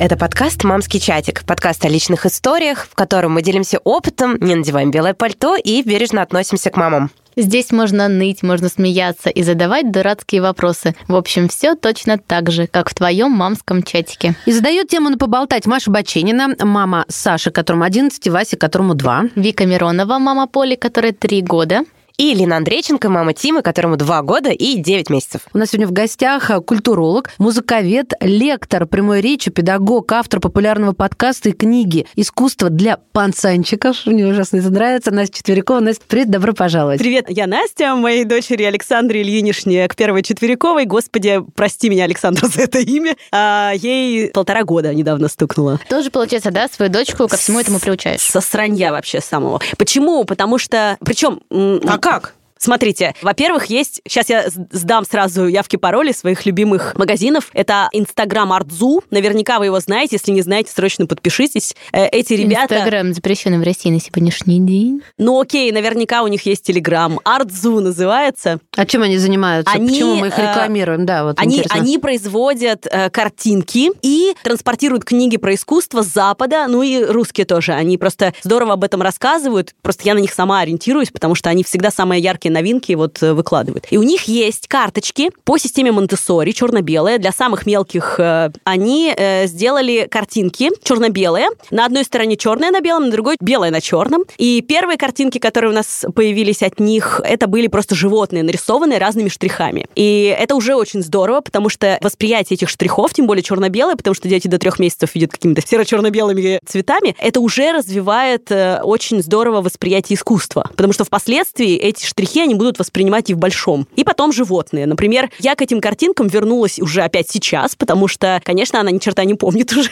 Это 0.00 0.16
подкаст 0.16 0.62
«Мамский 0.62 1.00
чатик», 1.00 1.44
подкаст 1.44 1.84
о 1.84 1.88
личных 1.88 2.24
историях, 2.24 2.86
в 2.88 2.94
котором 2.94 3.32
мы 3.32 3.42
делимся 3.42 3.78
опытом, 3.82 4.36
не 4.38 4.54
надеваем 4.54 4.92
белое 4.92 5.12
пальто 5.12 5.56
и 5.56 5.82
бережно 5.82 6.22
относимся 6.22 6.70
к 6.70 6.76
мамам. 6.76 7.10
Здесь 7.34 7.72
можно 7.72 8.06
ныть, 8.06 8.44
можно 8.44 8.68
смеяться 8.68 9.28
и 9.28 9.42
задавать 9.42 9.90
дурацкие 9.90 10.40
вопросы. 10.40 10.94
В 11.08 11.16
общем, 11.16 11.48
все 11.48 11.74
точно 11.74 12.16
так 12.16 12.52
же, 12.52 12.68
как 12.68 12.90
в 12.90 12.94
твоем 12.94 13.32
мамском 13.32 13.82
чатике. 13.82 14.36
И 14.46 14.52
задает 14.52 14.88
тему 14.88 15.10
на 15.10 15.18
поболтать 15.18 15.66
Маша 15.66 15.90
Баченина, 15.90 16.54
мама 16.60 17.04
Саши, 17.08 17.50
которому 17.50 17.82
11, 17.82 18.24
и 18.24 18.30
Васе, 18.30 18.56
которому 18.56 18.94
2. 18.94 19.30
Вика 19.34 19.66
Миронова, 19.66 20.20
мама 20.20 20.46
Поли, 20.46 20.76
которой 20.76 21.10
3 21.10 21.42
года. 21.42 21.82
И 22.20 22.34
Лина 22.34 22.56
Андрейченко, 22.56 23.08
мама 23.10 23.32
Тимы, 23.32 23.62
которому 23.62 23.96
2 23.96 24.22
года 24.22 24.50
и 24.50 24.74
9 24.74 25.08
месяцев. 25.08 25.42
У 25.54 25.58
нас 25.58 25.68
сегодня 25.70 25.86
в 25.86 25.92
гостях 25.92 26.50
культуролог, 26.66 27.30
музыковед, 27.38 28.12
лектор 28.20 28.86
прямой 28.86 29.20
речи, 29.20 29.52
педагог, 29.52 30.10
автор 30.10 30.40
популярного 30.40 30.94
подкаста 30.94 31.50
и 31.50 31.52
книги 31.52 32.08
«Искусство 32.16 32.70
для 32.70 32.96
панцанчиков». 32.96 34.04
Мне 34.04 34.26
ужасно 34.26 34.56
это 34.56 34.68
нравится. 34.70 35.12
Настя 35.12 35.36
Четверякова. 35.36 35.78
Настя, 35.78 36.02
привет, 36.08 36.28
добро 36.28 36.54
пожаловать. 36.54 36.98
Привет, 36.98 37.26
я 37.28 37.46
Настя, 37.46 37.94
моей 37.94 38.24
дочери 38.24 38.64
Александре 38.64 39.22
Ильинишне 39.22 39.86
к 39.86 39.94
первой 39.94 40.24
Четверяковой. 40.24 40.86
Господи, 40.86 41.40
прости 41.54 41.88
меня, 41.88 42.02
Александра, 42.02 42.48
за 42.52 42.62
это 42.62 42.80
имя. 42.80 43.14
А, 43.30 43.70
ей 43.76 44.30
полтора 44.32 44.64
года 44.64 44.92
недавно 44.92 45.28
стукнуло. 45.28 45.78
Тоже, 45.88 46.10
получается, 46.10 46.50
да, 46.50 46.66
свою 46.66 46.90
дочку 46.90 47.28
ко 47.28 47.36
всему 47.36 47.60
этому 47.60 47.78
приучаешь? 47.78 48.22
Со 48.22 48.40
сранья 48.40 48.90
вообще 48.90 49.20
самого. 49.20 49.60
Почему? 49.76 50.24
Потому 50.24 50.58
что... 50.58 50.96
Причем... 51.04 51.42
А 51.48 52.07
как? 52.08 52.37
Смотрите, 52.58 53.14
во-первых, 53.22 53.66
есть... 53.66 54.00
Сейчас 54.06 54.28
я 54.28 54.46
сдам 54.48 55.04
сразу 55.04 55.46
явки-пароли 55.46 56.12
своих 56.12 56.44
любимых 56.46 56.94
магазинов. 56.96 57.50
Это 57.52 57.88
Инстаграм 57.92 58.52
Артзу. 58.52 59.02
Наверняка 59.10 59.58
вы 59.58 59.66
его 59.66 59.80
знаете. 59.80 60.16
Если 60.16 60.32
не 60.32 60.42
знаете, 60.42 60.70
срочно 60.74 61.06
подпишитесь. 61.06 61.74
Э, 61.92 62.06
Эти 62.06 62.34
ребята... 62.34 62.74
Инстаграм 62.74 63.12
запрещенный 63.12 63.58
в 63.58 63.62
России 63.62 63.90
на 63.90 64.00
сегодняшний 64.00 64.60
день. 64.60 65.02
Ну 65.18 65.40
окей, 65.40 65.70
наверняка 65.72 66.22
у 66.22 66.26
них 66.26 66.44
есть 66.46 66.64
Телеграм. 66.64 67.20
Артзу 67.24 67.80
называется. 67.80 68.58
А 68.76 68.86
чем 68.86 69.02
они 69.02 69.18
занимаются? 69.18 69.72
Они, 69.74 69.88
Почему 69.88 70.16
мы 70.16 70.28
их 70.28 70.38
э, 70.38 70.42
рекламируем? 70.42 71.06
Да, 71.06 71.24
вот 71.24 71.38
Они, 71.38 71.58
интересно. 71.58 71.80
они 71.80 71.98
производят 71.98 72.86
э, 72.90 73.10
картинки 73.10 73.90
и 74.02 74.34
транспортируют 74.42 75.04
книги 75.04 75.36
про 75.36 75.54
искусство 75.54 76.02
с 76.02 76.06
Запада, 76.06 76.66
ну 76.68 76.82
и 76.82 77.02
русские 77.04 77.46
тоже. 77.46 77.72
Они 77.72 77.98
просто 77.98 78.34
здорово 78.42 78.74
об 78.74 78.84
этом 78.84 79.02
рассказывают. 79.02 79.74
Просто 79.82 80.04
я 80.04 80.14
на 80.14 80.18
них 80.18 80.32
сама 80.32 80.60
ориентируюсь, 80.60 81.10
потому 81.10 81.34
что 81.34 81.50
они 81.50 81.64
всегда 81.64 81.90
самые 81.90 82.20
яркие 82.20 82.47
новинки 82.50 82.92
вот 82.92 83.22
э, 83.22 83.32
выкладывают. 83.32 83.86
И 83.90 83.98
у 83.98 84.02
них 84.02 84.22
есть 84.24 84.68
карточки 84.68 85.30
по 85.44 85.58
системе 85.58 85.92
Монтессори, 85.92 86.50
черно-белые. 86.52 87.18
Для 87.18 87.32
самых 87.32 87.66
мелких 87.66 88.18
э, 88.18 88.50
они 88.64 89.14
э, 89.16 89.46
сделали 89.46 90.08
картинки 90.10 90.70
черно-белые. 90.82 91.48
На 91.70 91.86
одной 91.86 92.04
стороне 92.04 92.36
черное 92.36 92.70
на 92.70 92.80
белом, 92.80 93.06
на 93.06 93.10
другой 93.10 93.36
белое 93.40 93.70
на 93.70 93.80
черном. 93.80 94.24
И 94.38 94.60
первые 94.60 94.98
картинки, 94.98 95.38
которые 95.38 95.70
у 95.72 95.74
нас 95.74 96.04
появились 96.14 96.62
от 96.62 96.80
них, 96.80 97.20
это 97.24 97.46
были 97.46 97.66
просто 97.68 97.94
животные, 97.94 98.42
нарисованные 98.42 98.98
разными 98.98 99.28
штрихами. 99.28 99.86
И 99.94 100.34
это 100.38 100.54
уже 100.54 100.74
очень 100.74 101.02
здорово, 101.02 101.40
потому 101.40 101.68
что 101.68 101.98
восприятие 102.02 102.56
этих 102.56 102.68
штрихов, 102.68 103.12
тем 103.14 103.26
более 103.26 103.42
черно-белое, 103.42 103.96
потому 103.96 104.14
что 104.14 104.28
дети 104.28 104.48
до 104.48 104.58
трех 104.58 104.78
месяцев 104.78 105.14
видят 105.14 105.32
какими-то 105.32 105.62
серо-черно-белыми 105.66 106.60
цветами, 106.66 107.16
это 107.18 107.40
уже 107.40 107.72
развивает 107.72 108.50
очень 108.50 109.22
здорово 109.22 109.62
восприятие 109.62 110.16
искусства. 110.16 110.70
Потому 110.70 110.92
что 110.92 111.04
впоследствии 111.04 111.76
эти 111.76 112.04
штрихи, 112.04 112.37
они 112.40 112.54
будут 112.54 112.78
воспринимать 112.78 113.30
и 113.30 113.34
в 113.34 113.38
большом. 113.38 113.86
И 113.96 114.04
потом 114.04 114.32
животные. 114.32 114.86
Например, 114.86 115.30
я 115.38 115.54
к 115.54 115.62
этим 115.62 115.80
картинкам 115.80 116.28
вернулась 116.28 116.78
уже 116.78 117.02
опять 117.02 117.30
сейчас, 117.30 117.74
потому 117.74 118.08
что, 118.08 118.40
конечно, 118.44 118.80
она 118.80 118.90
ни 118.90 118.98
черта 118.98 119.24
не 119.24 119.34
помнит 119.34 119.72
уже. 119.76 119.90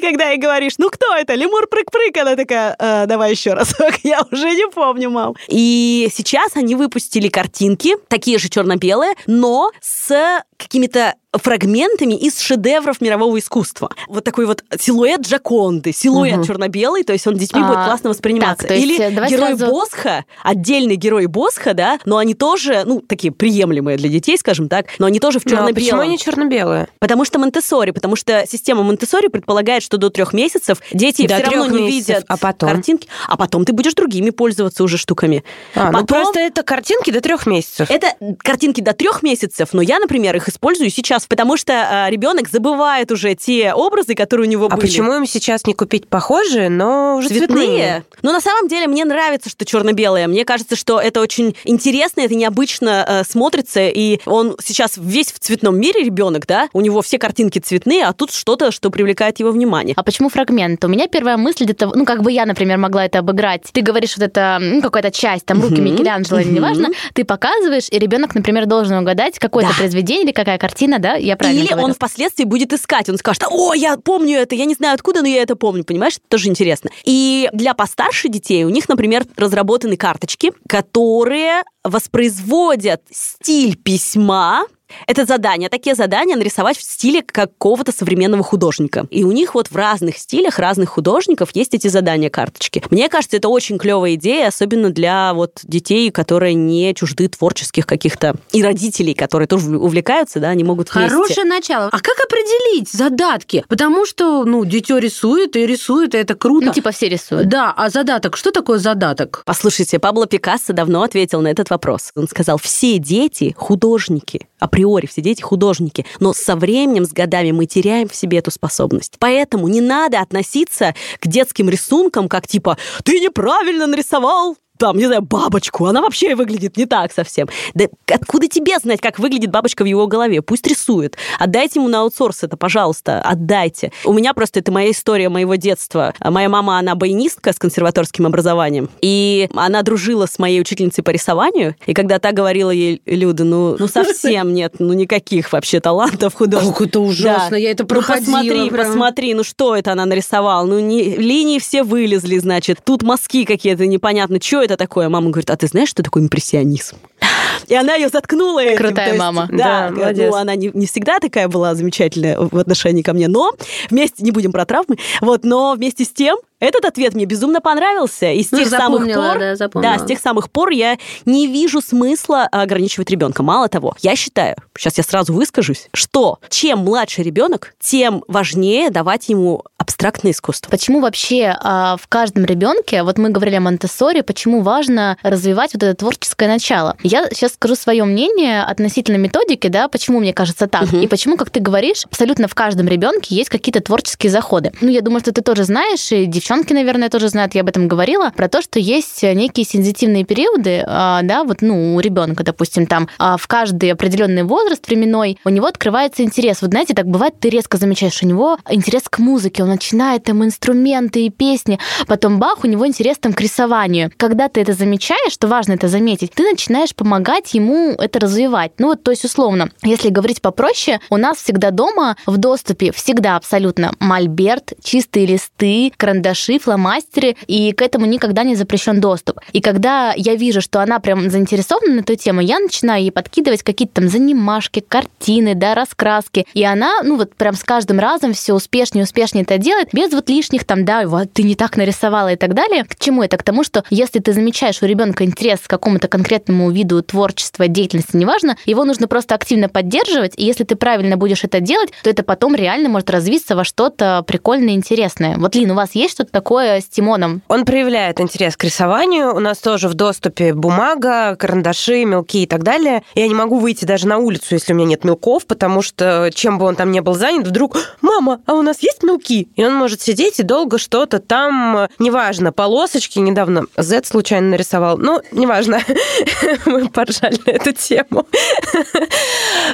Когда 0.00 0.30
ей 0.30 0.38
говоришь, 0.38 0.74
ну 0.78 0.90
кто 0.90 1.14
это? 1.14 1.34
Лемур 1.34 1.66
прыг-прыг. 1.66 2.16
Она 2.16 2.36
такая, 2.36 2.76
«Э, 2.78 3.06
давай 3.06 3.30
еще 3.30 3.54
раз. 3.54 3.74
Я 4.02 4.24
уже 4.30 4.54
не 4.54 4.68
помню, 4.68 5.10
мам. 5.10 5.34
И 5.48 6.08
сейчас 6.14 6.56
они 6.56 6.74
выпустили 6.74 7.28
картинки, 7.28 7.96
такие 8.08 8.38
же 8.38 8.48
черно-белые, 8.48 9.14
но 9.26 9.70
с 9.80 10.42
какими-то 10.56 11.14
фрагментами 11.32 12.14
из 12.14 12.38
шедевров 12.40 13.00
мирового 13.00 13.38
искусства. 13.38 13.90
Вот 14.08 14.24
такой 14.24 14.46
вот 14.46 14.64
силуэт 14.78 15.22
Джаконды, 15.22 15.92
силуэт 15.92 16.36
Мгм. 16.38 16.44
черно-белый, 16.46 17.04
то 17.04 17.12
есть 17.12 17.26
он 17.26 17.36
детьми 17.36 17.60
А, 17.62 17.66
будет 17.66 17.84
классно 17.84 18.10
восприниматься. 18.10 18.66
так, 18.66 18.76
есть, 18.76 18.86
Или 18.86 19.00
э, 19.00 19.10
герой 19.28 19.48
сразу- 19.56 19.66
Босха, 19.66 20.24
отдельный 20.42 20.96
герой 20.96 21.26
Босха, 21.26 21.74
да, 21.74 21.98
но 22.04 22.18
они 22.18 22.34
тоже, 22.34 22.82
ну, 22.84 23.00
такие 23.00 23.32
приемлемые 23.32 23.96
для 23.96 24.08
детей, 24.08 24.36
скажем 24.38 24.68
так, 24.68 24.86
но 24.98 25.06
они 25.06 25.20
тоже 25.20 25.38
в 25.40 25.46
Ну, 25.46 25.52
а 25.52 25.56
черно-белом. 25.56 25.74
почему 25.74 26.00
они 26.00 26.18
черно-белые? 26.18 26.88
Потому 26.98 27.24
что 27.24 27.38
Монтессори, 27.38 27.90
потому 27.92 28.16
что 28.16 28.44
система 28.48 28.82
Монтессори 28.82 29.28
предполагает, 29.28 29.82
что 29.82 29.96
до 29.96 30.10
трех 30.10 30.32
месяцев 30.34 30.78
дети 30.92 31.26
До 31.26 31.34
все 31.36 31.44
равно 31.44 31.66
не 31.66 31.82
месяцев, 31.86 32.08
видят 32.08 32.24
а 32.28 32.36
потом? 32.36 32.68
картинки, 32.70 33.08
а 33.26 33.36
потом 33.36 33.64
ты 33.64 33.72
будешь 33.72 33.94
другими 33.94 34.30
пользоваться 34.30 34.84
уже 34.84 34.98
штуками. 34.98 35.44
А, 35.74 35.86
ну 35.86 35.92
Потом- 36.00 36.06
просто 36.06 36.40
это 36.40 36.62
картинки 36.62 37.10
до 37.10 37.20
трех 37.20 37.46
месяцев. 37.46 37.90
Это 37.90 38.08
картинки 38.38 38.80
до 38.80 38.92
трех 38.92 39.22
месяцев, 39.22 39.70
но 39.72 39.82
я, 39.82 39.98
например, 39.98 40.36
их 40.36 40.48
использую 40.48 40.90
сейчас, 40.90 41.21
потому 41.28 41.56
что 41.56 42.06
ребенок 42.10 42.48
забывает 42.48 43.10
уже 43.12 43.34
те 43.34 43.72
образы, 43.74 44.14
которые 44.14 44.46
у 44.48 44.50
него 44.50 44.66
А 44.66 44.70
были. 44.76 44.80
почему 44.86 45.12
им 45.14 45.26
сейчас 45.26 45.66
не 45.66 45.74
купить 45.74 46.08
похожие, 46.08 46.68
но 46.68 47.16
уже 47.16 47.28
цветные? 47.28 47.48
Цветные. 47.48 48.04
Но 48.22 48.32
на 48.32 48.40
самом 48.40 48.68
деле 48.68 48.86
мне 48.86 49.04
нравится, 49.04 49.48
что 49.50 49.64
черно-белое. 49.64 50.26
Мне 50.28 50.44
кажется, 50.44 50.76
что 50.76 51.00
это 51.00 51.20
очень 51.20 51.54
интересно, 51.64 52.20
это 52.22 52.34
необычно 52.34 53.04
э, 53.08 53.24
смотрится. 53.24 53.88
И 53.88 54.20
он 54.26 54.56
сейчас 54.62 54.92
весь 54.96 55.32
в 55.32 55.38
цветном 55.38 55.78
мире 55.78 56.02
ребенок, 56.04 56.46
да? 56.46 56.68
У 56.72 56.80
него 56.80 57.02
все 57.02 57.18
картинки 57.18 57.58
цветные, 57.58 58.04
а 58.06 58.12
тут 58.12 58.32
что-то, 58.32 58.70
что 58.70 58.90
привлекает 58.90 59.40
его 59.40 59.50
внимание. 59.50 59.94
А 59.96 60.02
почему 60.02 60.28
фрагмент? 60.28 60.84
У 60.84 60.88
меня 60.88 61.08
первая 61.08 61.36
мысль 61.36 61.64
где-то, 61.64 61.92
ну, 61.94 62.04
как 62.04 62.22
бы 62.22 62.30
я, 62.32 62.46
например, 62.46 62.78
могла 62.78 63.04
это 63.06 63.18
обыграть. 63.20 63.62
Ты 63.72 63.80
говоришь, 63.82 64.16
вот 64.16 64.24
это, 64.26 64.58
ну, 64.60 64.80
какая-то 64.80 65.10
часть, 65.10 65.46
там, 65.46 65.60
руки 65.62 65.80
Микеланджело, 65.80 66.38
или 66.38 66.46
мгм. 66.48 66.54
неважно, 66.56 66.88
ты 67.14 67.24
показываешь, 67.24 67.88
и 67.90 67.98
ребенок, 67.98 68.34
например, 68.34 68.66
должен 68.66 68.98
угадать 68.98 69.38
какое-то 69.38 69.70
Да. 69.72 69.76
произведение 69.78 70.24
или 70.24 70.32
какая 70.32 70.58
картина, 70.58 70.98
да? 70.98 71.11
Я 71.16 71.36
правильно 71.36 71.60
Или 71.60 71.68
говорю? 71.68 71.84
он 71.86 71.94
впоследствии 71.94 72.44
будет 72.44 72.72
искать, 72.72 73.08
он 73.08 73.18
скажет, 73.18 73.44
о, 73.48 73.74
я 73.74 73.96
помню 73.96 74.38
это, 74.38 74.54
я 74.54 74.64
не 74.64 74.74
знаю 74.74 74.94
откуда, 74.94 75.22
но 75.22 75.28
я 75.28 75.42
это 75.42 75.56
помню, 75.56 75.84
понимаешь? 75.84 76.16
Это 76.16 76.26
тоже 76.28 76.48
интересно. 76.48 76.90
И 77.04 77.48
для 77.52 77.74
постарше 77.74 78.28
детей 78.28 78.64
у 78.64 78.70
них, 78.70 78.88
например, 78.88 79.24
разработаны 79.36 79.96
карточки, 79.96 80.52
которые 80.68 81.62
воспроизводят 81.84 83.02
стиль 83.10 83.76
письма, 83.76 84.64
это 85.06 85.24
задание, 85.24 85.68
такие 85.68 85.94
задания 85.94 86.36
нарисовать 86.36 86.76
в 86.76 86.82
стиле 86.82 87.22
какого-то 87.22 87.92
современного 87.92 88.42
художника. 88.42 89.06
И 89.10 89.24
у 89.24 89.32
них 89.32 89.54
вот 89.54 89.68
в 89.68 89.76
разных 89.76 90.18
стилях 90.18 90.58
разных 90.58 90.90
художников 90.90 91.50
есть 91.54 91.74
эти 91.74 91.88
задания 91.88 92.30
карточки. 92.30 92.82
Мне 92.90 93.08
кажется, 93.08 93.36
это 93.36 93.48
очень 93.48 93.78
клевая 93.78 94.14
идея, 94.14 94.48
особенно 94.48 94.90
для 94.90 95.34
вот 95.34 95.60
детей, 95.64 96.10
которые 96.10 96.54
не 96.54 96.94
чужды 96.94 97.28
творческих 97.28 97.86
каких-то 97.86 98.36
и 98.52 98.62
родителей, 98.62 99.14
которые 99.14 99.48
тоже 99.48 99.76
увлекаются, 99.76 100.40
да, 100.40 100.48
они 100.48 100.64
могут 100.64 100.92
вместе. 100.92 101.10
Хорошее 101.10 101.46
начало. 101.46 101.88
А 101.92 102.00
как 102.00 102.16
определить 102.24 102.90
задатки? 102.90 103.64
Потому 103.68 104.06
что, 104.06 104.44
ну, 104.44 104.64
дитё 104.64 104.98
рисует 104.98 105.56
и 105.56 105.66
рисует, 105.66 106.14
и 106.14 106.18
это 106.18 106.34
круто. 106.34 106.66
Ну, 106.66 106.72
типа 106.72 106.90
все 106.92 107.08
рисуют. 107.08 107.48
Да, 107.48 107.72
а 107.76 107.90
задаток, 107.90 108.36
что 108.36 108.50
такое 108.50 108.78
задаток? 108.78 109.42
Послушайте, 109.44 109.98
Пабло 109.98 110.26
Пикассо 110.26 110.72
давно 110.72 111.02
ответил 111.02 111.40
на 111.40 111.48
этот 111.48 111.70
вопрос. 111.70 112.10
Он 112.14 112.28
сказал, 112.28 112.58
все 112.58 112.98
дети 112.98 113.54
художники, 113.56 114.46
априори 114.62 115.06
все 115.06 115.20
дети 115.20 115.42
художники, 115.42 116.06
но 116.20 116.32
со 116.32 116.56
временем, 116.56 117.04
с 117.04 117.12
годами 117.12 117.50
мы 117.50 117.66
теряем 117.66 118.08
в 118.08 118.14
себе 118.14 118.38
эту 118.38 118.50
способность. 118.50 119.14
Поэтому 119.18 119.68
не 119.68 119.80
надо 119.80 120.20
относиться 120.20 120.94
к 121.20 121.26
детским 121.26 121.68
рисункам 121.68 122.28
как 122.28 122.46
типа 122.46 122.78
«ты 123.04 123.18
неправильно 123.18 123.86
нарисовал 123.86 124.56
там, 124.82 124.98
не 124.98 125.06
знаю, 125.06 125.22
бабочку, 125.22 125.86
она 125.86 126.02
вообще 126.02 126.34
выглядит 126.34 126.76
не 126.76 126.86
так 126.86 127.12
совсем. 127.12 127.46
Да 127.72 127.84
откуда 128.12 128.48
тебе 128.48 128.76
знать, 128.80 129.00
как 129.00 129.20
выглядит 129.20 129.52
бабочка 129.52 129.82
в 129.84 129.86
его 129.86 130.08
голове? 130.08 130.42
Пусть 130.42 130.66
рисует. 130.66 131.16
Отдайте 131.38 131.78
ему 131.78 131.88
на 131.88 132.00
аутсорс 132.00 132.42
это, 132.42 132.56
пожалуйста, 132.56 133.20
отдайте. 133.20 133.92
У 134.04 134.12
меня 134.12 134.34
просто, 134.34 134.58
это 134.58 134.72
моя 134.72 134.90
история 134.90 135.28
моего 135.28 135.54
детства. 135.54 136.14
Моя 136.18 136.48
мама, 136.48 136.78
она 136.80 136.96
баянистка 136.96 137.52
с 137.52 137.60
консерваторским 137.60 138.26
образованием, 138.26 138.90
и 139.00 139.48
она 139.54 139.82
дружила 139.82 140.26
с 140.26 140.40
моей 140.40 140.60
учительницей 140.60 141.04
по 141.04 141.10
рисованию, 141.10 141.76
и 141.86 141.94
когда 141.94 142.18
та 142.18 142.32
говорила 142.32 142.72
ей, 142.72 143.02
Люда, 143.06 143.44
ну, 143.44 143.76
ну 143.78 143.86
совсем 143.86 144.52
нет, 144.52 144.74
ну 144.80 144.94
никаких 144.94 145.52
вообще 145.52 145.78
талантов 145.78 146.34
художественных. 146.34 146.78
Как 146.78 146.88
это 146.88 146.98
ужасно, 147.00 147.50
Да. 147.50 147.56
я 147.56 147.70
это 147.70 147.84
Ну, 147.84 147.88
проходила. 147.88 148.24
посмотри, 148.38 148.68
прям. 148.70 148.86
посмотри, 148.86 149.34
ну 149.34 149.44
что 149.44 149.76
это 149.76 149.92
она 149.92 150.06
нарисовала? 150.06 150.66
Ну, 150.66 150.80
не, 150.80 151.14
линии 151.16 151.60
все 151.60 151.84
вылезли, 151.84 152.38
значит, 152.38 152.80
тут 152.84 153.04
мазки 153.04 153.44
какие-то 153.44 153.86
непонятно. 153.86 154.38
Что 154.42 154.60
это 154.62 154.71
такое? 154.76 155.08
Мама 155.08 155.30
говорит, 155.30 155.50
а 155.50 155.56
ты 155.56 155.66
знаешь, 155.66 155.88
что 155.88 156.02
такое 156.02 156.22
импрессионизм? 156.22 156.96
И 157.68 157.74
она 157.74 157.94
ее 157.94 158.08
заткнула 158.08 158.62
этим. 158.62 158.78
Крутая 158.78 159.08
есть, 159.08 159.18
мама. 159.18 159.48
Да, 159.50 159.88
Да, 159.88 159.90
молодец. 159.90 160.30
ну, 160.30 160.36
она 160.36 160.54
не, 160.56 160.70
не 160.74 160.86
всегда 160.86 161.18
такая 161.20 161.48
была 161.48 161.74
замечательная 161.74 162.38
в 162.38 162.58
отношении 162.58 163.02
ко 163.02 163.12
мне, 163.12 163.28
но 163.28 163.52
вместе, 163.90 164.22
не 164.22 164.30
будем 164.30 164.52
про 164.52 164.64
травмы, 164.66 164.96
вот, 165.20 165.44
но 165.44 165.74
вместе 165.74 166.04
с 166.04 166.08
тем, 166.08 166.38
этот 166.62 166.84
ответ 166.84 167.14
мне 167.14 167.24
безумно 167.24 167.60
понравился. 167.60 168.30
И 168.32 168.42
с 168.42 168.50
Ну, 168.52 168.58
тех 168.58 168.68
самых 168.68 169.04
пор, 169.12 169.38
да, 169.38 169.56
запомнила. 169.56 169.98
с 169.98 170.04
тех 170.04 170.18
самых 170.18 170.50
пор 170.50 170.70
я 170.70 170.96
не 171.24 171.46
вижу 171.46 171.80
смысла 171.80 172.44
ограничивать 172.50 173.10
ребенка. 173.10 173.42
Мало 173.42 173.68
того, 173.68 173.94
я 174.00 174.16
считаю, 174.16 174.56
сейчас 174.78 174.98
я 174.98 175.04
сразу 175.04 175.32
выскажусь, 175.32 175.88
что 175.94 176.38
чем 176.48 176.80
младше 176.80 177.22
ребенок, 177.22 177.74
тем 177.80 178.24
важнее 178.28 178.90
давать 178.90 179.28
ему 179.28 179.64
абстрактное 179.78 180.32
искусство. 180.32 180.70
Почему 180.70 181.00
вообще 181.00 181.56
а, 181.60 181.96
в 182.00 182.06
каждом 182.08 182.44
ребенке, 182.44 183.02
вот 183.02 183.18
мы 183.18 183.30
говорили 183.30 183.56
о 183.56 183.60
монте 183.60 183.82
почему 184.24 184.60
важно 184.62 185.16
развивать 185.22 185.74
вот 185.74 185.82
это 185.82 185.94
творческое 185.94 186.48
начало? 186.48 186.96
Я 187.02 187.28
сейчас 187.30 187.54
скажу 187.54 187.74
свое 187.74 188.04
мнение 188.04 188.62
относительно 188.62 189.16
методики, 189.16 189.66
да, 189.66 189.88
почему 189.88 190.20
мне 190.20 190.32
кажется 190.32 190.68
так, 190.68 190.82
Мгм. 190.82 191.00
и 191.00 191.06
почему, 191.08 191.36
как 191.36 191.50
ты 191.50 191.58
говоришь, 191.60 192.04
абсолютно 192.04 192.46
в 192.46 192.54
каждом 192.54 192.86
ребенке 192.86 193.34
есть 193.34 193.50
какие-то 193.50 193.80
творческие 193.80 194.30
заходы. 194.30 194.72
Ну, 194.80 194.88
я 194.88 195.00
думаю, 195.00 195.20
что 195.20 195.32
ты 195.32 195.42
тоже 195.42 195.64
знаешь, 195.64 196.12
и 196.12 196.26
девчонки, 196.26 196.51
наверное, 196.74 197.08
тоже 197.08 197.28
знают, 197.28 197.54
я 197.54 197.62
об 197.62 197.68
этом 197.68 197.88
говорила, 197.88 198.30
про 198.36 198.48
то, 198.48 198.62
что 198.62 198.78
есть 198.78 199.22
некие 199.22 199.64
сензитивные 199.64 200.24
периоды, 200.24 200.84
а, 200.86 201.22
да, 201.22 201.44
вот, 201.44 201.62
ну, 201.62 201.94
у 201.94 202.00
ребенка, 202.00 202.44
допустим, 202.44 202.86
там 202.86 203.08
а, 203.18 203.36
в 203.36 203.46
каждый 203.46 203.92
определенный 203.92 204.42
возраст 204.42 204.86
временной 204.86 205.38
у 205.44 205.48
него 205.48 205.66
открывается 205.66 206.22
интерес. 206.22 206.62
Вот 206.62 206.70
знаете, 206.70 206.94
так 206.94 207.06
бывает, 207.06 207.38
ты 207.40 207.48
резко 207.48 207.76
замечаешь, 207.76 208.22
у 208.22 208.26
него 208.26 208.58
интерес 208.68 209.04
к 209.08 209.18
музыке, 209.18 209.62
он 209.62 209.70
начинает 209.70 210.24
там 210.24 210.44
инструменты 210.44 211.26
и 211.26 211.30
песни, 211.30 211.78
потом 212.06 212.38
бах, 212.38 212.64
у 212.64 212.66
него 212.66 212.86
интерес 212.86 213.18
там 213.18 213.32
к 213.32 213.40
рисованию. 213.40 214.10
Когда 214.16 214.48
ты 214.48 214.60
это 214.60 214.74
замечаешь, 214.74 215.32
что 215.32 215.48
важно 215.48 215.72
это 215.72 215.88
заметить, 215.88 216.32
ты 216.32 216.42
начинаешь 216.42 216.94
помогать 216.94 217.54
ему 217.54 217.92
это 217.92 218.20
развивать. 218.20 218.72
Ну 218.78 218.88
вот, 218.88 219.02
то 219.02 219.10
есть 219.10 219.24
условно, 219.24 219.70
если 219.82 220.08
говорить 220.08 220.42
попроще, 220.42 221.00
у 221.10 221.16
нас 221.16 221.38
всегда 221.38 221.70
дома 221.70 222.16
в 222.26 222.36
доступе, 222.36 222.92
всегда 222.92 223.36
абсолютно 223.36 223.92
мольберт, 224.00 224.72
чистые 224.82 225.26
листы, 225.26 225.92
карандаши, 225.96 226.41
фломастеры, 226.58 227.36
и 227.46 227.72
к 227.72 227.82
этому 227.82 228.06
никогда 228.06 228.42
не 228.42 228.56
запрещен 228.56 229.00
доступ. 229.00 229.40
И 229.52 229.60
когда 229.60 230.12
я 230.16 230.34
вижу, 230.34 230.60
что 230.60 230.80
она 230.80 230.98
прям 231.00 231.30
заинтересована 231.30 231.94
на 231.94 232.00
эту 232.00 232.16
тему, 232.16 232.40
я 232.40 232.58
начинаю 232.58 233.02
ей 233.02 233.12
подкидывать 233.12 233.62
какие-то 233.62 233.94
там 233.94 234.08
занимашки, 234.08 234.80
картины, 234.80 235.54
да, 235.54 235.74
раскраски, 235.74 236.46
и 236.54 236.64
она, 236.64 237.02
ну 237.02 237.16
вот 237.16 237.34
прям 237.34 237.54
с 237.54 237.64
каждым 237.64 237.98
разом 237.98 238.32
все 238.34 238.54
успешнее 238.54 239.04
успешнее 239.04 239.42
это 239.42 239.58
делает, 239.58 239.88
без 239.92 240.12
вот 240.12 240.28
лишних 240.28 240.64
там, 240.64 240.84
да, 240.84 241.06
вот 241.06 241.32
ты 241.32 241.42
не 241.42 241.54
так 241.54 241.76
нарисовала 241.76 242.32
и 242.32 242.36
так 242.36 242.54
далее. 242.54 242.84
К 242.84 242.96
чему 242.98 243.22
это? 243.22 243.36
К 243.36 243.42
тому, 243.42 243.64
что 243.64 243.84
если 243.90 244.18
ты 244.18 244.32
замечаешь 244.32 244.82
у 244.82 244.86
ребенка 244.86 245.24
интерес 245.24 245.60
к 245.60 245.70
какому-то 245.70 246.08
конкретному 246.08 246.70
виду 246.70 247.02
творчества, 247.02 247.68
деятельности, 247.68 248.16
неважно, 248.16 248.56
его 248.64 248.84
нужно 248.84 249.08
просто 249.08 249.34
активно 249.34 249.68
поддерживать, 249.68 250.32
и 250.36 250.44
если 250.44 250.64
ты 250.64 250.76
правильно 250.76 251.16
будешь 251.16 251.44
это 251.44 251.60
делать, 251.60 251.90
то 252.02 252.10
это 252.10 252.22
потом 252.22 252.54
реально 252.54 252.88
может 252.88 253.10
развиться 253.10 253.54
во 253.54 253.64
что-то 253.64 254.24
прикольное 254.26 254.74
интересное. 254.74 255.36
Вот, 255.36 255.54
Лин, 255.54 255.70
у 255.70 255.74
вас 255.74 255.90
есть 255.94 256.14
что-то 256.14 256.31
такое 256.32 256.80
с 256.80 256.86
Тимоном? 256.86 257.42
Он 257.48 257.64
проявляет 257.64 258.20
интерес 258.20 258.56
к 258.56 258.64
рисованию. 258.64 259.34
У 259.34 259.38
нас 259.38 259.58
тоже 259.58 259.88
в 259.88 259.94
доступе 259.94 260.54
бумага, 260.54 261.36
карандаши, 261.36 262.04
мелки 262.04 262.42
и 262.42 262.46
так 262.46 262.62
далее. 262.62 263.02
Я 263.14 263.28
не 263.28 263.34
могу 263.34 263.58
выйти 263.58 263.84
даже 263.84 264.08
на 264.08 264.18
улицу, 264.18 264.54
если 264.54 264.72
у 264.72 264.76
меня 264.76 264.88
нет 264.88 265.04
мелков, 265.04 265.46
потому 265.46 265.82
что 265.82 266.30
чем 266.34 266.58
бы 266.58 266.66
он 266.66 266.74
там 266.74 266.90
не 266.90 267.00
был 267.00 267.14
занят, 267.14 267.46
вдруг 267.46 267.76
«Мама, 268.00 268.40
а 268.46 268.54
у 268.54 268.62
нас 268.62 268.82
есть 268.82 269.02
мелки?» 269.02 269.48
И 269.54 269.64
он 269.64 269.74
может 269.74 270.00
сидеть 270.00 270.40
и 270.40 270.42
долго 270.42 270.78
что-то 270.78 271.20
там, 271.20 271.88
неважно, 271.98 272.52
полосочки 272.52 273.18
недавно 273.18 273.66
Z 273.76 274.04
случайно 274.04 274.48
нарисовал. 274.48 274.98
Ну, 274.98 275.20
неважно. 275.32 275.80
Мы 276.66 276.88
поржали 276.88 277.38
на 277.46 277.50
эту 277.50 277.72
тему. 277.72 278.26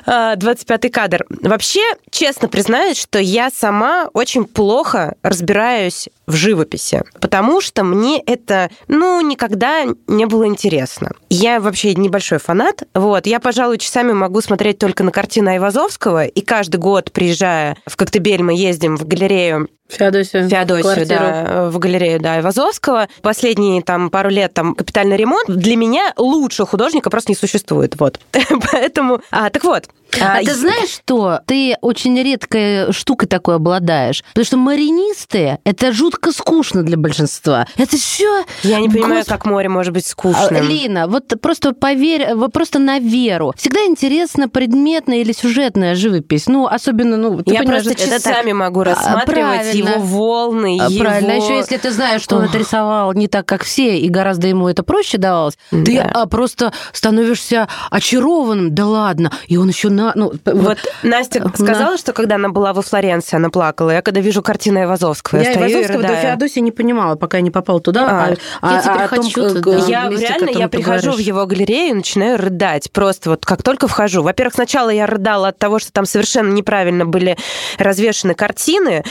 А, 0.06 0.36
25-й 0.36 0.90
кадр. 0.90 1.24
Вообще, 1.42 1.82
честно 2.10 2.48
признаюсь, 2.48 3.00
что 3.00 3.18
я 3.18 3.50
сама 3.50 4.08
очень 4.12 4.44
плохо 4.44 5.14
разбираюсь 5.22 6.08
в 6.26 6.34
живописи, 6.38 7.02
потому 7.20 7.60
что 7.60 7.84
мне 7.84 8.20
это, 8.20 8.70
ну, 8.86 9.20
никогда 9.20 9.84
не 10.06 10.26
было 10.26 10.46
интересно. 10.46 11.10
Я 11.28 11.60
вообще 11.60 11.94
небольшой 11.94 12.38
фанат. 12.38 12.84
Вот, 12.94 13.26
я, 13.26 13.40
пожалуй, 13.40 13.78
часами 13.78 14.12
могу 14.12 14.40
смотреть 14.40 14.78
только 14.78 15.04
на 15.04 15.10
картины 15.10 15.50
Айвазовского, 15.50 16.24
и 16.24 16.40
каждый 16.40 16.78
год, 16.78 17.12
приезжая 17.12 17.76
в 17.86 17.96
Коктебель, 17.96 18.42
мы 18.42 18.54
ездим 18.54 18.96
в 18.96 19.06
галерею 19.06 19.68
Феодосию. 19.88 20.48
Феодосию, 20.48 20.82
квартиру. 20.82 21.08
да, 21.08 21.70
в 21.70 21.78
галерею, 21.78 22.20
да, 22.20 22.40
Ивазовского. 22.40 23.08
Последние 23.22 23.82
там 23.82 24.10
пару 24.10 24.28
лет 24.28 24.52
там 24.52 24.74
капитальный 24.74 25.16
ремонт. 25.16 25.48
Для 25.48 25.76
меня 25.76 26.12
лучше 26.16 26.66
художника 26.66 27.08
просто 27.10 27.32
не 27.32 27.36
существует, 27.36 27.98
вот. 27.98 28.20
Поэтому, 28.72 29.20
а, 29.30 29.50
так 29.50 29.64
вот. 29.64 29.84
А 30.20 30.40
ты 30.42 30.54
знаешь 30.54 30.88
что? 30.90 31.40
Ты 31.46 31.76
очень 31.80 32.18
редкой 32.20 32.92
штукой 32.92 33.28
такой 33.28 33.56
обладаешь. 33.56 34.24
Потому 34.28 34.44
что 34.44 34.56
маринисты— 34.56 35.58
это 35.64 35.92
жутко 35.92 36.32
скучно 36.32 36.82
для 36.82 36.96
большинства. 36.96 37.66
Это 37.76 37.96
все... 37.96 38.44
Я 38.62 38.80
не 38.80 38.88
понимаю, 38.88 39.24
как 39.26 39.44
море 39.44 39.68
может 39.68 39.92
быть 39.92 40.06
скучным. 40.06 40.66
Лина, 40.66 41.06
вот 41.08 41.34
просто 41.40 41.72
поверь, 41.72 42.34
вот 42.34 42.52
просто 42.52 42.78
на 42.78 42.98
веру. 42.98 43.52
Всегда 43.56 43.84
интересно 43.84 44.48
предметная 44.48 45.18
или 45.18 45.32
сюжетная 45.32 45.94
живопись. 45.94 46.46
Ну, 46.46 46.66
особенно, 46.66 47.16
ну, 47.16 47.42
ты 47.42 47.52
Я 47.52 47.60
понимаешь, 47.60 47.84
просто 47.84 48.02
это 48.02 48.22
так. 48.22 48.32
часами 48.34 48.52
могу 48.52 48.80
А, 48.80 48.84
рассматривать 48.84 49.26
правильно. 49.26 49.72
Его 49.78 49.98
волны, 49.98 50.78
А, 50.80 50.88
его... 50.88 51.04
Правильно, 51.04 51.32
еще 51.32 51.56
если 51.56 51.76
ты 51.76 51.90
знаешь, 51.90 52.22
что 52.22 52.36
он 52.36 52.44
это 52.44 52.58
рисовал 52.58 53.12
не 53.12 53.28
так, 53.28 53.46
как 53.46 53.62
все, 53.64 53.98
и 53.98 54.08
гораздо 54.08 54.46
ему 54.48 54.68
это 54.68 54.82
проще 54.82 55.18
давалось, 55.18 55.58
ты 55.70 55.98
а, 55.98 56.26
просто 56.26 56.72
становишься 56.92 57.68
очарованным. 57.90 58.74
Да 58.74 58.86
ладно, 58.86 59.32
и 59.46 59.56
он 59.56 59.68
еще 59.68 59.88
на... 59.88 60.12
Ну, 60.14 60.32
Вот 60.44 60.78
Настя 61.02 61.40
На- 61.40 61.50
сказала, 61.54 61.96
что 61.98 62.12
когда 62.12 62.36
она 62.36 62.48
была 62.48 62.72
во 62.72 62.82
Флоренции, 62.82 63.36
она 63.36 63.50
плакала. 63.50 63.90
Я 63.90 64.02
когда 64.02 64.20
вижу 64.20 64.42
картины 64.42 64.84
Ивазовского, 64.84 65.40
я, 65.40 65.50
я 65.52 65.54
Ивазовского 65.58 66.02
до 66.02 66.08
рыдаю. 66.08 66.22
Феодосии 66.22 66.60
не 66.60 66.72
понимала, 66.72 67.16
пока 67.16 67.38
я 67.38 67.42
не 67.42 67.50
попала 67.50 67.80
туда. 67.80 68.34
А, 68.60 68.74
я 68.74 68.80
теперь 68.80 69.02
о 69.02 69.08
том, 69.08 69.24
хочу 69.24 69.88
Я 69.88 70.08
реально, 70.08 70.50
я 70.50 70.68
прихожу 70.68 70.98
в 70.98 71.04
говоришь. 71.12 71.26
его 71.26 71.46
галерею 71.46 71.90
и 71.90 71.94
начинаю 71.94 72.38
рыдать. 72.38 72.90
Просто 72.92 73.30
вот 73.30 73.44
как 73.46 73.62
только 73.62 73.88
вхожу. 73.88 74.22
Во-первых, 74.22 74.54
сначала 74.54 74.90
я 74.90 75.06
рыдала 75.06 75.48
от 75.48 75.58
того, 75.58 75.78
что 75.78 75.92
там 75.92 76.04
совершенно 76.06 76.52
неправильно 76.52 77.04
были 77.06 77.36
развешаны 77.78 78.34
картины, 78.34 79.04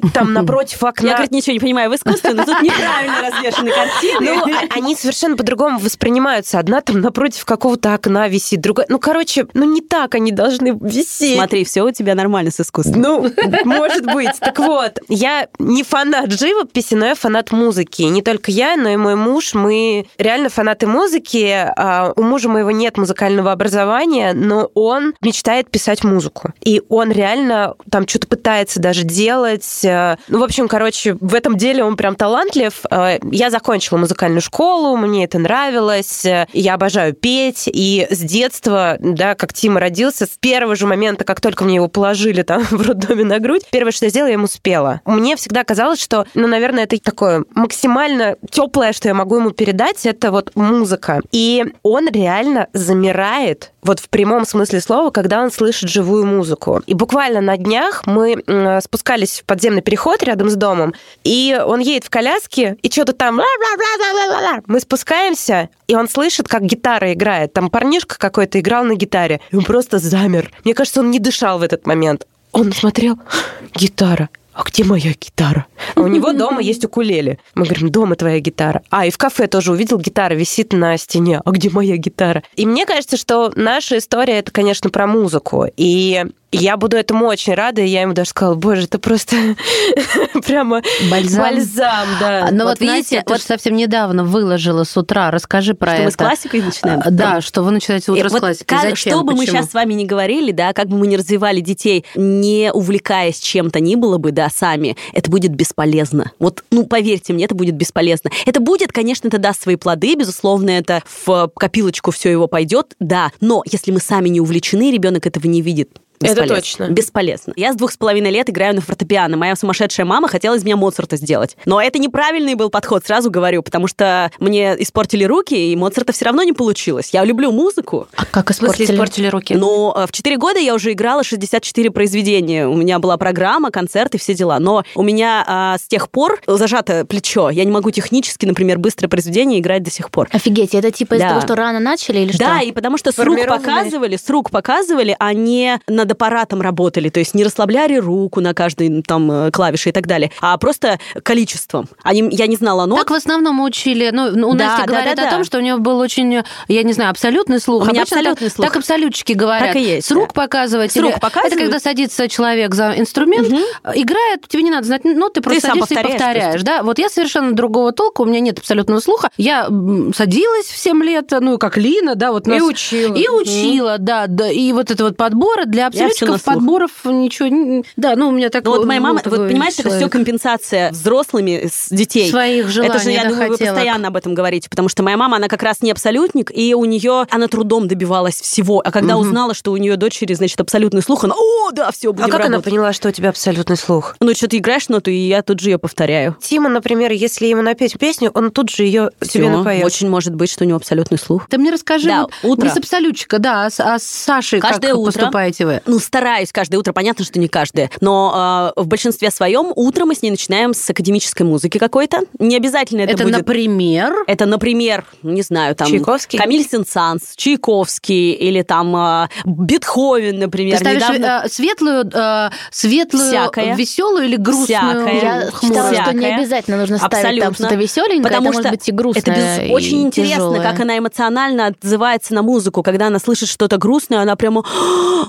какие-то 0.00 0.18
там 0.18 0.32
напротив 0.34 0.82
окна. 0.82 1.08
Я, 1.08 1.14
говорит, 1.14 1.32
ничего 1.32 1.52
не 1.52 1.60
понимаю 1.60 1.90
в 1.90 1.94
искусстве, 1.94 2.34
но 2.34 2.44
тут 2.44 2.60
неправильно 2.62 3.22
развешаны 3.22 3.70
картины. 3.70 4.20
Ну, 4.20 4.54
а- 4.54 4.74
они 4.76 4.96
совершенно 4.96 5.36
по-другому 5.36 5.78
воспринимаются. 5.78 6.58
Одна 6.58 6.80
там 6.80 7.00
напротив 7.00 7.44
какого-то 7.44 7.94
окна 7.94 8.28
висит, 8.28 8.60
другая... 8.60 8.86
Ну, 8.88 8.98
короче, 8.98 9.46
ну 9.54 9.64
не 9.64 9.80
так 9.80 10.14
они 10.14 10.32
должны 10.32 10.76
висеть. 10.80 11.36
Смотри, 11.36 11.64
все 11.64 11.82
у 11.82 11.90
тебя 11.90 12.14
нормально 12.14 12.50
с 12.50 12.60
искусством. 12.60 13.00
Ну, 13.00 13.30
может 13.64 14.04
быть. 14.06 14.38
Так 14.40 14.58
вот, 14.58 14.98
я 15.08 15.48
не 15.58 15.82
фанат 15.82 16.32
живописи, 16.32 16.94
но 16.94 17.06
я 17.06 17.14
фанат 17.14 17.52
музыки. 17.52 18.02
И 18.02 18.08
не 18.08 18.22
только 18.22 18.50
я, 18.50 18.76
но 18.76 18.88
и 18.88 18.96
мой 18.96 19.14
муж. 19.16 19.54
Мы 19.54 20.06
реально 20.18 20.48
фанаты 20.48 20.86
музыки. 20.86 21.46
А 21.76 22.12
У 22.16 22.22
мужа 22.22 22.48
моего 22.48 22.70
нет 22.70 22.96
музыкального 22.96 23.52
образования, 23.52 24.32
но 24.34 24.70
он 24.74 25.14
мечтает 25.20 25.70
писать 25.70 26.04
музыку. 26.04 26.52
И 26.64 26.82
он 26.88 27.10
реально 27.10 27.74
там 27.90 28.06
что-то 28.06 28.26
пытается 28.26 28.80
даже 28.80 29.02
делать. 29.04 29.84
Э, 29.90 30.16
Ну, 30.28 30.38
в 30.40 30.42
общем, 30.42 30.68
короче, 30.68 31.14
в 31.20 31.34
этом 31.34 31.56
деле 31.56 31.84
он 31.84 31.96
прям 31.96 32.14
талантлив. 32.16 32.80
Э, 32.90 33.18
Я 33.30 33.50
закончила 33.50 33.98
музыкальную 33.98 34.40
школу, 34.40 34.96
мне 34.96 35.24
это 35.24 35.38
нравилось. 35.38 36.24
Э, 36.24 36.46
Я 36.52 36.74
обожаю 36.74 37.14
петь. 37.14 37.64
И 37.66 38.06
с 38.10 38.18
детства, 38.18 38.96
да, 39.00 39.34
как 39.34 39.52
Тима 39.52 39.80
родился, 39.80 40.26
с 40.26 40.36
первого 40.40 40.76
же 40.76 40.86
момента, 40.86 41.24
как 41.24 41.40
только 41.40 41.64
мне 41.64 41.76
его 41.76 41.88
положили 41.88 42.42
там 42.42 42.62
в 42.70 42.86
роддоме 42.86 43.24
на 43.24 43.38
грудь, 43.38 43.62
первое, 43.70 43.92
что 43.92 44.06
я 44.06 44.10
сделала, 44.10 44.28
я 44.28 44.34
ему 44.34 44.46
спела. 44.46 45.00
Мне 45.04 45.36
всегда 45.36 45.64
казалось, 45.64 46.00
что, 46.00 46.26
ну, 46.34 46.46
наверное, 46.46 46.84
это 46.84 46.98
такое 47.00 47.44
максимально 47.54 48.36
теплое, 48.50 48.92
что 48.92 49.08
я 49.08 49.14
могу 49.14 49.36
ему 49.36 49.50
передать, 49.50 50.06
это 50.06 50.30
вот 50.30 50.52
музыка. 50.54 51.20
И 51.32 51.64
он 51.82 52.08
реально 52.08 52.68
замирает 52.72 53.72
вот 53.82 54.00
в 54.00 54.08
прямом 54.08 54.44
смысле 54.44 54.80
слова, 54.80 55.10
когда 55.10 55.42
он 55.42 55.50
слышит 55.50 55.88
живую 55.88 56.26
музыку. 56.26 56.82
И 56.86 56.94
буквально 56.94 57.40
на 57.40 57.56
днях 57.56 58.02
мы 58.06 58.42
м, 58.46 58.80
спускались 58.80 59.40
в 59.40 59.44
подземный 59.44 59.82
переход 59.82 60.22
рядом 60.22 60.50
с 60.50 60.54
домом, 60.54 60.94
и 61.24 61.60
он 61.64 61.80
едет 61.80 62.04
в 62.04 62.10
коляске, 62.10 62.76
и 62.82 62.90
что-то 62.90 63.12
там... 63.12 63.40
Мы 64.66 64.80
спускаемся, 64.80 65.68
и 65.86 65.94
он 65.94 66.08
слышит, 66.08 66.48
как 66.48 66.62
гитара 66.62 67.12
играет. 67.12 67.52
Там 67.52 67.70
парнишка 67.70 68.18
какой-то 68.18 68.60
играл 68.60 68.84
на 68.84 68.94
гитаре, 68.94 69.40
и 69.50 69.56
он 69.56 69.64
просто 69.64 69.98
замер. 69.98 70.50
Мне 70.64 70.74
кажется, 70.74 71.00
он 71.00 71.10
не 71.10 71.18
дышал 71.18 71.58
в 71.58 71.62
этот 71.62 71.86
момент. 71.86 72.26
Он 72.52 72.72
смотрел, 72.72 73.18
гитара. 73.74 74.28
А 74.52 74.62
где 74.64 74.84
моя 74.84 75.12
гитара? 75.12 75.66
А 75.94 76.00
у 76.00 76.06
него 76.06 76.32
дома 76.34 76.60
есть 76.60 76.84
укулеле. 76.84 77.38
Мы 77.54 77.64
говорим, 77.64 77.90
дома 77.90 78.16
твоя 78.16 78.40
гитара. 78.40 78.82
А, 78.90 79.06
и 79.06 79.10
в 79.10 79.18
кафе 79.18 79.46
тоже 79.46 79.72
увидел, 79.72 79.98
гитара 79.98 80.34
висит 80.34 80.72
на 80.72 80.96
стене. 80.96 81.40
А 81.44 81.50
где 81.50 81.70
моя 81.70 81.96
гитара? 81.96 82.42
И 82.56 82.66
мне 82.66 82.86
кажется, 82.86 83.16
что 83.16 83.52
наша 83.54 83.98
история 83.98 84.38
это, 84.38 84.50
конечно, 84.50 84.90
про 84.90 85.06
музыку. 85.06 85.66
И 85.76 86.24
я 86.52 86.76
буду 86.76 86.96
этому 86.96 87.26
очень 87.26 87.54
рада, 87.54 87.80
и 87.82 87.86
я 87.88 88.02
ему 88.02 88.12
даже 88.12 88.30
сказала, 88.30 88.54
боже, 88.54 88.82
это 88.84 88.98
просто 88.98 89.36
прямо 90.46 90.82
Бальзам. 91.10 91.40
бальзам, 91.42 92.06
да. 92.20 92.48
Но 92.50 92.64
вот, 92.64 92.80
видите, 92.80 93.16
Настя, 93.16 93.24
вот- 93.26 93.42
совсем 93.42 93.76
недавно 93.76 94.24
выложила 94.24 94.84
с 94.84 94.96
утра. 94.96 95.30
Расскажи 95.30 95.74
про 95.74 95.88
Что 95.88 95.94
это. 95.96 96.04
мы 96.04 96.10
с 96.10 96.16
классикой 96.16 96.62
начинаем? 96.62 97.00
А, 97.04 97.10
Да, 97.10 97.40
что 97.40 97.62
вы 97.62 97.70
начинаете 97.70 98.12
утро 98.12 98.26
И 98.26 98.28
с 98.28 98.32
вот 98.32 98.40
классики. 98.40 98.64
как- 98.64 98.82
Зачем? 98.82 99.12
что 99.12 99.22
бы 99.22 99.34
мы 99.34 99.46
сейчас 99.46 99.70
с 99.70 99.74
вами 99.74 99.94
не 99.94 100.06
говорили, 100.06 100.52
да, 100.52 100.72
как 100.72 100.88
бы 100.88 100.96
мы 100.96 101.06
не 101.06 101.16
развивали 101.16 101.60
детей, 101.60 102.04
не 102.16 102.70
увлекаясь 102.72 103.38
чем-то 103.38 103.80
ни 103.80 103.94
было 103.94 104.18
бы, 104.18 104.32
да, 104.32 104.48
сами, 104.48 104.96
это 105.12 105.30
будет 105.30 105.52
бесполезно. 105.54 106.32
Вот, 106.38 106.64
ну, 106.70 106.84
поверьте 106.86 107.32
мне, 107.32 107.44
это 107.44 107.54
будет 107.54 107.74
бесполезно. 107.74 108.30
Это 108.46 108.60
будет, 108.60 108.92
конечно, 108.92 109.28
это 109.28 109.38
даст 109.38 109.62
свои 109.62 109.76
плоды, 109.76 110.14
безусловно, 110.14 110.70
это 110.70 111.02
в 111.26 111.48
копилочку 111.54 112.10
все 112.10 112.30
его 112.30 112.46
пойдет, 112.48 112.94
да, 113.00 113.30
но 113.40 113.62
если 113.70 113.90
мы 113.92 114.00
сами 114.00 114.28
не 114.28 114.40
увлечены, 114.40 114.90
ребенок 114.90 115.26
этого 115.26 115.46
не 115.46 115.62
видит. 115.62 115.90
Это 116.22 116.32
Бесполезно. 116.42 116.54
точно. 116.56 116.88
Бесполезно. 116.90 117.52
Я 117.56 117.72
с 117.72 117.76
двух 117.76 117.92
с 117.92 117.96
половиной 117.96 118.30
лет 118.30 118.50
играю 118.50 118.74
на 118.74 118.82
фортепиано. 118.82 119.38
Моя 119.38 119.56
сумасшедшая 119.56 120.04
мама 120.04 120.28
хотела 120.28 120.54
из 120.54 120.64
меня 120.64 120.76
Моцарта 120.76 121.16
сделать. 121.16 121.56
Но 121.64 121.80
это 121.80 121.98
неправильный 121.98 122.54
был 122.56 122.68
подход, 122.68 123.06
сразу 123.06 123.30
говорю, 123.30 123.62
потому 123.62 123.86
что 123.86 124.30
мне 124.38 124.74
испортили 124.82 125.24
руки, 125.24 125.54
и 125.54 125.74
Моцарта 125.76 126.12
все 126.12 126.26
равно 126.26 126.42
не 126.42 126.52
получилось. 126.52 127.10
Я 127.12 127.24
люблю 127.24 127.52
музыку, 127.52 128.06
А 128.16 128.26
как 128.26 128.50
В 128.50 128.54
смысле 128.54 128.84
испортили? 128.84 128.94
испортили 128.96 129.26
руки? 129.28 129.54
но 129.54 129.94
э, 129.96 130.06
в 130.06 130.12
4 130.12 130.36
года 130.36 130.58
я 130.58 130.74
уже 130.74 130.92
играла 130.92 131.24
64 131.24 131.90
произведения. 131.90 132.66
У 132.68 132.74
меня 132.76 132.98
была 132.98 133.16
программа, 133.16 133.70
концерты, 133.70 134.18
все 134.18 134.34
дела. 134.34 134.58
Но 134.58 134.84
у 134.94 135.02
меня 135.02 135.42
а, 135.46 135.78
с 135.78 135.82
тех 135.88 136.10
пор 136.10 136.40
зажато 136.46 137.06
плечо. 137.06 137.48
Я 137.48 137.64
не 137.64 137.70
могу 137.72 137.90
технически, 137.90 138.44
например, 138.44 138.78
быстрое 138.78 139.08
произведение 139.08 139.60
играть 139.60 139.82
до 139.82 139.90
сих 139.90 140.10
пор. 140.10 140.28
Офигеть, 140.32 140.74
это 140.74 140.90
типа 140.90 141.14
из-за 141.14 141.24
Да. 141.24 141.28
того, 141.30 141.40
что 141.40 141.54
рано 141.54 141.80
начали 141.80 142.18
или 142.20 142.30
что? 142.32 142.38
Да, 142.40 142.60
и 142.60 142.72
потому 142.72 142.98
что 142.98 143.10
с 143.10 143.18
рук 143.18 143.38
показывали, 143.46 144.16
с 144.16 144.28
рук 144.28 144.50
показывали, 144.50 145.16
а 145.18 145.32
не 145.32 145.80
над 146.10 146.16
аппаратом 146.16 146.60
работали. 146.60 147.08
То 147.08 147.20
есть 147.20 147.34
не 147.34 147.44
расслабляли 147.44 147.96
руку 147.96 148.40
на 148.40 148.52
каждой 148.54 149.02
там 149.02 149.30
э, 149.30 149.50
клавише 149.50 149.90
и 149.90 149.92
так 149.92 150.06
далее, 150.06 150.30
а 150.40 150.56
просто 150.58 150.98
количеством. 151.22 151.86
Они, 152.02 152.28
я 152.32 152.46
не 152.46 152.56
знала 152.56 152.86
нот. 152.86 152.98
Так 152.98 153.10
в 153.10 153.14
основном 153.14 153.60
учили. 153.60 154.10
Ну, 154.12 154.30
ну, 154.32 154.50
у 154.50 154.54
Да, 154.54 154.66
Насти 154.66 154.82
да, 154.82 154.86
говорят 154.86 155.16
да, 155.16 155.22
о 155.22 155.24
да. 155.26 155.30
том, 155.30 155.44
что 155.44 155.58
у 155.58 155.60
нее 155.60 155.76
был 155.78 155.98
очень, 155.98 156.42
я 156.68 156.82
не 156.82 156.92
знаю, 156.92 157.10
абсолютный 157.10 157.60
слух. 157.60 157.84
У 157.84 157.86
меня 157.90 158.02
Обычно 158.02 158.18
абсолютный 158.18 158.48
так, 158.48 158.56
слух. 158.56 158.66
Так 158.68 158.76
абсолютчики 158.76 159.32
говорят. 159.32 159.68
Так 159.68 159.76
и 159.76 159.80
есть, 159.82 160.06
С 160.08 160.10
рук 160.10 160.28
да. 160.34 160.42
показывать. 160.42 160.92
С 160.92 160.96
рук 160.96 161.12
или- 161.12 161.20
показывают. 161.20 161.52
Это 161.54 161.62
когда 161.62 161.78
садится 161.80 162.28
человек 162.28 162.74
за 162.74 162.94
инструмент, 162.98 163.48
играет, 163.94 164.48
тебе 164.48 164.62
не 164.62 164.70
надо 164.70 164.86
знать 164.86 165.04
ноты, 165.04 165.40
просто 165.40 165.60
сам 165.60 165.70
садишься 165.80 165.94
и 165.94 165.96
повторяешь 165.96 166.20
повторяешь. 166.20 166.62
Да? 166.62 166.82
Вот 166.82 166.98
я 166.98 167.08
совершенно 167.08 167.52
другого 167.52 167.92
толка, 167.92 168.22
у 168.22 168.24
меня 168.24 168.40
нет 168.40 168.58
абсолютного 168.58 169.00
слуха. 169.00 169.30
Я 169.36 169.68
садилась 170.14 170.66
в 170.66 170.76
7 170.76 171.02
лет, 171.04 171.30
ну, 171.40 171.58
как 171.58 171.76
Лина, 171.76 172.14
да, 172.14 172.32
вот 172.32 172.46
И 172.46 172.50
нас- 172.50 172.62
учила. 172.62 173.14
И 173.14 173.28
учила, 173.28 173.96
да, 173.98 174.26
да. 174.26 174.50
И 174.50 174.72
вот 174.72 174.90
это 174.90 175.04
вот 175.04 175.16
подборы 175.16 175.66
для 175.66 175.90
всё 175.90 175.99
слух. 176.08 176.42
подборов 176.42 176.90
ничего... 177.04 177.84
Да, 177.96 178.16
ну, 178.16 178.28
у 178.28 178.32
меня 178.32 178.48
так 178.50 178.64
Ну 178.64 178.70
вот 178.72 178.86
моя 178.86 179.00
был 179.00 179.06
мама, 179.08 179.20
вот 179.24 179.48
понимаете, 179.48 179.82
это 179.82 179.90
все 179.90 179.98
человек. 180.00 180.12
компенсация 180.12 180.90
взрослыми 180.90 181.68
с 181.70 181.88
детей. 181.90 182.30
Своих 182.30 182.68
желаний, 182.68 182.94
Это 182.94 183.02
же, 183.04 183.10
я 183.10 183.24
думаю, 183.28 183.50
вы 183.50 183.56
постоянно 183.58 184.08
об 184.08 184.16
этом 184.16 184.34
говорите, 184.34 184.68
потому 184.70 184.88
что 184.88 185.02
моя 185.02 185.16
мама, 185.16 185.36
она 185.36 185.48
как 185.48 185.62
раз 185.62 185.82
не 185.82 185.90
абсолютник, 185.90 186.50
и 186.54 186.74
у 186.74 186.84
нее 186.84 187.26
она 187.30 187.48
трудом 187.48 187.88
добивалась 187.88 188.40
всего. 188.40 188.82
А 188.84 188.90
когда 188.90 189.16
узнала, 189.16 189.54
что 189.54 189.72
у 189.72 189.76
нее 189.76 189.96
дочери, 189.96 190.34
значит, 190.34 190.60
абсолютный 190.60 191.02
слух, 191.02 191.24
она, 191.24 191.34
о, 191.36 191.70
да, 191.72 191.90
все, 191.90 192.10
А 192.10 192.12
будем 192.12 192.30
как 192.30 192.40
она 192.40 192.50
работать». 192.56 192.72
поняла, 192.72 192.92
что 192.92 193.08
у 193.08 193.12
тебя 193.12 193.28
абсолютный 193.30 193.76
слух? 193.76 194.16
Ну, 194.20 194.34
что 194.34 194.48
ты 194.48 194.58
играешь 194.58 194.88
ноту, 194.88 195.10
и 195.10 195.16
я 195.16 195.42
тут 195.42 195.60
же 195.60 195.70
ее 195.70 195.78
повторяю. 195.78 196.36
Тима, 196.40 196.68
например, 196.68 197.12
если 197.12 197.46
ему 197.46 197.62
напеть 197.62 197.98
песню, 197.98 198.30
он 198.34 198.50
тут 198.50 198.70
же 198.70 198.84
ее 198.84 199.10
тебе 199.20 199.48
напоет. 199.50 199.84
Очень 199.84 200.08
может 200.08 200.34
быть, 200.34 200.50
что 200.50 200.64
у 200.64 200.66
него 200.66 200.76
абсолютный 200.76 201.18
слух. 201.18 201.46
Ты 201.48 201.58
мне 201.58 201.70
расскажи, 201.70 202.08
Да, 202.08 202.26
вот 202.42 202.58
утро. 202.58 202.64
не 202.66 202.70
с 202.70 202.76
абсолютчика, 202.76 203.38
да, 203.38 203.66
а 203.66 203.70
с, 203.70 203.80
а 203.80 203.98
с 203.98 204.04
Сашей 204.04 204.60
Каждое 204.60 204.88
как 204.92 204.98
утро. 204.98 205.12
поступаете 205.12 205.66
вы? 205.66 205.79
Ну, 205.86 205.98
стараюсь 205.98 206.52
каждое 206.52 206.78
утро, 206.78 206.92
понятно, 206.92 207.24
что 207.24 207.38
не 207.38 207.48
каждое, 207.48 207.90
но 208.00 208.72
э, 208.76 208.80
в 208.80 208.86
большинстве 208.86 209.30
своем 209.30 209.72
утро 209.74 210.04
мы 210.04 210.14
с 210.14 210.22
ней 210.22 210.30
начинаем 210.30 210.74
с 210.74 210.88
академической 210.90 211.42
музыки 211.42 211.78
какой-то. 211.78 212.20
Не 212.38 212.56
обязательно 212.56 213.00
это, 213.02 213.12
Это, 213.12 213.24
будет... 213.24 213.36
например... 213.38 214.14
Это, 214.26 214.46
например, 214.46 215.04
не 215.22 215.42
знаю, 215.42 215.74
там... 215.74 215.88
Чайковский? 215.88 216.38
Камиль 216.38 216.66
Сен-Санс, 216.68 217.34
Чайковский 217.36 218.32
или 218.32 218.62
там 218.62 218.94
э, 218.96 219.28
Бетховен, 219.44 220.38
например. 220.38 220.78
Ты 220.78 220.84
ставишь 220.84 221.02
Недавно- 221.02 221.42
э, 221.44 221.48
светлую, 221.48 222.10
э, 222.12 222.50
светлую, 222.70 223.28
Всякое. 223.28 223.74
веселую 223.76 224.24
или 224.24 224.36
грустную? 224.36 224.66
Всякое. 224.66 225.20
Я 225.22 225.50
хмурую? 225.50 225.60
считала, 225.60 225.94
что 225.94 226.12
не 226.12 226.18
Всякое. 226.20 226.36
обязательно 226.36 226.76
нужно 226.78 226.98
ставить 226.98 227.12
там 227.12 227.22
Абсолютно. 227.50 227.54
что-то 227.54 227.74
веселенькое, 227.74 228.22
Потому 228.22 228.48
это 228.50 228.52
что 228.52 228.62
может 228.62 228.70
быть 228.78 228.88
и 228.88 228.92
грустное. 228.92 229.22
это 229.22 229.62
без- 229.62 229.68
и 229.70 229.72
очень 229.72 230.02
интересно, 230.02 230.34
тяжелое. 230.36 230.62
как 230.62 230.80
она 230.80 230.98
эмоционально 230.98 231.66
отзывается 231.68 232.34
на 232.34 232.42
музыку, 232.42 232.82
когда 232.82 233.06
она 233.06 233.18
слышит 233.18 233.48
что-то 233.48 233.76
грустное, 233.78 234.20
она 234.20 234.36
прямо 234.36 234.64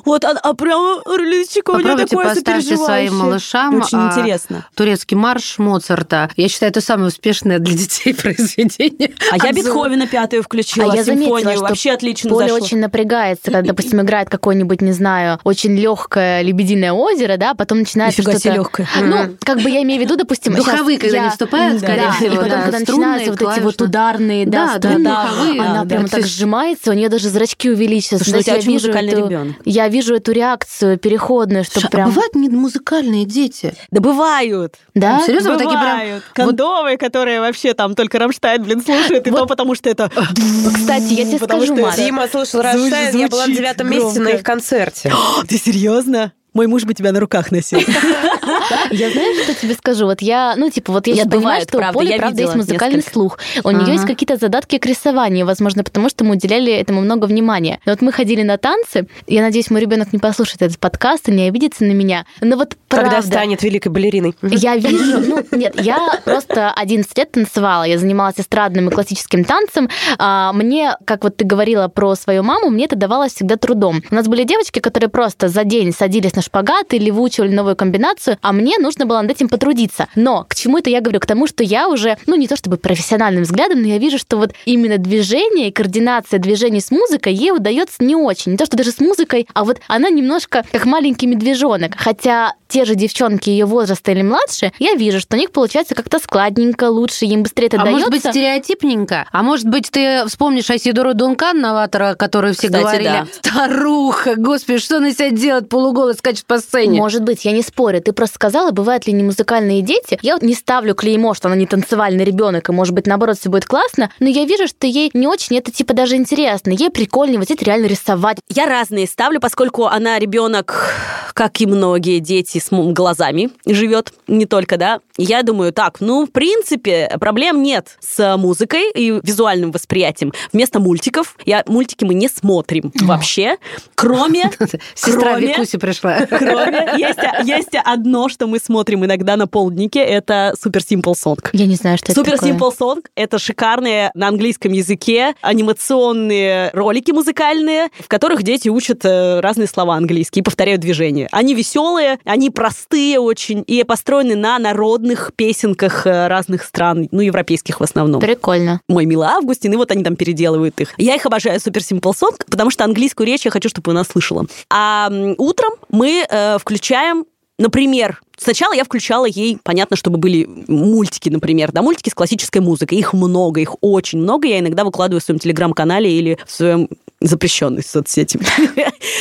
вот 0.06 0.24
она 0.26 0.40
а 0.44 0.54
прямо 0.54 1.02
Лизочка, 1.18 1.72
у 1.72 1.74
меня 1.78 1.84
Попробуйте 1.92 2.10
такое 2.10 2.26
поставьте 2.36 2.62
своим 2.62 2.62
сопереживающее». 2.78 3.12
малышам 3.12 3.76
Очень 3.82 3.98
а, 4.00 4.10
интересно. 4.12 4.66
турецкий 4.76 5.16
марш 5.18 5.58
Моцарта. 5.60 6.30
Я 6.36 6.48
считаю, 6.50 6.72
это 6.72 6.82
самое 6.82 7.08
успешное 7.08 7.60
для 7.60 7.76
детей 7.78 8.14
произведение. 8.56 9.12
А 9.32 9.36
я 9.38 9.50
Отзывы. 9.50 9.54
Бетховена 9.54 10.08
пятую 10.08 10.44
включила, 10.44 10.92
А 10.92 10.96
я 10.96 11.04
заметила, 11.04 11.38
симфонию, 11.40 11.58
что 11.58 11.68
вообще 11.68 11.92
отлично 11.92 12.30
Поля 12.30 12.48
зашло. 12.50 12.66
очень 12.66 12.78
напрягается, 12.80 13.52
когда, 13.52 13.62
допустим, 13.62 14.02
играет 14.02 14.30
какое-нибудь, 14.30 14.82
не 14.82 14.92
знаю, 14.94 15.40
очень 15.44 15.76
легкое 15.78 16.42
лебединое 16.42 16.92
озеро, 16.94 17.38
да, 17.38 17.54
потом 17.54 17.80
начинается 17.80 18.22
Нифига 18.22 18.40
что-то... 18.40 18.56
легкое. 18.56 18.88
Ну, 19.02 19.36
как 19.44 19.62
бы 19.62 19.70
я 19.70 19.82
имею 19.84 20.02
в 20.02 20.04
виду, 20.04 20.16
допустим... 20.18 20.54
Духовые, 20.56 20.98
когда 20.98 21.18
я- 21.18 21.24
не 21.26 21.30
вступают, 21.30 21.74
Да, 21.74 21.80
скорее 21.80 22.02
да, 22.08 22.12
всего, 22.14 22.28
и 22.34 22.36
потом, 22.36 22.50
да, 22.50 22.62
когда 22.64 22.80
струнные, 22.80 23.08
начинаются 23.10 23.46
вот 23.46 23.54
эти 23.58 23.64
вот 23.64 23.82
ударные, 23.82 24.46
да, 24.46 24.52
Да, 24.52 24.78
да, 24.80 24.90
струны, 24.90 25.10
духовые, 25.10 25.62
она 25.62 25.84
да, 25.84 25.90
прям 25.90 26.06
то 26.06 26.12
так 26.18 26.26
сжимается, 26.26 26.92
у 26.92 26.94
нее 26.94 27.10
даже 27.10 27.30
зрачки 27.30 27.70
увеличиваются. 27.70 28.30
Слушай, 28.30 28.40
у 28.40 28.44
тебя 28.44 28.54
я 28.54 28.60
очень 28.60 28.72
вижу 28.72 28.88
музыкальный 28.88 29.14
эту- 29.14 29.26
ребенок. 29.28 29.56
Я 29.66 29.88
вижу 29.88 30.16
эту 30.16 30.31
реакцию 30.32 30.98
переходную, 30.98 31.64
что 31.64 31.80
Ша- 31.80 31.90
прям... 31.90 32.08
А 32.08 32.12
бывают 32.12 32.36
не 32.36 32.50
музыкальные 32.50 33.26
дети? 33.26 33.74
Да 33.92 34.02
бывают. 34.02 34.76
Да? 34.94 35.22
Серьезно, 35.26 35.52
вот 35.52 35.60
такие 35.60 35.78
прям... 35.78 36.00
Бывают. 36.00 36.24
Кондовые, 36.34 36.98
которые 36.98 37.40
вообще 37.40 37.74
там 37.74 37.96
только 37.96 38.20
Рамштайн, 38.20 38.64
блин, 38.64 38.84
слушают, 38.84 39.28
и 39.28 39.30
Вот. 39.32 39.40
то 39.42 39.46
потому 39.48 39.76
что 39.76 39.90
это... 39.90 40.10
Кстати, 40.10 41.14
я 41.14 41.26
тебе 41.26 41.40
Потому 41.40 41.62
скажу, 41.62 41.76
что 41.76 41.86
Маша, 41.86 41.98
Дима 41.98 42.28
слушал 42.28 42.62
Рамштайн, 42.62 43.18
я 43.18 43.28
была 43.28 43.48
на 43.48 43.54
девятом 43.54 43.90
месяце 43.90 44.20
на 44.20 44.30
их 44.30 44.44
концерте. 44.44 45.12
Ты 45.48 45.58
серьезно? 45.58 46.34
Мой 46.54 46.68
муж 46.68 46.84
бы 46.84 46.94
тебя 46.94 47.12
на 47.12 47.20
руках 47.20 47.52
носил. 47.52 47.80
Я 48.92 49.12
знаю, 49.12 49.36
что 49.44 49.54
тебе 49.54 49.74
скажу. 49.74 50.06
Вот 50.06 50.22
я, 50.22 50.56
ну, 50.58 50.70
типа, 50.70 50.92
вот 50.94 51.08
я 51.08 51.16
сейчас 51.16 51.28
понимаю, 51.28 51.62
что 51.64 51.78
у 51.78 51.94
Поли, 51.94 52.18
правда, 52.18 52.42
есть 52.42 52.56
музыкальный 52.56 53.04
слух. 53.04 53.40
У 53.64 53.72
нее 53.72 53.94
есть 53.94 54.06
какие-то 54.06 54.38
задатки 54.38 54.78
к 54.78 54.86
рисованию, 54.86 55.46
возможно, 55.46 55.84
потому 55.84 56.10
что 56.10 56.24
мы 56.24 56.36
уделяли 56.36 56.72
этому 56.74 57.02
много 57.02 57.26
внимания. 57.26 57.80
Но 57.86 57.94
вот 57.94 58.02
мы 58.02 58.12
ходили 58.12 58.44
на 58.44 58.58
танцы. 58.58 59.08
Я 59.28 59.42
надеюсь, 59.42 59.70
мой 59.70 59.82
ребенок 59.82 60.14
не 60.14 60.20
послушает 60.20 60.62
этот 60.62 60.80
подкаст 60.80 61.30
и 61.30 61.32
не 61.32 61.48
обидится 61.48 61.84
на 61.84 61.92
меня. 61.92 62.26
Но 62.42 62.58
вот 62.58 62.76
Когда 62.88 63.10
правда, 63.10 63.28
станет 63.28 63.64
великой 63.64 63.90
балериной. 63.90 64.36
я 64.42 64.76
вижу, 64.76 65.20
ну, 65.20 65.44
нет, 65.52 65.80
я 65.82 66.20
просто 66.26 66.72
11 66.72 67.18
лет 67.18 67.32
танцевала, 67.32 67.84
я 67.84 67.98
занималась 67.98 68.36
эстрадным 68.38 68.90
и 68.90 68.92
классическим 68.92 69.44
танцем. 69.44 69.90
А, 70.18 70.52
Мне, 70.54 70.96
как 71.06 71.24
вот 71.24 71.38
ты 71.38 71.46
говорила 71.46 71.88
про 71.88 72.16
свою 72.16 72.44
маму, 72.44 72.70
мне 72.70 72.86
это 72.86 72.96
давалось 72.96 73.34
всегда 73.34 73.56
трудом. 73.58 74.02
У 74.10 74.16
нас 74.16 74.28
были 74.28 74.44
девочки, 74.44 74.80
которые 74.80 75.10
просто 75.10 75.48
за 75.48 75.64
день 75.64 75.94
садились 75.94 76.36
на 76.36 76.42
шпагат 76.42 76.94
или 76.94 77.10
выучивали 77.12 77.54
новую 77.54 77.76
комбинацию, 77.76 78.38
а 78.42 78.52
мне 78.52 78.78
нужно 78.80 79.06
было 79.06 79.22
над 79.22 79.32
этим 79.32 79.50
потрудиться. 79.50 80.08
Но 80.16 80.46
к 80.48 80.56
чему 80.56 80.80
это 80.80 80.90
я 80.90 81.02
говорю? 81.02 81.20
К 81.20 81.26
тому, 81.26 81.48
что 81.48 81.64
я 81.64 81.88
уже, 81.88 82.18
ну, 82.26 82.36
не 82.36 82.48
то 82.48 82.56
чтобы 82.56 82.78
профессиональным 82.78 83.44
взглядом, 83.44 83.82
но 83.82 83.88
я 83.88 83.98
вижу, 83.98 84.18
что 84.18 84.38
вот 84.38 84.54
именно 84.66 84.98
движение 84.98 85.70
и 85.70 85.72
координация 85.72 86.40
движений 86.40 86.82
с 86.82 86.92
музыкой 86.92 87.34
ей 87.34 87.52
удается 87.52 88.04
не 88.04 88.16
очень. 88.16 88.54
Не 88.54 88.58
то, 88.58 88.66
что 88.66 88.78
даже 88.78 88.92
с 88.92 89.00
музыкой, 89.00 89.48
а 89.54 89.64
вот 89.64 89.80
она 89.88 90.10
немножко 90.10 90.64
как 90.72 90.86
маленький 90.86 91.28
медвежонок. 91.28 91.94
Хотя 91.98 92.54
те 92.68 92.86
же 92.86 92.96
девчонки 92.96 93.50
ее 93.50 93.66
возраста 93.66 94.12
или 94.12 94.22
младше, 94.22 94.72
я 94.80 94.96
вижу, 94.96 95.20
что 95.20 95.36
у 95.36 95.40
них 95.40 95.52
получается 95.52 95.94
как-то 95.94 96.20
складненько, 96.20 96.86
лучше, 96.86 97.26
им 97.26 97.44
быстрее 97.44 97.68
это 97.68 97.82
а 97.82 97.84
дается. 97.84 98.10
может 98.10 98.10
быть, 98.10 98.32
стереотипненько? 98.32 99.28
А 99.32 99.44
может 99.44 99.68
быть, 99.68 99.92
ты 99.92 100.26
вспомнишь 100.28 100.70
Айсидору 100.70 101.14
Дункан, 101.14 101.60
новатора, 101.60 102.16
который 102.16 102.54
все 102.54 102.68
Кстати, 102.68 102.82
говорили, 102.82 103.08
да. 103.08 103.28
старуха, 103.42 104.36
господи, 104.38 104.80
что 104.80 104.98
она 104.98 105.12
себя 105.12 105.32
делает, 105.32 105.68
полуголой 105.68 106.14
скачет 106.14 106.46
по 106.46 106.60
сцене. 106.60 107.00
Может 107.00 107.24
быть, 107.24 107.44
я 107.44 107.52
не 107.52 107.62
спорю. 107.62 108.02
Ты 108.02 108.14
просто 108.22 108.36
сказала, 108.36 108.70
бывают 108.70 109.08
ли 109.08 109.14
не 109.14 109.24
музыкальные 109.24 109.82
дети. 109.82 110.20
Я 110.22 110.36
вот 110.36 110.44
не 110.44 110.54
ставлю 110.54 110.94
клеймо, 110.94 111.34
что 111.34 111.48
она 111.48 111.56
не 111.56 111.66
танцевальный 111.66 112.24
ребенок, 112.24 112.70
и 112.70 112.72
может 112.72 112.94
быть, 112.94 113.08
наоборот, 113.08 113.40
все 113.40 113.50
будет 113.50 113.66
классно, 113.66 114.12
но 114.20 114.28
я 114.28 114.46
вижу, 114.46 114.68
что 114.68 114.86
ей 114.86 115.10
не 115.16 115.26
очень 115.26 115.58
это 115.58 115.72
типа 115.72 115.96
даже 115.96 116.18
интересно. 116.18 116.70
Ей 116.70 116.92
прикольнее 116.92 117.40
вот 117.40 117.50
эти 117.50 117.64
реально 117.64 117.88
рисовать. 117.88 118.38
Я 118.48 118.68
разные 118.68 119.08
ставлю, 119.08 119.40
поскольку 119.40 119.88
она 119.88 120.20
ребенок, 120.20 120.94
как 121.34 121.60
и 121.62 121.66
многие 121.66 122.20
дети, 122.20 122.60
с 122.60 122.68
глазами 122.70 123.50
живет, 123.66 124.14
не 124.28 124.46
только, 124.46 124.78
да. 124.78 125.00
Я 125.18 125.42
думаю, 125.42 125.74
так, 125.74 126.00
ну, 126.00 126.28
в 126.28 126.32
принципе, 126.32 127.10
проблем 127.20 127.64
нет 127.64 127.98
с 128.02 128.38
музыкой 128.38 128.92
и 128.94 129.20
визуальным 129.24 129.72
восприятием. 129.72 130.32
Вместо 130.54 130.80
мультиков, 130.80 131.38
я, 131.44 131.64
мультики 131.66 132.04
мы 132.04 132.14
не 132.14 132.28
смотрим 132.28 132.92
вообще, 133.02 133.58
кроме... 133.96 134.52
Сестра 134.94 135.40
Викуси 135.40 135.80
пришла. 135.80 136.28
Кроме 136.28 136.92
есть, 136.98 137.20
есть 137.46 137.72
одно, 138.12 138.28
что 138.28 138.46
мы 138.46 138.60
смотрим 138.60 139.06
иногда 139.06 139.38
на 139.38 139.48
полднике, 139.48 140.00
это 140.00 140.54
Super 140.62 140.82
Simple 140.82 141.14
Song. 141.14 141.40
Я 141.54 141.66
не 141.66 141.76
знаю, 141.76 141.98
что 141.98 142.12
это 142.12 142.20
Super 142.20 142.32
такое. 142.32 142.52
Simple 142.52 142.74
Song— 142.78 143.06
это 143.16 143.40
шикарные 143.40 144.12
на 144.16 144.28
английском 144.28 144.74
языке 144.74 145.34
анимационные 145.42 146.72
ролики 146.74 147.12
музыкальные, 147.12 147.88
в 148.00 148.10
которых 148.10 148.44
дети 148.44 148.68
учат 148.68 149.06
э, 149.06 149.40
разные 149.40 149.68
слова 149.68 149.96
английские 149.96 150.42
и 150.42 150.44
повторяют 150.44 150.82
движения. 150.82 151.30
Они 151.32 151.56
веселые, 151.56 152.20
они 152.26 152.50
простые 152.50 153.20
очень 153.20 153.64
и 153.66 153.82
построены 153.86 154.36
на 154.36 154.60
народных 154.60 155.32
песенках 155.38 156.06
э, 156.06 156.28
разных 156.28 156.64
стран, 156.64 157.08
ну, 157.12 157.22
европейских 157.22 157.80
в 157.80 157.84
основном. 157.84 158.20
Прикольно. 158.20 158.82
Мой 158.90 159.06
милый 159.06 159.30
Августин, 159.30 159.72
и 159.72 159.78
вот 159.78 159.90
они 159.92 160.04
там 160.04 160.18
переделывают 160.18 160.82
их. 160.82 160.94
Я 160.98 161.16
их 161.16 161.26
обожаю, 161.26 161.60
Super 161.60 161.80
Simple 161.80 162.12
Song, 162.12 162.38
потому 162.50 162.72
что 162.72 162.84
английскую 162.84 163.26
речь 163.26 163.46
я 163.46 163.52
хочу, 163.52 163.70
чтобы 163.70 163.92
она 163.92 164.04
слышала. 164.04 164.46
А 164.70 165.10
утром 165.38 165.72
мы 165.90 166.26
э, 166.30 166.58
включаем 166.60 167.26
Например, 167.62 168.20
сначала 168.38 168.74
я 168.74 168.84
включала 168.84 169.26
ей, 169.26 169.60
понятно, 169.62 169.96
чтобы 169.96 170.18
были 170.18 170.50
мультики, 170.68 171.30
например, 171.30 171.72
да, 171.72 171.84
мультики 171.84 172.10
с 172.10 172.16
классической 172.16 172.60
музыкой. 172.60 172.98
Их 172.98 173.14
много, 173.14 173.62
их 173.62 173.76
очень 173.82 174.18
много. 174.18 174.48
Я 174.48 174.58
иногда 174.58 174.84
выкладываю 174.84 175.22
в 175.22 175.24
своем 175.24 175.38
телеграм-канале 175.38 176.12
или 176.12 176.40
в 176.48 176.52
своем 176.52 176.90
запрещенной 177.20 177.84
соцсети. 177.84 178.40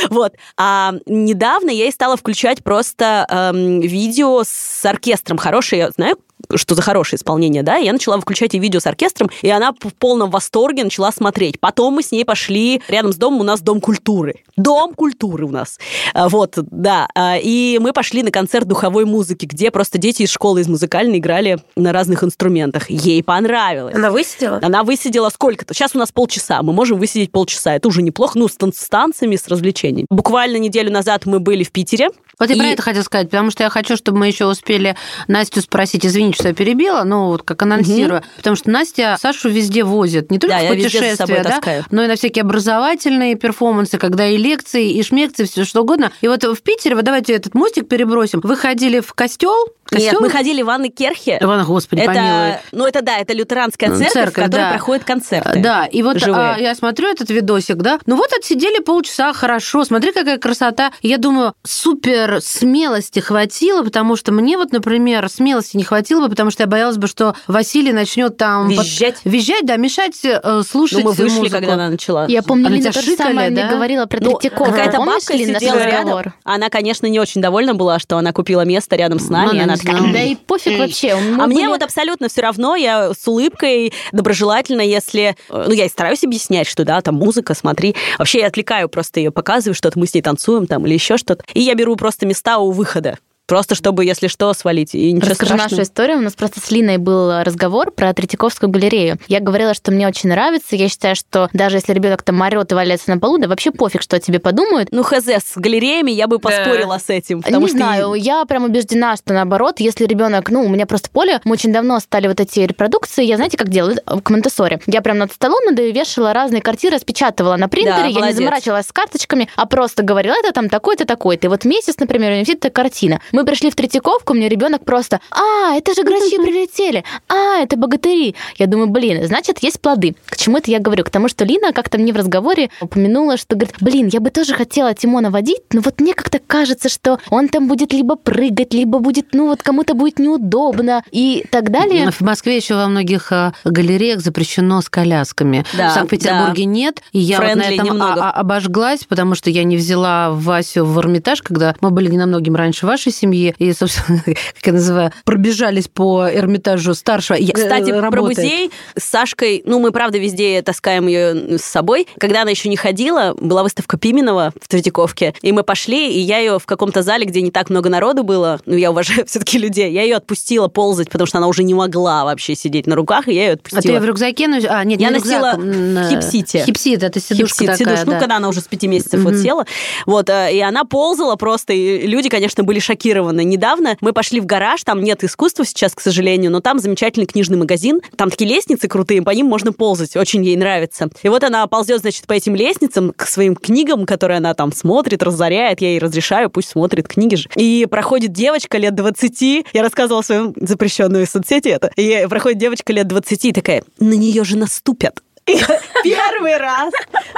Вот. 0.09 0.32
А 0.56 0.94
недавно 1.06 1.70
я 1.70 1.85
ей 1.85 1.92
стала 1.92 2.16
включать 2.16 2.64
просто 2.64 3.26
эм, 3.28 3.80
видео 3.80 4.42
с 4.44 4.85
оркестром. 4.85 5.37
Хорошее, 5.37 5.80
я 5.82 5.90
знаю, 5.90 6.16
что 6.54 6.75
за 6.75 6.83
хорошее 6.83 7.19
исполнение, 7.19 7.62
да, 7.62 7.78
и 7.78 7.85
я 7.85 7.92
начала 7.92 8.19
включать 8.21 8.54
ей 8.54 8.61
видео 8.61 8.80
с 8.80 8.87
оркестром, 8.87 9.30
и 9.42 9.49
она 9.49 9.73
в 9.73 9.95
полном 9.95 10.30
восторге 10.30 10.85
начала 10.85 11.12
смотреть. 11.12 11.61
Потом 11.61 11.95
мы 11.95 12.02
с 12.02 12.12
ней 12.12 12.25
пошли, 12.25 12.83
рядом 12.88 13.12
с 13.12 13.16
домом 13.16 13.40
у 13.40 13.45
нас 13.45 13.61
Дом 13.61 13.80
культуры. 13.80 14.37
Дом 14.57 14.95
культуры 14.95 15.47
у 15.47 15.50
нас. 15.50 15.78
А, 16.14 16.28
Вот, 16.28 16.54
да. 16.57 17.09
А, 17.14 17.37
И 17.38 17.78
мы 17.78 17.92
пошли 17.92 18.23
на 18.23 18.30
концерт 18.30 18.66
духовой 18.66 19.04
музыки, 19.04 19.47
где 19.47 19.71
просто 19.71 19.99
дети 19.99 20.23
из 20.23 20.30
школы 20.30 20.61
из 20.61 20.69
музыкальной 20.69 21.19
играли 21.19 21.59
на 21.76 21.92
разных 21.92 22.25
инструментах. 22.25 22.90
Ей 22.90 23.23
понравилось. 23.23 23.95
Она 23.95 24.11
высидела? 24.11 24.61
Она 24.62 24.83
высидела 24.83 25.28
сколько-то. 25.28 25.75
Сейчас 25.75 25.95
у 25.95 25.99
нас 25.99 26.12
полчаса. 26.12 26.62
Мы 26.62 26.73
можем 26.73 26.99
высидеть 26.99 27.33
полчаса. 27.33 27.75
Это 27.75 27.88
уже 27.88 28.02
неплохо. 28.02 28.38
Ну, 28.38 28.49
с 28.49 28.88
танцами, 28.88 29.37
с 29.37 29.49
развлечениями. 29.49 30.07
Буквально 30.11 30.57
неделю 30.57 30.90
назад 30.90 31.26
мы 31.26 31.40
были 31.40 31.64
в 31.64 31.73
Питере. 31.73 32.09
Вот 32.40 32.49
я 32.49 32.56
И- 32.56 32.59
про 32.59 32.66
это 32.68 32.82
хотела 32.82 33.02
сказать, 33.04 33.30
потому 33.30 33.50
что 33.52 33.62
я 33.62 33.70
хочу, 33.70 33.97
чтобы 33.97 34.18
мы 34.18 34.26
еще 34.26 34.47
успели 34.47 34.97
Настю 35.28 35.61
спросить, 35.61 36.04
извините, 36.04 36.37
что 36.38 36.49
я 36.49 36.54
перебила, 36.54 37.04
но 37.04 37.28
вот 37.28 37.42
как 37.42 37.62
анонсирую, 37.62 38.23
потому 38.37 38.56
что 38.56 38.70
Настя 38.70 39.16
Сашу 39.20 39.49
везде 39.50 39.85
возит, 39.85 40.30
не 40.32 40.38
только 40.38 40.56
Да, 40.56 40.61
в 40.61 40.64
я 40.64 40.70
путешествия, 40.70 41.42
да, 41.42 41.50
таскаю. 41.50 41.85
но 41.90 42.02
и 42.02 42.06
на 42.09 42.16
всякие 42.16 42.42
образовательные 42.42 43.35
перформансы, 43.37 43.99
когда 43.99 44.26
и 44.26 44.37
лекции, 44.37 44.90
и 44.90 45.02
шмекции, 45.02 45.44
все 45.44 45.64
что 45.64 45.82
угодно. 45.82 46.11
И 46.23 46.28
вот 46.28 46.42
в 46.42 46.62
Питере, 46.62 46.97
вот 46.97 47.04
давайте 47.04 47.35
этот 47.35 47.54
мостик 47.54 47.87
перебросим, 47.88 48.40
вы 48.42 48.56
ходили 48.56 49.00
в 49.00 49.12
костел? 49.12 49.52
Нет, 49.92 50.02
Костёл? 50.04 50.20
мы 50.20 50.30
ходили 50.30 50.62
в 50.62 50.70
Анны 50.70 50.88
Керхе. 50.88 51.38
Иван, 51.40 51.64
господи, 51.64 52.04
помилуй. 52.04 52.25
Это, 52.50 52.61
ну, 52.73 52.87
это 52.87 53.02
да, 53.02 53.18
это 53.18 53.32
лютеранская 53.32 53.88
Ну, 53.90 53.97
церковь, 53.97 54.12
церковь, 54.12 54.32
в 54.44 54.47
которой 54.47 54.61
да. 54.62 54.70
проходят 54.70 55.04
концерты. 55.04 55.59
Да, 55.61 55.87
и 55.87 56.02
вот 56.02 56.18
живые. 56.18 56.54
а, 56.54 56.59
я 56.59 56.75
смотрю 56.75 57.09
этот 57.09 57.30
видосик, 57.30 57.76
да, 57.76 57.99
ну 58.06 58.16
вот 58.16 58.30
отсидели 58.32 58.80
полчаса, 58.82 59.32
хорошо, 59.32 59.85
смотри, 59.85 60.12
какая 60.12 60.38
красота. 60.38 60.92
Я 61.02 61.18
думаю, 61.18 61.54
супер 61.64 62.40
смелости 62.40 63.18
хватило, 63.20 63.82
потому 63.82 64.16
что 64.16 64.32
мне 64.32 64.56
вот, 64.56 64.73
например, 64.73 65.28
смелости 65.28 65.76
не 65.76 65.85
хватило 65.85 66.23
бы, 66.25 66.30
потому 66.30 66.50
что 66.50 66.62
я 66.62 66.66
боялась 66.66 66.97
бы, 66.97 67.06
что 67.06 67.35
Василий 67.47 67.92
начнет 67.92 68.37
там... 68.37 68.68
под- 68.68 68.85
Визжать. 68.85 69.16
Визжать, 69.25 69.64
да, 69.66 69.76
мешать 69.76 70.20
э, 70.25 70.62
слушать 70.68 70.99
Ну, 70.99 71.06
мы 71.06 71.12
вышли, 71.12 71.38
музыку. 71.38 71.52
когда 71.52 71.75
она 71.75 71.88
начала. 71.88 72.26
Я 72.28 72.42
помню, 72.42 72.66
А 72.66 72.70
Лина 72.70 72.82
тебя 72.82 72.92
то 72.92 73.00
же 73.02 73.11
шикали, 73.12 73.28
самое 73.28 73.50
мне 73.50 73.62
да? 73.62 73.68
говорила 73.70 74.06
про 74.06 74.20
Ну, 74.20 74.38
Третьякова. 74.38 74.66
какая-то 74.70 74.99
бабка 74.99 75.20
сидела 75.20 75.54
разговор? 75.85 75.87
рядом. 75.87 76.35
Она, 76.44 76.68
конечно, 76.68 77.06
не 77.06 77.18
очень 77.18 77.40
довольна 77.40 77.75
была, 77.75 77.99
что 77.99 78.16
она 78.18 78.32
купила 78.32 78.62
место 78.64 78.97
рядом 78.97 79.18
с 79.18 79.28
нами. 79.28 79.56
Ну, 79.59 79.62
она 79.64 79.76
знала. 79.80 80.12
Да 80.12 80.22
и 80.22 80.34
пофиг 80.37 80.78
вообще. 80.78 81.14
мы 81.16 81.42
а 81.42 81.46
мне 81.46 81.56
были- 81.62 81.66
вот 81.68 81.82
абсолютно 81.82 82.28
все 82.28 82.42
равно, 82.42 82.76
я 82.76 83.12
с 83.12 83.26
улыбкой, 83.26 83.92
доброжелательно, 84.12 84.82
если... 84.82 85.37
э, 85.49 85.64
Ну, 85.68 85.72
я 85.72 85.87
и 85.87 85.88
стараюсь 85.88 86.25
объяснять, 86.25 86.66
что, 86.66 86.84
да, 86.84 87.00
там 87.00 87.16
музыка, 87.16 87.54
смотри. 87.54 87.94
Вообще 88.18 88.40
я 88.40 88.46
отвлекаю 88.46 88.88
просто 88.88 89.20
ее, 89.20 89.30
показываю 89.30 89.75
что-то, 89.75 89.99
мы 89.99 90.06
с 90.06 90.14
ней 90.14 90.22
танцуем 90.22 90.66
там 90.66 90.87
или 90.87 90.94
еще 90.94 91.16
что-то. 91.16 91.44
И 91.54 91.60
я 91.60 91.75
беру 91.75 91.96
просто 91.96 92.26
места 92.26 92.58
у 92.58 92.70
выхода. 92.70 93.18
Просто 93.50 93.75
чтобы, 93.75 94.04
если 94.04 94.28
что, 94.28 94.54
свалить. 94.54 94.95
И 94.95 95.11
ничего 95.11 95.30
Расскажу 95.30 95.54
страшного. 95.54 95.71
нашу 95.80 95.83
историю. 95.83 96.19
У 96.19 96.21
нас 96.21 96.35
просто 96.35 96.61
с 96.61 96.71
Линой 96.71 96.99
был 96.99 97.42
разговор 97.42 97.90
про 97.90 98.14
Третьяковскую 98.14 98.71
галерею. 98.71 99.19
Я 99.26 99.40
говорила, 99.40 99.75
что 99.75 99.90
мне 99.90 100.07
очень 100.07 100.28
нравится. 100.28 100.76
Я 100.76 100.88
считаю, 100.88 101.16
что 101.16 101.49
даже 101.52 101.78
если 101.78 101.92
ребенок 101.92 102.23
там 102.23 102.40
орет 102.42 102.71
и 102.71 102.76
валяется 102.76 103.11
на 103.11 103.19
полу, 103.19 103.38
да 103.38 103.49
вообще 103.49 103.73
пофиг, 103.73 104.02
что 104.02 104.14
о 104.14 104.21
тебе 104.21 104.38
подумают. 104.38 104.90
Ну, 104.92 105.02
хз, 105.02 105.26
с 105.26 105.57
галереями 105.57 106.12
я 106.12 106.28
бы 106.28 106.38
поспорила 106.38 106.97
с 107.04 107.11
этим. 107.11 107.42
Потому 107.42 107.62
не 107.62 107.69
что 107.71 107.76
знаю, 107.76 108.14
я 108.14 108.45
прям 108.45 108.66
убеждена, 108.66 109.16
что 109.16 109.35
наоборот, 109.35 109.81
если 109.81 110.05
ребенок, 110.05 110.48
ну, 110.51 110.62
у 110.62 110.68
меня 110.68 110.87
просто 110.87 111.11
поле, 111.11 111.40
мы 111.42 111.55
очень 111.55 111.72
давно 111.72 111.98
стали 111.98 112.29
вот 112.29 112.38
эти 112.38 112.61
репродукции, 112.61 113.24
я 113.24 113.35
знаете, 113.35 113.57
как 113.57 113.68
делаю 113.68 113.96
к 114.22 114.31
Монтессоре. 114.31 114.79
Я 114.87 115.03
прям 115.03 115.18
над 115.18 115.33
столом 115.33 115.59
надо 115.64 115.83
вешала 115.88 116.33
разные 116.33 116.62
картины, 116.62 116.94
распечатывала 116.94 117.57
на 117.57 117.68
принтере, 117.68 117.96
Да, 117.96 118.07
я 118.07 118.27
не 118.29 118.33
заморачивалась 118.33 118.87
с 118.87 118.92
карточками, 118.92 119.48
а 119.57 119.66
просто 119.66 120.05
говорила, 120.05 120.37
это 120.38 120.53
там 120.53 120.68
такой-то, 120.68 121.05
такой-то. 121.05 121.48
И 121.48 121.51
вот 121.51 121.64
месяц, 121.64 121.96
например, 121.98 122.29
у 122.29 122.33
меня 122.35 122.42
висит 122.42 122.64
эта 122.64 122.70
картина. 122.70 123.20
Мы 123.33 123.39
пришли 123.44 123.70
в 123.70 123.74
Третьяковку, 123.74 124.33
у 124.33 124.37
меня 124.37 124.48
ребенок 124.48 124.85
просто, 124.85 125.20
а, 125.31 125.74
это 125.76 125.94
же 125.94 126.03
грачи 126.03 126.37
прилетели, 126.37 127.05
а, 127.29 127.59
это 127.62 127.76
богатыри. 127.76 128.35
Я 128.57 128.66
думаю, 128.66 128.88
блин, 128.88 129.26
значит, 129.26 129.62
есть 129.62 129.81
плоды. 129.81 130.14
К 130.26 130.37
чему 130.37 130.59
это 130.59 130.70
я 130.70 130.79
говорю? 130.79 131.05
К 131.05 131.11
тому, 131.11 131.29
что 131.29 131.44
Лина 131.44 131.72
как-то 131.72 131.98
мне 131.98 132.12
в 132.12 132.16
разговоре 132.16 132.70
упомянула, 132.81 133.37
что 133.37 133.57
говорит, 133.57 133.76
блин, 133.81 134.09
я 134.12 134.20
бы 134.20 134.31
тоже 134.31 134.55
хотела 134.55 134.94
Тимона 134.94 135.31
водить, 135.31 135.62
но 135.72 135.81
вот 135.81 136.00
мне 136.00 136.14
как-то 136.14 136.38
кажется, 136.44 136.88
что 136.88 137.18
он 137.31 137.48
там 137.48 137.68
будет 137.68 137.92
либо 137.92 138.16
прыгать, 138.16 138.74
либо 138.74 138.98
будет, 138.98 139.29
ну 139.33 139.46
вот 139.46 139.62
кому-то 139.62 139.94
будет 139.94 140.18
неудобно 140.18 141.03
и 141.11 141.44
так 141.50 141.70
далее. 141.70 142.11
В 142.11 142.20
Москве 142.20 142.57
еще 142.57 142.74
во 142.74 142.87
многих 142.88 143.33
э, 143.33 143.53
галереях 143.64 144.20
запрещено 144.20 144.81
с 144.81 144.88
колясками. 144.88 145.64
Да, 145.76 145.90
в 145.90 145.92
Санкт-Петербурге 145.94 146.64
нет. 146.64 147.03
И 147.12 147.18
я 147.18 147.40
вот 147.40 147.55
на 147.55 147.62
этом 147.62 147.87
немного. 147.87 148.31
обожглась, 148.31 149.05
потому 149.05 149.35
что 149.35 149.50
я 149.50 149.64
не 149.64 149.76
взяла 149.76 150.31
Васю 150.31 150.85
в 150.85 150.98
Эрмитаж, 150.98 151.42
когда 151.42 151.74
мы 151.81 151.90
были 151.90 152.11
не 152.11 152.18
намногим 152.18 152.57
раньше 152.57 152.87
вашей 152.87 153.12
семьи. 153.12 153.30
И, 153.33 153.73
собственно, 153.73 154.23
как 154.25 154.37
я 154.66 154.73
называю, 154.73 155.12
пробежались 155.25 155.88
по 155.88 156.29
Эрмитажу 156.33 156.95
старшего. 156.95 157.37
Я- 157.37 157.53
Кстати, 157.53 157.90
э, 157.90 157.99
про 157.99 158.11
работает. 158.11 158.38
музей 158.38 158.71
с 158.99 159.05
Сашкой, 159.05 159.62
ну, 159.66 159.79
мы, 159.81 159.90
правда, 159.93 160.19
везде 160.19 160.62
таскаем 160.62 161.07
ее 161.07 161.59
с 161.59 161.62
собой. 161.64 162.07
Когда 162.19 162.43
она 162.43 162.51
еще 162.51 162.69
не 162.69 162.77
ходила, 162.77 163.35
была 163.40 163.62
выставка 163.62 163.97
Пименова 163.99 164.53
в 164.61 164.69
Третьяковке, 164.69 165.35
и 165.43 165.53
мы 165.53 165.62
пошли, 165.62 166.11
и 166.12 166.21
я 166.21 166.38
ее 166.38 166.59
в 166.59 166.66
каком-то 166.66 167.03
зале, 167.03 167.25
где 167.27 167.40
не 167.43 167.51
так 167.51 167.71
много 167.71 167.88
народу 167.88 168.23
было, 168.23 168.61
ну, 168.66 168.77
я 168.77 168.90
уважаю 168.90 169.25
все-таки 169.27 169.59
людей, 169.59 169.93
я 169.93 170.03
ее 170.03 170.16
отпустила 170.16 170.69
ползать, 170.69 171.11
потому 171.11 171.27
что 171.27 171.38
она 171.38 171.47
уже 171.49 171.62
не 171.62 171.75
могла 171.75 172.25
вообще 172.25 172.55
сидеть 172.55 172.87
на 172.87 172.97
руках, 172.97 173.29
и 173.29 173.35
я 173.35 173.43
ее 173.47 173.53
А 173.53 173.57
ты 173.57 173.61
отпустила. 173.61 173.93
её 173.95 174.01
в 174.03 174.05
рюкзаке? 174.07 174.49
нос- 174.49 174.64
А, 174.69 174.85
нет, 174.85 175.01
Я 175.01 175.09
не 175.11 175.19
носила 175.19 175.57
рюкзак, 175.57 176.07
в 176.07 176.09
хипсите. 176.11 176.64
Хипсит, 176.64 177.03
это 177.03 177.21
сидушка 177.21 177.47
Хипсит, 177.47 177.59
такая, 177.66 177.77
сидушка. 177.77 178.07
да. 178.07 178.12
Ну, 178.14 178.19
когда 178.21 178.37
она 178.37 178.49
уже 178.49 178.61
с 178.61 178.64
пяти 178.64 178.88
месяцев 178.88 179.21
вот 179.23 179.37
села. 179.37 179.64
Вот, 180.07 180.29
э, 180.29 180.55
и 180.55 180.61
она 180.61 180.85
ползала 180.85 181.37
просто, 181.37 181.73
и 181.73 182.07
люди, 182.07 182.29
конечно, 182.29 182.62
были 182.64 182.79
шокированы. 182.79 183.19
Недавно 183.28 183.96
мы 184.00 184.12
пошли 184.12 184.40
в 184.40 184.46
гараж, 184.46 184.83
там 184.85 185.02
нет 185.02 185.22
искусства 185.22 185.66
сейчас, 185.66 185.94
к 185.94 186.00
сожалению, 186.00 186.50
но 186.50 186.61
там 186.61 186.78
замечательный 186.78 187.26
книжный 187.26 187.59
магазин, 187.59 188.00
там 188.16 188.30
такие 188.30 188.50
лестницы 188.50 188.88
крутые, 188.88 189.22
по 189.22 189.30
ним 189.30 189.46
можно 189.46 189.72
ползать, 189.72 190.16
очень 190.16 190.44
ей 190.44 190.56
нравится. 190.56 191.11
И 191.22 191.28
вот 191.28 191.44
она 191.44 191.66
ползет, 191.66 192.00
значит, 192.00 192.26
по 192.26 192.33
этим 192.33 192.54
лестницам 192.54 193.12
к 193.14 193.26
своим 193.26 193.54
книгам, 193.54 194.06
которые 194.06 194.38
она 194.38 194.54
там 194.54 194.72
смотрит, 194.72 195.22
разоряет, 195.22 195.80
я 195.80 195.90
ей 195.90 195.98
разрешаю, 195.98 196.50
пусть 196.50 196.70
смотрит 196.70 197.09
книги 197.09 197.35
же. 197.35 197.48
И 197.56 197.87
проходит 197.90 198.33
девочка 198.33 198.78
лет 198.78 198.94
20, 198.94 199.66
я 199.72 199.83
рассказывала 199.83 200.22
в 200.22 200.26
своем 200.26 200.54
запрещенную 200.56 201.26
соцсети 201.26 201.68
это, 201.68 201.90
и 201.96 202.26
проходит 202.28 202.59
девочка 202.59 202.92
лет 202.92 203.06
20 203.06 203.44
и 203.44 203.52
такая, 203.52 203.83
на 203.98 204.14
нее 204.14 204.44
же 204.44 204.56
наступят. 204.56 205.22
И 205.46 205.59
Первый 206.03 206.57
раз 206.57 206.92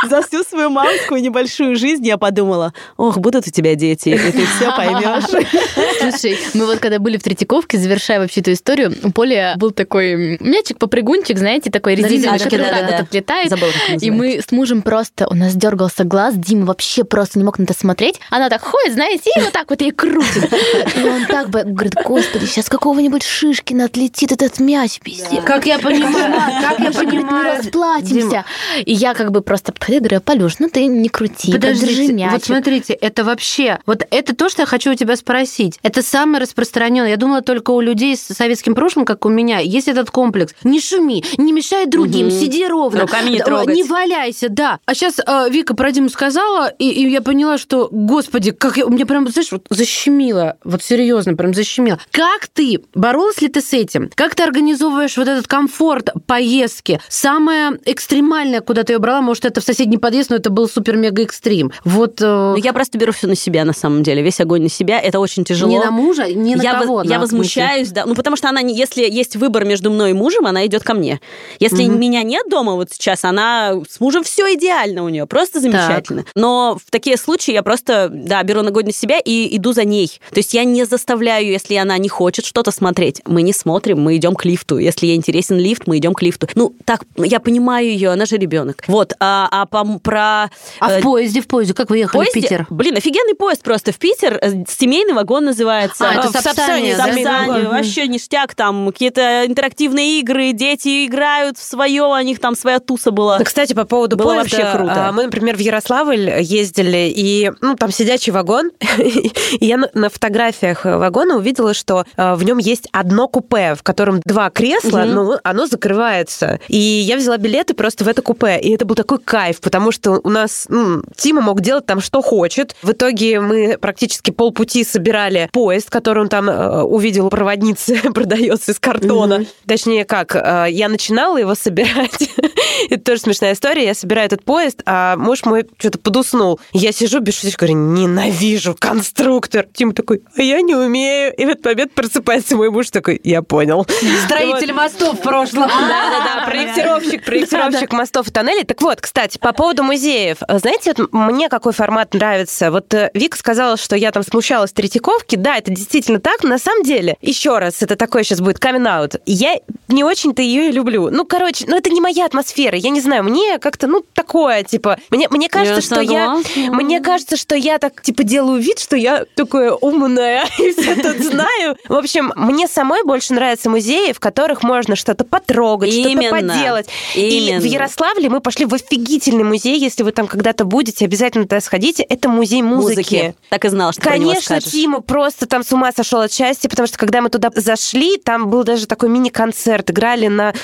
за 0.08 0.22
всю 0.22 0.42
свою 0.44 0.70
мамскую 0.70 1.20
небольшую 1.20 1.76
жизнь 1.76 2.06
я 2.06 2.18
подумала, 2.18 2.72
ох, 2.96 3.18
будут 3.18 3.46
у 3.46 3.50
тебя 3.50 3.74
дети, 3.74 4.10
и 4.10 4.18
ты 4.18 4.46
все 4.46 4.74
поймешь. 4.76 5.24
Слушай, 6.00 6.38
мы 6.54 6.66
вот 6.66 6.78
когда 6.78 6.98
были 6.98 7.16
в 7.16 7.22
Третьяковке, 7.22 7.78
завершая 7.78 8.20
вообще 8.20 8.40
эту 8.40 8.52
историю, 8.52 8.94
у 9.02 9.10
Поля 9.10 9.54
был 9.56 9.70
такой 9.70 10.38
мячик-попрыгунчик, 10.38 11.38
знаете, 11.38 11.70
такой 11.70 11.94
резиновый, 11.94 12.38
который 12.38 12.66
так 12.66 12.74
да-да-да. 12.74 12.96
вот 12.98 13.06
отлетает. 13.06 13.50
Забыла, 13.50 13.72
как 13.88 14.02
И 14.02 14.10
мы 14.10 14.40
с 14.46 14.52
мужем 14.52 14.82
просто, 14.82 15.26
у 15.28 15.34
нас 15.34 15.54
дергался 15.54 16.04
глаз, 16.04 16.34
Дима 16.36 16.66
вообще 16.66 17.04
просто 17.04 17.38
не 17.38 17.44
мог 17.44 17.58
на 17.58 17.64
это 17.64 17.74
смотреть. 17.74 18.20
Она 18.30 18.48
так 18.48 18.62
ходит, 18.62 18.94
знаете, 18.94 19.30
и 19.36 19.40
вот 19.40 19.52
так 19.52 19.70
вот 19.70 19.80
ей 19.80 19.92
крутит. 19.92 20.52
И 20.96 21.04
он 21.04 21.26
так 21.26 21.50
бы 21.50 21.62
говорит, 21.64 21.94
господи, 22.04 22.44
сейчас 22.46 22.68
какого-нибудь 22.68 23.22
Шишкина 23.22 23.86
отлетит 23.86 24.32
этот 24.32 24.60
мяч, 24.60 25.00
пиздец. 25.00 25.42
Как 25.44 25.66
я 25.66 25.78
понимаю, 25.78 26.34
как 26.62 26.78
я 26.80 26.90
понимаю. 26.90 27.62
Расплакались 27.96 28.24
поплатимся. 28.24 28.44
И 28.84 28.92
я 28.92 29.14
как 29.14 29.30
бы 29.30 29.40
просто 29.42 29.72
подходила, 29.72 30.00
говорю, 30.02 30.20
Полюш, 30.20 30.58
ну 30.58 30.68
ты 30.68 30.86
не 30.86 31.08
крути, 31.08 31.52
Подождите, 31.52 32.12
мячик. 32.12 32.32
вот 32.32 32.44
смотрите, 32.44 32.92
это 32.94 33.24
вообще, 33.24 33.78
вот 33.86 34.06
это 34.10 34.34
то, 34.34 34.48
что 34.48 34.62
я 34.62 34.66
хочу 34.66 34.92
у 34.92 34.94
тебя 34.94 35.16
спросить. 35.16 35.78
Это 35.82 36.02
самое 36.02 36.42
распространенное. 36.42 37.10
Я 37.10 37.16
думала 37.16 37.42
только 37.42 37.70
у 37.70 37.80
людей 37.80 38.16
с 38.16 38.20
советским 38.22 38.74
прошлым, 38.74 39.04
как 39.04 39.24
у 39.24 39.28
меня, 39.28 39.58
есть 39.58 39.88
этот 39.88 40.10
комплекс. 40.10 40.54
Не 40.64 40.80
шуми, 40.80 41.24
не 41.38 41.52
мешай 41.52 41.86
другим, 41.86 42.26
Мгм. 42.26 42.36
сиди 42.36 42.66
ровно. 42.66 43.00
Руками 43.02 43.30
не 43.30 43.38
трогать. 43.40 43.74
Не 43.74 43.84
валяйся, 43.84 44.48
да. 44.48 44.78
А 44.86 44.94
сейчас 44.94 45.20
Вика 45.50 45.74
про 45.74 45.92
Диму 45.92 46.08
сказала, 46.08 46.68
и, 46.68 46.88
и 46.88 47.08
я 47.10 47.20
поняла, 47.22 47.58
что, 47.58 47.88
господи, 47.90 48.50
как 48.52 48.76
я, 48.76 48.86
у 48.86 48.90
меня 48.90 49.06
прям, 49.06 49.28
знаешь, 49.28 49.50
вот 49.52 49.66
защемило, 49.70 50.56
вот 50.64 50.82
серьезно, 50.82 51.34
прям 51.34 51.54
защемило. 51.54 51.98
Как 52.10 52.48
ты, 52.52 52.80
боролась 52.94 53.40
ли 53.40 53.48
ты 53.48 53.60
с 53.60 53.72
этим? 53.72 54.10
Как 54.14 54.34
ты 54.34 54.42
организовываешь 54.42 55.16
вот 55.16 55.28
этот 55.28 55.46
комфорт 55.46 56.10
поездки? 56.26 57.00
Самое 57.08 57.78
экстремальное, 57.86 58.60
куда 58.60 58.82
ты 58.84 58.92
ее 58.94 58.98
брала, 58.98 59.20
может, 59.20 59.44
это 59.44 59.60
в 59.60 59.64
соседний 59.64 59.98
подъезд, 59.98 60.30
но 60.30 60.36
это 60.36 60.50
был 60.50 60.68
супер-мега-экстрим. 60.68 61.72
Вот 61.84 62.20
э, 62.20 62.24
Ну, 62.24 62.56
я 62.56 62.72
просто 62.72 62.98
беру 62.98 63.12
все 63.12 63.26
на 63.26 63.34
себя, 63.34 63.64
на 63.64 63.72
самом 63.72 64.02
деле. 64.02 64.22
Весь 64.22 64.40
огонь 64.40 64.62
на 64.62 64.68
себя. 64.68 65.00
Это 65.00 65.18
очень 65.20 65.44
тяжело. 65.44 65.70
не 65.70 65.78
на 65.78 65.90
мужа, 65.90 66.26
не 66.32 66.56
на 66.56 66.62
я, 66.62 66.78
кого. 66.80 66.94
воз- 66.98 67.06
я 67.08 67.18
возмущаюсь, 67.18 67.90
да. 67.90 68.04
Ну, 68.06 68.14
потому 68.14 68.36
что 68.36 68.48
она, 68.48 68.60
если 68.60 69.02
есть 69.02 69.36
выбор 69.36 69.64
между 69.64 69.90
мной 69.90 70.10
и 70.10 70.14
мужем, 70.14 70.46
она 70.46 70.66
идет 70.66 70.82
ко 70.82 70.94
мне. 70.94 71.20
Если 71.60 71.84
Мгм. 71.84 71.98
меня 72.00 72.22
нет 72.22 72.46
дома 72.48 72.74
вот 72.74 72.92
сейчас, 72.92 73.24
она 73.24 73.80
с 73.88 74.00
мужем 74.00 74.22
все 74.24 74.54
идеально 74.54 75.04
у 75.04 75.08
нее, 75.08 75.26
просто 75.26 75.60
замечательно. 75.60 76.24
Но 76.34 76.78
в 76.84 76.90
такие 76.90 77.16
случаи 77.16 77.52
я 77.52 77.62
просто, 77.62 78.08
да, 78.12 78.42
беру 78.42 78.60
огонь 78.60 78.86
на 78.86 78.92
себя 78.92 79.18
и 79.18 79.56
иду 79.56 79.72
за 79.72 79.84
ней. 79.84 80.20
То 80.30 80.38
есть 80.38 80.54
я 80.54 80.64
не 80.64 80.84
заставляю, 80.84 81.46
если 81.48 81.74
она 81.74 81.98
не 81.98 82.08
хочет 82.08 82.44
что-то 82.44 82.70
смотреть. 82.70 83.20
Мы 83.26 83.42
не 83.42 83.52
смотрим, 83.52 84.00
мы 84.00 84.16
идем 84.16 84.34
к 84.34 84.44
лифту. 84.44 84.78
Если 84.78 85.06
ей 85.06 85.16
интересен 85.16 85.56
лифт, 85.58 85.82
мы 85.86 85.98
идем 85.98 86.14
к 86.14 86.22
лифту. 86.22 86.46
Ну, 86.54 86.74
так, 86.84 87.04
я 87.16 87.40
понимаю 87.40 87.71
ее, 87.80 88.10
она 88.10 88.26
же 88.26 88.36
ребенок. 88.36 88.82
Вот, 88.86 89.14
а, 89.20 89.48
а 89.50 89.64
пом- 89.66 89.98
про... 90.00 90.50
А 90.80 90.90
э, 90.90 91.00
в 91.00 91.02
поезде, 91.02 91.40
в 91.40 91.46
поезде, 91.46 91.74
как 91.74 91.90
вы 91.90 91.98
ехали 91.98 92.22
поезде- 92.24 92.30
в 92.40 92.42
Питер? 92.42 92.66
Блин, 92.70 92.96
офигенный 92.96 93.34
поезд 93.34 93.62
просто 93.62 93.92
в 93.92 93.98
Питер. 93.98 94.38
э, 94.40 94.64
Семейный 94.68 95.14
вагон 95.14 95.44
называется. 95.44 96.08
А, 96.08 96.14
это 96.14 96.28
в 96.28 96.32
Сапсане, 96.32 96.96
Сапсане, 96.96 97.24
да? 97.24 97.70
вообще 97.70 98.06
ништяк, 98.08 98.54
там 98.54 98.86
какие-то 98.92 99.44
интерактивные 99.46 100.20
игры, 100.20 100.52
дети 100.52 101.06
играют 101.06 101.58
в 101.58 101.62
свое, 101.62 102.02
у 102.02 102.18
них 102.20 102.38
там 102.40 102.54
своя 102.56 102.78
туса 102.80 103.10
была. 103.10 103.38
Ну, 103.38 103.44
Кстати, 103.44 103.72
по 103.72 103.84
поводу 103.84 104.16
Было 104.16 104.34
поезда, 104.34 104.56
вообще 104.56 104.76
круто. 104.78 105.08
а, 105.08 105.12
Мы, 105.12 105.24
например, 105.24 105.56
в 105.56 105.60
Ярославль 105.60 106.30
ездили, 106.40 107.12
и 107.14 107.50
ну, 107.60 107.76
там 107.76 107.90
сидячий 107.90 108.32
вагон, 108.32 108.70
и 108.98 109.32
я 109.60 109.76
на, 109.76 109.88
на 109.94 110.08
фотографиях 110.10 110.84
вагона 110.84 111.36
увидела, 111.36 111.74
что 111.74 112.04
а, 112.16 112.34
в 112.36 112.44
нем 112.44 112.58
есть 112.58 112.88
одно 112.92 113.28
купе, 113.28 113.74
в 113.74 113.82
котором 113.82 114.20
два 114.24 114.50
кресла, 114.50 115.04
но 115.04 115.38
оно 115.42 115.66
закрывается. 115.66 116.60
И 116.68 116.76
я 116.78 117.16
взяла 117.16 117.38
билеты 117.62 117.74
просто 117.74 118.04
в 118.04 118.08
это 118.08 118.22
купе, 118.22 118.58
и 118.58 118.70
это 118.70 118.84
был 118.84 118.96
такой 118.96 119.18
кайф, 119.18 119.60
потому 119.60 119.92
что 119.92 120.20
у 120.24 120.28
нас 120.28 120.66
ну, 120.68 121.02
Тима 121.16 121.40
мог 121.40 121.60
делать 121.60 121.86
там 121.86 122.00
что 122.00 122.20
хочет. 122.20 122.74
В 122.82 122.90
итоге 122.90 123.40
мы 123.40 123.78
практически 123.80 124.32
полпути 124.32 124.84
собирали 124.84 125.48
поезд, 125.52 125.90
который 125.90 126.22
он 126.22 126.28
там 126.28 126.50
э, 126.50 126.82
увидел 126.82 127.26
у 127.26 127.30
проводницы, 127.30 128.00
продается 128.14 128.72
из 128.72 128.80
картона. 128.80 129.38
Мгм. 129.38 129.46
Точнее, 129.66 130.04
как, 130.04 130.34
э, 130.34 130.66
я 130.70 130.88
начинала 130.88 131.36
его 131.36 131.54
собирать. 131.54 132.30
Это 132.90 133.04
тоже 133.04 133.20
смешная 133.20 133.52
история. 133.52 133.84
Я 133.84 133.94
собираю 133.94 134.26
этот 134.26 134.44
поезд, 134.44 134.82
а 134.84 135.16
муж 135.16 135.44
мой 135.44 135.64
что-то 135.78 135.98
подуснул. 135.98 136.58
Я 136.72 136.90
сижу 136.92 137.18
шуточки, 137.18 137.56
говорю, 137.56 137.76
ненавижу 137.76 138.76
конструктор. 138.78 139.66
Тима 139.72 139.92
такой, 139.92 140.22
а 140.36 140.42
я 140.42 140.60
не 140.62 140.74
умею. 140.74 141.32
И 141.36 141.44
в 141.44 141.48
этот 141.48 141.64
момент 141.64 141.92
просыпается 141.92 142.56
мой 142.56 142.70
муж 142.70 142.90
такой, 142.90 143.20
я 143.22 143.42
понял. 143.42 143.86
Строитель 144.24 144.72
мостов 144.72 145.20
в 145.20 145.22
прошлом. 145.22 145.68
Да-да-да, 145.68 146.44
проектировщик, 146.46 147.24
проектировщик 147.24 147.51
мостов 147.92 148.28
и 148.28 148.30
тоннелей. 148.30 148.64
Так 148.64 148.80
вот, 148.82 149.00
кстати, 149.00 149.38
по 149.38 149.52
поводу 149.52 149.82
музеев. 149.82 150.38
Знаете, 150.48 150.94
вот 150.96 151.12
мне 151.12 151.48
какой 151.48 151.72
формат 151.72 152.14
нравится? 152.14 152.70
Вот 152.70 152.92
э, 152.94 153.10
Вика 153.14 153.36
сказала, 153.36 153.76
что 153.76 153.96
я 153.96 154.10
там 154.12 154.22
смущалась 154.22 154.70
в 154.70 154.74
Третьяковке. 154.74 155.36
Да, 155.36 155.56
это 155.56 155.70
действительно 155.70 156.20
так. 156.20 156.44
На 156.44 156.58
самом 156.58 156.84
деле, 156.84 157.16
еще 157.20 157.58
раз, 157.58 157.82
это 157.82 157.96
такой 157.96 158.24
сейчас 158.24 158.40
будет 158.40 158.58
камин 158.58 158.86
аут. 158.86 159.16
Я 159.26 159.56
не 159.88 160.04
очень-то 160.04 160.42
ее 160.42 160.68
и 160.68 160.72
люблю. 160.72 161.10
Ну, 161.10 161.24
короче, 161.24 161.64
ну 161.68 161.76
это 161.76 161.90
не 161.90 162.00
моя 162.00 162.26
атмосфера. 162.26 162.76
Я 162.76 162.90
не 162.90 163.00
знаю, 163.00 163.24
мне 163.24 163.58
как-то, 163.58 163.86
ну, 163.86 164.04
такое, 164.14 164.62
типа... 164.62 164.98
Мне, 165.10 165.28
мне 165.30 165.48
кажется, 165.48 165.80
что 165.80 166.00
я... 166.00 166.36
согласна. 166.36 166.74
Мне 166.74 167.00
кажется, 167.00 167.36
что 167.36 167.54
я 167.54 167.78
так, 167.78 168.02
типа, 168.02 168.24
делаю 168.24 168.60
вид, 168.60 168.78
что 168.78 168.96
я 168.96 169.24
такая 169.34 169.72
умная 169.72 170.46
и 170.58 170.72
все 170.72 170.94
тут 170.96 171.18
знаю. 171.18 171.76
В 171.88 171.94
общем, 171.94 172.32
мне 172.36 172.66
самой 172.68 173.04
больше 173.04 173.34
нравятся 173.34 173.70
музеи, 173.70 174.12
в 174.12 174.20
которых 174.20 174.62
можно 174.62 174.96
что-то 174.96 175.24
потрогать, 175.24 175.92
что-то 175.92 176.08
Именно. 177.14 177.41
И 177.42 177.58
в 177.58 177.64
Ярославле 177.64 178.28
мы 178.28 178.40
пошли 178.40 178.66
в 178.66 178.74
офигительный 178.74 179.44
музей. 179.44 179.78
Если 179.78 180.02
вы 180.02 180.12
там 180.12 180.26
когда-то 180.26 180.64
будете, 180.64 181.04
обязательно 181.04 181.44
туда 181.44 181.60
сходите. 181.60 182.02
Это 182.02 182.28
музей 182.28 182.62
музыки. 182.62 183.34
Так 183.48 183.64
и 183.64 183.68
знала, 183.68 183.92
что 183.92 184.02
Конечно. 184.02 184.60
Тима 184.60 185.00
просто 185.00 185.46
там 185.46 185.62
с 185.64 185.72
ума 185.72 185.92
сошел 185.92 186.20
от 186.20 186.32
счастья, 186.32 186.68
потому 186.68 186.86
что 186.86 186.98
когда 186.98 187.20
мы 187.20 187.28
туда 187.30 187.50
зашли, 187.54 188.16
там 188.18 188.48
был 188.48 188.64
даже 188.64 188.86
такой 188.86 189.08
мини-концерт. 189.08 189.90
Играли 189.90 190.28
на... 190.28 190.54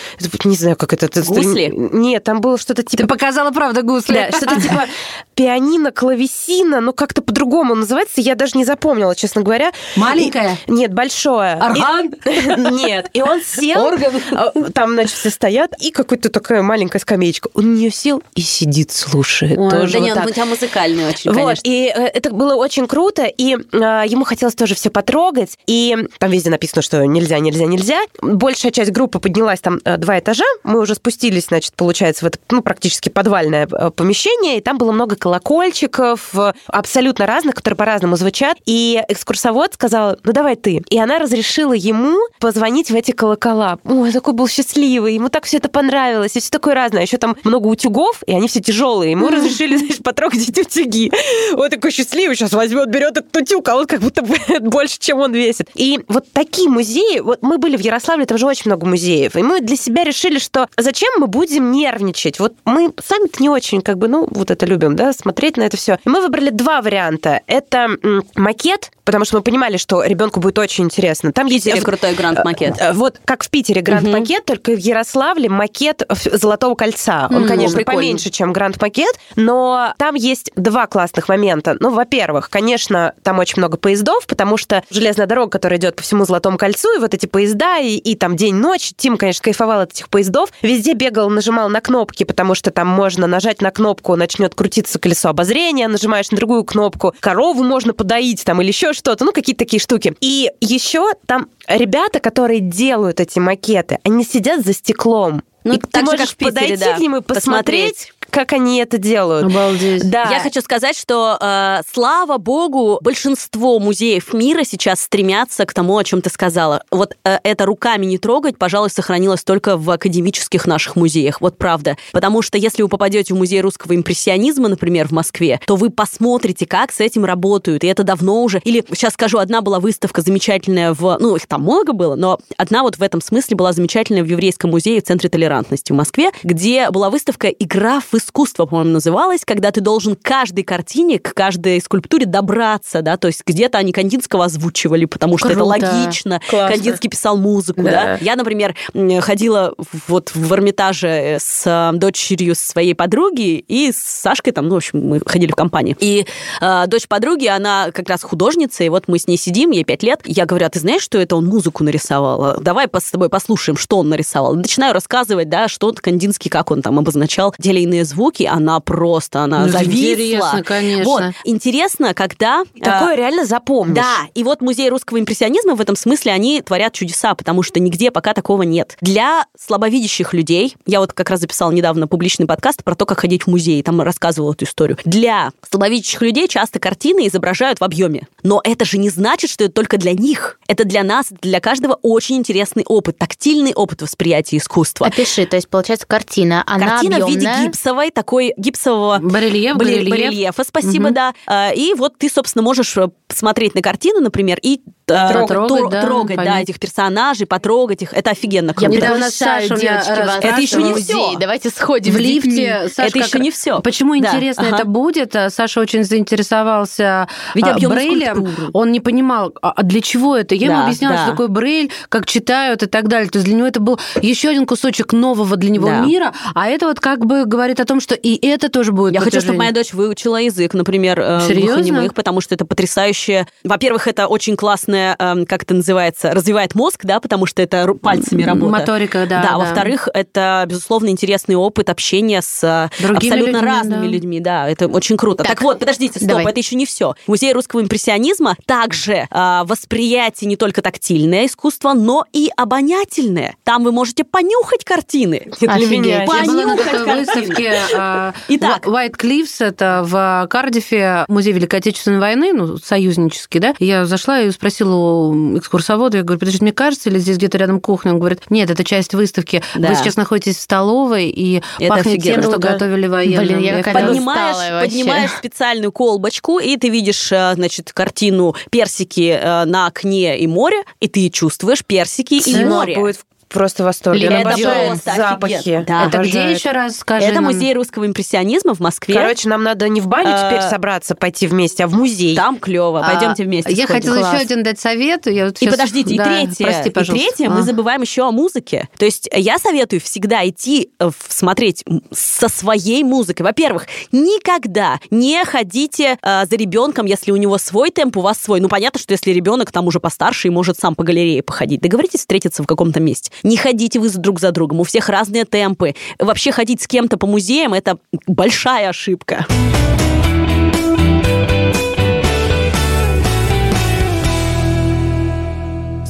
Не 0.44 0.56
знаю, 0.56 0.76
как 0.76 0.92
это... 0.92 1.08
Гусли? 1.22 1.72
Нет, 1.74 2.24
там 2.24 2.40
было 2.40 2.58
что-то 2.58 2.82
Ты 2.82 2.96
типа... 2.96 3.08
показала, 3.08 3.50
правда, 3.50 3.82
гусли. 3.82 4.28
Да, 4.30 4.36
что-то 4.36 4.60
типа 4.60 4.86
пианино, 5.34 5.92
клавесина, 5.92 6.80
ну 6.80 6.92
как-то 6.92 7.22
по-другому 7.22 7.74
называется, 7.74 8.20
я 8.20 8.34
даже 8.34 8.56
не 8.56 8.64
запомнила, 8.64 9.14
честно 9.14 9.42
говоря. 9.42 9.72
Маленькая? 9.96 10.56
И- 10.66 10.72
Нет, 10.72 10.92
большое. 10.92 11.56
Орган? 11.56 12.14
И- 12.24 12.60
Нет, 12.84 13.10
и 13.12 13.22
он 13.22 13.40
сел, 13.42 13.84
Орган? 13.84 14.12
а, 14.32 14.50
там, 14.72 14.94
значит, 14.94 15.16
все 15.16 15.30
стоят, 15.30 15.72
и 15.80 15.90
какая-то 15.90 16.28
такая 16.28 16.62
маленькая 16.68 16.98
скамеечка. 16.98 17.48
Он 17.54 17.72
на 17.72 17.76
нее 17.78 17.90
сел 17.90 18.22
и 18.34 18.42
сидит, 18.42 18.92
слушает. 18.92 19.58
Ой, 19.58 19.70
тоже 19.70 19.94
Да 19.94 19.98
вот 19.98 20.04
не, 20.04 20.12
он 20.12 20.18
так. 20.18 20.26
у 20.28 20.30
тебя 20.30 20.44
музыкальный 20.44 21.08
очень, 21.08 21.30
Вот, 21.32 21.40
конечно. 21.40 21.62
и 21.64 21.86
э, 21.86 22.04
это 22.04 22.30
было 22.30 22.54
очень 22.54 22.86
круто, 22.86 23.24
и 23.24 23.56
э, 23.56 24.04
ему 24.06 24.24
хотелось 24.24 24.54
тоже 24.54 24.74
все 24.74 24.90
потрогать, 24.90 25.58
и 25.66 25.96
там 26.18 26.30
везде 26.30 26.50
написано, 26.50 26.82
что 26.82 27.04
нельзя, 27.06 27.38
нельзя, 27.38 27.64
нельзя. 27.64 28.00
Большая 28.20 28.70
часть 28.70 28.92
группы 28.92 29.18
поднялась 29.18 29.60
там 29.60 29.80
э, 29.84 29.96
два 29.96 30.18
этажа, 30.18 30.44
мы 30.62 30.80
уже 30.80 30.94
спустились, 30.94 31.46
значит, 31.46 31.72
получается, 31.74 32.26
в 32.26 32.28
это, 32.28 32.38
ну, 32.50 32.62
практически 32.62 33.08
подвальное 33.08 33.66
помещение, 33.66 34.58
и 34.58 34.60
там 34.60 34.76
было 34.76 34.92
много 34.92 35.16
колокольчиков, 35.16 36.34
абсолютно 36.66 37.26
разных, 37.26 37.54
которые 37.54 37.76
по-разному 37.76 38.16
звучат, 38.16 38.58
и 38.66 39.02
экскурсовод 39.08 39.74
сказал, 39.74 40.16
ну, 40.22 40.32
давай 40.32 40.56
ты. 40.56 40.82
И 40.90 40.98
она 40.98 41.18
разрешила 41.18 41.72
ему 41.72 42.18
позвонить 42.40 42.90
в 42.90 42.94
эти 42.94 43.12
колокола. 43.12 43.78
Ой, 43.84 44.12
такой 44.12 44.34
был 44.34 44.48
счастливый, 44.48 45.14
ему 45.14 45.28
так 45.30 45.44
все 45.44 45.56
это 45.56 45.68
понравилось, 45.68 46.36
и 46.36 46.40
все 46.40 46.50
такое 46.58 46.74
разное. 46.74 47.02
Еще 47.02 47.18
там 47.18 47.36
много 47.44 47.68
утюгов, 47.68 48.22
и 48.26 48.32
они 48.32 48.48
все 48.48 48.60
тяжелые. 48.60 49.12
Ему 49.12 49.28
разрешили, 49.28 49.76
знаешь, 49.78 49.98
потрогать 49.98 50.48
эти 50.48 50.60
утюги. 50.60 51.10
Он 51.54 51.70
такой 51.70 51.90
счастливый, 51.90 52.36
сейчас 52.36 52.52
возьмет, 52.52 52.90
берет 52.90 53.16
этот 53.16 53.34
утюг, 53.36 53.68
а 53.68 53.76
он 53.76 53.86
как 53.86 54.00
будто 54.00 54.22
больше, 54.60 54.98
чем 54.98 55.18
он 55.18 55.32
весит. 55.32 55.70
И 55.74 56.00
вот 56.08 56.26
такие 56.32 56.68
музеи, 56.68 57.20
вот 57.20 57.42
мы 57.42 57.58
были 57.58 57.76
в 57.76 57.80
Ярославле, 57.80 58.26
там 58.26 58.38
же 58.38 58.46
очень 58.46 58.64
много 58.66 58.86
музеев, 58.86 59.36
и 59.36 59.42
мы 59.42 59.60
для 59.60 59.76
себя 59.76 60.04
решили, 60.04 60.38
что 60.38 60.68
зачем 60.76 61.12
мы 61.18 61.26
будем 61.26 61.70
нервничать? 61.70 62.40
Вот 62.40 62.54
мы 62.64 62.92
сами-то 63.02 63.42
не 63.42 63.48
очень, 63.48 63.80
как 63.82 63.98
бы, 63.98 64.08
ну, 64.08 64.26
вот 64.30 64.50
это 64.50 64.66
любим, 64.66 64.96
да, 64.96 65.12
смотреть 65.12 65.56
на 65.56 65.62
это 65.62 65.76
все. 65.76 65.98
И 66.04 66.08
мы 66.08 66.20
выбрали 66.20 66.50
два 66.50 66.82
варианта. 66.82 67.40
Это 67.46 67.88
макет, 68.34 68.90
потому 69.08 69.24
что 69.24 69.36
мы 69.38 69.42
понимали, 69.42 69.78
что 69.78 70.02
ребенку 70.04 70.38
будет 70.38 70.58
очень 70.58 70.84
интересно. 70.84 71.32
Там 71.32 71.46
есть 71.46 71.64
Питере 71.64 71.80
крутой 71.82 72.12
гранд-макет. 72.12 72.74
Э, 72.78 72.92
Вот 72.92 73.18
как 73.24 73.42
в 73.42 73.48
Питере 73.48 73.80
гранд-макет, 73.80 74.44
только 74.44 74.72
в 74.72 74.78
Ярославле 74.78 75.48
макет 75.48 76.02
Золотого 76.30 76.74
кольца. 76.74 77.26
Он, 77.30 77.44
М, 77.44 77.48
конечно, 77.48 77.76
прикольно. 77.78 78.00
поменьше, 78.02 78.28
чем 78.28 78.52
гранд-макет, 78.52 79.18
но 79.34 79.94
там 79.96 80.14
есть 80.14 80.50
два 80.56 80.86
классных 80.86 81.30
момента. 81.30 81.74
Ну, 81.80 81.88
во-первых, 81.88 82.50
конечно, 82.50 83.14
там 83.22 83.38
очень 83.38 83.54
много 83.56 83.78
поездов, 83.78 84.26
потому 84.26 84.58
что 84.58 84.82
железная 84.90 85.26
дорога, 85.26 85.52
которая 85.52 85.78
идет 85.78 85.96
по 85.96 86.02
всему 86.02 86.26
Золотому 86.26 86.58
кольцу, 86.58 86.94
и 86.96 86.98
вот 86.98 87.14
эти 87.14 87.24
поезда, 87.24 87.78
и, 87.78 87.96
и 87.96 88.14
там 88.14 88.36
день-ночь. 88.36 88.92
Тим, 88.98 89.16
конечно, 89.16 89.42
кайфовал 89.42 89.80
от 89.80 89.92
этих 89.92 90.10
поездов. 90.10 90.50
Везде 90.60 90.92
бегал, 90.92 91.30
нажимал 91.30 91.70
на 91.70 91.80
кнопки, 91.80 92.24
потому 92.24 92.54
что 92.54 92.70
там 92.70 92.88
можно 92.88 93.26
нажать 93.26 93.62
на 93.62 93.70
кнопку, 93.70 94.16
начнет 94.16 94.54
крутиться 94.54 94.98
колесо 94.98 95.30
обозрения, 95.30 95.88
нажимаешь 95.88 96.30
на 96.30 96.36
другую 96.36 96.64
кнопку, 96.64 97.14
корову 97.20 97.62
можно 97.64 97.94
подоить 97.94 98.44
там 98.44 98.60
или 98.60 98.68
еще 98.68 98.92
что-то, 98.98 99.24
ну, 99.24 99.32
какие-то 99.32 99.64
такие 99.64 99.80
штуки. 99.80 100.14
И 100.20 100.50
еще 100.60 101.12
там 101.26 101.48
ребята, 101.66 102.20
которые 102.20 102.60
делают 102.60 103.20
эти 103.20 103.38
макеты, 103.38 103.98
они 104.02 104.24
сидят 104.24 104.64
за 104.64 104.74
стеклом. 104.74 105.42
Ну, 105.64 105.74
и 105.74 105.78
ты 105.78 106.00
же, 106.00 106.06
можешь 106.06 106.30
в 106.30 106.36
Питере, 106.36 106.54
подойти 106.54 106.76
да, 106.76 106.96
к 106.96 106.98
ним 106.98 107.16
и 107.16 107.20
посмотреть, 107.20 107.94
посмотреть. 107.94 108.12
Как 108.30 108.52
они 108.52 108.78
это 108.78 108.98
делают. 108.98 109.46
Обалдеть. 109.46 110.08
Да. 110.08 110.30
Я 110.30 110.40
хочу 110.40 110.60
сказать, 110.60 110.96
что, 110.96 111.38
э, 111.40 111.80
слава 111.92 112.38
богу, 112.38 112.98
большинство 113.02 113.78
музеев 113.78 114.32
мира 114.32 114.64
сейчас 114.64 115.00
стремятся 115.02 115.66
к 115.66 115.72
тому, 115.72 115.96
о 115.96 116.04
чем 116.04 116.22
ты 116.22 116.30
сказала. 116.30 116.82
Вот 116.90 117.16
э, 117.24 117.38
это 117.42 117.64
руками 117.66 118.06
не 118.06 118.18
трогать, 118.18 118.58
пожалуй, 118.58 118.90
сохранилось 118.90 119.44
только 119.44 119.76
в 119.76 119.90
академических 119.90 120.66
наших 120.66 120.96
музеях. 120.96 121.40
Вот 121.40 121.58
правда. 121.58 121.96
Потому 122.12 122.42
что 122.42 122.58
если 122.58 122.82
вы 122.82 122.88
попадете 122.88 123.34
в 123.34 123.36
музей 123.36 123.60
русского 123.60 123.94
импрессионизма, 123.94 124.68
например, 124.68 125.08
в 125.08 125.12
Москве, 125.12 125.60
то 125.66 125.76
вы 125.76 125.90
посмотрите, 125.90 126.66
как 126.66 126.92
с 126.92 127.00
этим 127.00 127.24
работают. 127.24 127.84
И 127.84 127.86
это 127.86 128.04
давно 128.04 128.42
уже... 128.42 128.60
Или, 128.64 128.84
сейчас 128.92 129.14
скажу, 129.14 129.38
одна 129.38 129.60
была 129.60 129.80
выставка 129.80 130.20
замечательная 130.20 130.94
в... 130.94 131.16
Ну, 131.20 131.36
их 131.36 131.46
там 131.46 131.62
много 131.62 131.92
было, 131.92 132.14
но 132.14 132.38
одна 132.56 132.82
вот 132.82 132.96
в 132.96 133.02
этом 133.02 133.20
смысле 133.20 133.56
была 133.56 133.72
замечательная 133.72 134.22
в 134.22 134.26
Еврейском 134.26 134.70
музее 134.70 135.00
в 135.00 135.04
Центре 135.04 135.30
толерантности 135.30 135.92
в 135.92 135.94
Москве, 135.94 136.30
где 136.42 136.90
была 136.90 137.10
выставка 137.10 137.48
«Игра 137.48 138.00
в 138.00 138.17
искусство», 138.18 138.66
по-моему, 138.66 138.92
называлась, 138.92 139.44
когда 139.44 139.70
ты 139.70 139.80
должен 139.80 140.16
каждой 140.16 140.64
картине, 140.64 141.18
к 141.18 141.34
каждой 141.34 141.80
скульптуре 141.80 142.26
добраться, 142.26 143.02
да, 143.02 143.16
то 143.16 143.28
есть 143.28 143.42
где-то 143.46 143.78
они 143.78 143.92
Кандинского 143.92 144.44
озвучивали, 144.44 145.06
потому 145.06 145.38
что 145.38 145.48
это 145.48 145.58
Круто. 145.58 145.86
логично. 145.86 146.40
Классно. 146.48 146.68
Кандинский 146.68 147.10
писал 147.10 147.36
музыку, 147.36 147.82
да. 147.82 147.90
Да. 147.90 148.18
Я, 148.20 148.36
например, 148.36 148.74
ходила 149.20 149.74
вот 150.06 150.32
в 150.34 150.52
Эрмитаже 150.52 151.38
с 151.40 151.62
э, 151.66 151.96
дочерью 151.96 152.54
своей 152.54 152.94
подруги 152.94 153.58
и 153.58 153.92
с 153.92 153.96
Сашкой, 153.96 154.52
там, 154.52 154.68
ну, 154.68 154.74
в 154.74 154.78
общем, 154.78 155.00
мы 155.00 155.20
ходили 155.24 155.52
в 155.52 155.56
компании. 155.56 155.96
И 156.00 156.26
э, 156.60 156.84
дочь 156.86 157.08
подруги, 157.08 157.46
она 157.46 157.90
как 157.92 158.08
раз 158.08 158.22
художница, 158.22 158.84
и 158.84 158.88
вот 158.88 159.08
мы 159.08 159.18
с 159.18 159.26
ней 159.26 159.36
сидим, 159.36 159.70
ей 159.70 159.84
пять 159.84 160.02
лет. 160.02 160.20
Я 160.24 160.46
говорю, 160.46 160.66
а 160.66 160.68
ты 160.68 160.80
знаешь, 160.80 161.02
что 161.02 161.18
это 161.18 161.36
он 161.36 161.46
музыку 161.46 161.84
нарисовал? 161.84 162.60
Давай 162.60 162.88
с 162.92 163.10
тобой 163.10 163.28
послушаем, 163.28 163.76
что 163.76 163.98
он 163.98 164.08
нарисовал. 164.08 164.54
Начинаю 164.54 164.92
рассказывать, 164.92 165.48
да, 165.48 165.68
что 165.68 165.92
Кандинский, 165.92 166.50
как 166.50 166.70
он 166.70 166.82
там 166.82 166.98
обозначал 166.98 167.54
те 167.60 167.70
или 167.70 167.80
иные 167.80 168.04
звуки. 168.08 168.44
Она 168.44 168.80
просто, 168.80 169.42
она 169.44 169.66
Ну, 169.66 169.68
зависла. 169.68 169.92
интересно, 169.92 170.62
конечно. 170.64 171.04
Вот, 171.04 171.22
интересно, 171.44 172.14
когда... 172.14 172.64
э, 172.74 172.80
Такое 172.82 173.14
реально 173.16 173.44
запомнишь. 173.44 173.96
да, 173.96 174.26
и 174.34 174.42
вот 174.44 174.60
музей 174.60 174.88
русского 174.90 175.18
импрессионизма 175.20 175.74
в 175.74 175.80
этом 175.80 175.96
смысле 175.96 176.32
они 176.32 176.60
творят 176.62 176.92
чудеса, 176.92 177.34
потому 177.34 177.62
что 177.62 177.80
нигде 177.80 178.10
пока 178.10 178.34
такого 178.34 178.62
нет. 178.62 178.96
Для 179.00 179.44
слабовидящих 179.58 180.32
людей, 180.32 180.76
я 180.86 181.00
вот 181.00 181.12
как 181.12 181.30
раз 181.30 181.40
записала 181.40 181.70
недавно 181.70 182.08
публичный 182.08 182.46
подкаст 182.46 182.82
про 182.82 182.94
то, 182.94 183.06
как 183.06 183.20
ходить 183.20 183.44
в 183.44 183.46
музей, 183.48 183.82
там 183.82 184.00
рассказывала 184.00 184.52
эту 184.52 184.64
историю. 184.64 184.98
Для 185.04 185.50
слабовидящих 185.70 186.22
людей 186.22 186.48
часто 186.48 186.78
картины 186.78 187.26
изображают 187.28 187.80
в 187.80 187.84
объеме. 187.84 188.26
Но 188.42 188.60
это 188.64 188.84
же 188.84 188.98
не 188.98 189.10
значит, 189.10 189.50
что 189.50 189.64
это 189.64 189.72
только 189.74 189.98
для 189.98 190.12
них. 190.12 190.58
Это 190.68 190.84
для 190.84 191.02
нас, 191.02 191.26
для 191.42 191.60
каждого 191.60 191.98
очень 192.02 192.36
интересный 192.36 192.84
опыт, 192.86 193.18
тактильный 193.18 193.72
опыт 193.74 194.02
восприятия 194.02 194.56
искусства. 194.56 195.06
Опиши, 195.06 195.46
то 195.46 195.56
есть 195.56 195.68
получается 195.68 196.06
картина, 196.06 196.64
она 196.66 196.88
Картина 196.88 197.24
в 197.24 197.28
виде 197.28 197.46
объемная. 197.48 197.64
Гипсовой, 197.98 198.10
такой 198.10 198.54
гипсового 198.56 199.18
Барельеф, 199.20 199.76
Барель- 199.76 200.08
барельеф. 200.08 200.10
барельефа, 200.10 200.64
спасибо, 200.64 201.06
Мгм. 201.06 201.14
да. 201.14 201.34
А, 201.46 201.70
И 201.72 201.94
вот 201.94 202.16
ты, 202.18 202.28
собственно, 202.30 202.62
можешь 202.62 202.96
э, 202.96 203.08
посмотреть 203.26 203.74
на 203.74 203.82
картину, 203.82 204.20
например, 204.20 204.58
и 204.62 204.80
э, 205.06 205.28
Трогать, 205.32 205.50
тро- 205.56 205.90
да, 205.90 206.02
трогать, 206.02 206.36
да, 206.36 206.60
этих 206.60 206.78
персонажей, 206.78 207.46
потрогать 207.46 208.02
их. 208.02 208.12
Это 208.12 208.30
офигенно 208.30 208.68
Я 208.68 208.74
круто. 208.74 208.90
Недавно 208.92 209.14
приглашаю, 209.16 209.62
Саша 209.68 209.74
у 209.74 209.76
меня 209.78 209.88
девочки, 209.90 210.08
вас 210.08 210.18
расспрашивала. 210.18 210.52
Это 210.52 210.60
еще 210.60 210.76
не 210.78 210.84
в 210.84 210.96
музей. 210.96 211.14
всё. 211.14 211.38
Давайте 211.38 211.70
сходим 211.70 212.12
В 212.14 212.16
лифте. 212.18 212.90
Саша 212.94 213.08
Это 213.08 213.18
еще 213.18 213.38
не 213.38 213.50
все. 213.50 213.80
Почему 213.80 214.12
Да, 214.12 214.18
интересно 214.28 214.66
ага. 214.68 214.76
это 214.76 214.84
будет? 214.84 215.34
Саша 215.48 215.80
очень 215.80 216.04
заинтересовался 216.04 217.26
Брейлем. 217.54 218.36
скульптуры. 218.36 218.70
Он 218.72 218.92
не 218.92 219.00
понимал, 219.00 219.52
а 219.62 219.72
а 219.78 219.82
для 219.82 220.00
чего 220.00 220.36
это. 220.36 220.54
Я 220.54 220.66
ему 220.66 220.76
Да, 220.78 220.84
объясняла, 220.84 221.14
да. 221.14 221.22
что 221.22 221.30
такое 221.32 221.48
Брейль, 221.48 221.90
как 222.08 222.26
читают 222.26 222.82
и 222.82 222.86
так 222.86 223.06
далее. 223.08 223.30
То 223.30 223.38
есть 223.38 223.46
для 223.46 223.54
него 223.54 223.66
это 223.66 223.80
был 223.80 223.98
еще 224.20 224.48
один 224.48 224.66
кусочек 224.66 225.12
нового 225.12 225.56
для 225.56 225.70
него 225.70 225.86
Да. 225.88 226.00
мира. 226.00 226.34
А 226.54 226.66
это 226.68 226.86
вот 226.86 226.98
как 227.00 227.24
бы 227.24 227.44
говорит 227.44 227.78
о 227.80 227.84
том, 227.88 228.00
что 228.00 228.14
и 228.14 228.38
это 228.46 228.68
тоже 228.68 228.92
будет 228.92 229.14
Я 229.14 229.20
хочу, 229.20 229.40
чтобы 229.40 229.58
моя 229.58 229.72
дочь 229.72 229.92
выучила 229.92 230.36
язык, 230.36 230.74
например, 230.74 231.18
э, 231.18 231.54
глухонемых, 231.54 232.14
потому 232.14 232.40
что 232.40 232.54
это 232.54 232.64
потрясающе. 232.64 233.46
Во-первых, 233.64 234.06
это 234.06 234.26
очень 234.28 234.56
классное, 234.56 235.16
эм, 235.18 235.46
как 235.46 235.62
это 235.64 235.74
называется, 235.74 236.30
развивает 236.32 236.74
мозг, 236.74 237.00
да, 237.04 237.18
потому 237.18 237.46
что 237.46 237.62
это 237.62 237.94
пальцами 237.94 238.42
работа. 238.42 238.72
Моторика, 238.72 239.26
да. 239.26 239.42
Да, 239.42 239.58
во-вторых, 239.58 240.08
это, 240.12 240.64
безусловно, 240.68 241.08
интересный 241.08 241.56
опыт 241.56 241.88
общения 241.88 242.42
с 242.42 242.62
э, 242.62 243.02
Другими 243.02 243.32
абсолютно 243.32 243.56
людьми, 243.58 243.70
разными 243.70 244.06
да. 244.06 244.12
людьми. 244.12 244.40
Да, 244.40 244.68
это 244.68 244.86
очень 244.86 245.16
круто. 245.16 245.38
Так, 245.44 245.54
Так, 245.54 245.62
вот, 245.62 245.78
подождите, 245.78 246.18
стоп, 246.18 246.28
давай. 246.28 246.44
это 246.46 246.60
еще 246.60 246.76
не 246.76 246.84
все. 246.84 247.14
Музей 247.26 247.52
русского 247.52 247.80
импрессионизма 247.80 248.56
также 248.66 249.26
э, 249.30 249.60
восприятие 249.64 250.48
не 250.48 250.56
только 250.56 250.82
тактильное 250.82 251.46
искусство, 251.46 251.94
но 251.94 252.24
и 252.32 252.50
обонятельное. 252.56 253.56
Там 253.64 253.82
вы 253.82 253.92
можете 253.92 254.24
понюхать 254.24 254.84
картины. 254.84 255.48
Офигеть. 255.60 256.26
Понюхать 256.26 256.90
картины. 256.90 257.18
выставке 257.20 257.77
Итак. 258.48 258.86
White 258.86 259.16
Cliffs, 259.16 259.64
это 259.64 260.02
в 260.04 260.46
Кардифе, 260.50 261.24
музей 261.28 261.52
Великой 261.52 261.80
Отечественной 261.80 262.18
войны, 262.18 262.52
ну, 262.52 262.76
союзнический, 262.78 263.60
да. 263.60 263.74
Я 263.78 264.04
зашла 264.06 264.40
и 264.40 264.50
спросила 264.50 264.94
у 264.94 265.58
экскурсовода, 265.58 266.18
я 266.18 266.22
говорю, 266.22 266.40
подожди, 266.40 266.58
мне 266.62 266.72
кажется, 266.72 267.08
или 267.10 267.18
здесь 267.18 267.36
где-то 267.36 267.58
рядом 267.58 267.80
кухня? 267.80 268.12
Он 268.12 268.18
говорит, 268.18 268.50
нет, 268.50 268.70
это 268.70 268.84
часть 268.84 269.14
выставки. 269.14 269.62
Да. 269.74 269.88
Вы 269.88 269.94
сейчас 269.94 270.16
находитесь 270.16 270.56
в 270.56 270.60
столовой, 270.60 271.28
и 271.28 271.62
Это 271.78 271.88
пахнет 271.88 272.06
офигенно. 272.18 272.42
тем, 272.42 272.50
что 272.50 272.58
готовили 272.60 273.06
военные. 273.06 273.46
Блин, 273.46 273.58
я 273.60 273.82
какая-то 273.82 274.08
поднимаешь, 274.08 274.82
поднимаешь 274.82 275.30
специальную 275.30 275.92
колбочку, 275.92 276.58
и 276.58 276.76
ты 276.76 276.88
видишь, 276.88 277.30
э, 277.32 277.52
значит, 277.54 277.92
картину 277.92 278.54
персики 278.70 279.38
э, 279.40 279.64
на 279.64 279.86
окне 279.86 280.38
и 280.38 280.46
море, 280.46 280.82
и 281.00 281.08
ты 281.08 281.28
чувствуешь 281.30 281.84
персики 281.84 282.34
и 282.34 282.40
Сына 282.40 282.68
море. 282.70 282.96
будет 282.96 283.20
просто 283.48 283.82
в 283.82 283.86
восторге. 283.86 284.28
Обожает 284.28 284.88
просто 285.02 285.14
запахи. 285.16 285.84
Да. 285.86 286.06
Это 286.06 286.18
где 286.18 286.28
Обожает. 286.38 286.58
еще 286.58 286.70
раз 286.72 286.96
скажи 286.98 287.26
Это 287.26 287.36
нам? 287.40 287.44
музей 287.44 287.72
русского 287.74 288.06
импрессионизма 288.06 288.74
в 288.74 288.80
Москве. 288.80 289.14
Короче, 289.14 289.48
нам 289.48 289.62
надо 289.62 289.88
не 289.88 290.00
в 290.00 290.06
баню 290.06 290.30
Э, 290.30 290.46
теперь 290.50 290.62
собраться, 290.68 291.14
пойти 291.14 291.46
вместе, 291.46 291.84
а 291.84 291.86
в 291.86 291.94
музей. 291.94 292.36
там 292.36 292.58
клево. 292.58 293.00
А, 293.04 293.10
Пойдемте 293.14 293.44
вместе. 293.44 293.72
Я 293.72 293.84
сходим. 293.84 294.00
хотела 294.02 294.18
Класс. 294.18 294.34
еще 294.34 294.42
один 294.42 294.62
дать 294.62 294.78
совет. 294.80 295.26
Я 295.26 295.46
вот 295.46 295.58
И 295.58 295.64
щас- 295.64 295.74
подождите, 295.74 296.16
Да, 296.16 296.40
и 296.40 296.46
третье, 296.46 296.64
Прости, 296.64 296.88
и 296.88 296.92
третье, 297.18 297.48
мы 297.50 297.60
А. 297.60 297.62
забываем 297.62 298.02
еще 298.02 298.22
о 298.28 298.30
музыке. 298.32 298.88
То 298.98 299.04
есть 299.04 299.28
я 299.34 299.58
советую 299.58 300.00
всегда 300.00 300.46
идти 300.48 300.90
э, 301.00 301.10
смотреть 301.28 301.84
со 302.12 302.48
своей 302.48 303.02
музыкой. 303.04 303.44
Во-первых, 303.44 303.86
никогда 304.12 304.98
не 305.10 305.42
ходите 305.44 306.18
э, 306.22 306.44
за 306.46 306.56
ребенком, 306.56 307.06
если 307.06 307.30
у 307.32 307.36
него 307.36 307.58
свой 307.58 307.90
темп, 307.90 308.18
у 308.18 308.20
вас 308.20 308.38
свой. 308.38 308.60
Ну, 308.60 308.68
понятно, 308.68 309.00
что 309.00 309.12
если 309.12 309.30
ребенок 309.30 309.72
там 309.72 309.86
уже 309.86 310.00
постарше 310.00 310.48
и 310.48 310.50
может 310.50 310.78
сам 310.78 310.94
по 310.94 311.02
галерее 311.02 311.42
походить, 311.42 311.80
договоритесь 311.80 312.20
встретиться 312.20 312.62
в 312.62 312.66
каком-то 312.66 313.00
месте. 313.00 313.30
Не 313.42 313.56
ходите 313.56 313.98
вы 313.98 314.08
друг 314.10 314.40
за 314.40 314.52
другом, 314.52 314.80
у 314.80 314.84
всех 314.84 315.08
разные 315.08 315.44
темпы. 315.44 315.94
Вообще 316.18 316.52
ходить 316.52 316.82
с 316.82 316.86
кем-то 316.86 317.16
по 317.16 317.26
музеям– 317.26 317.72
это 317.74 317.98
большая 318.26 318.88
ошибка. 318.88 319.46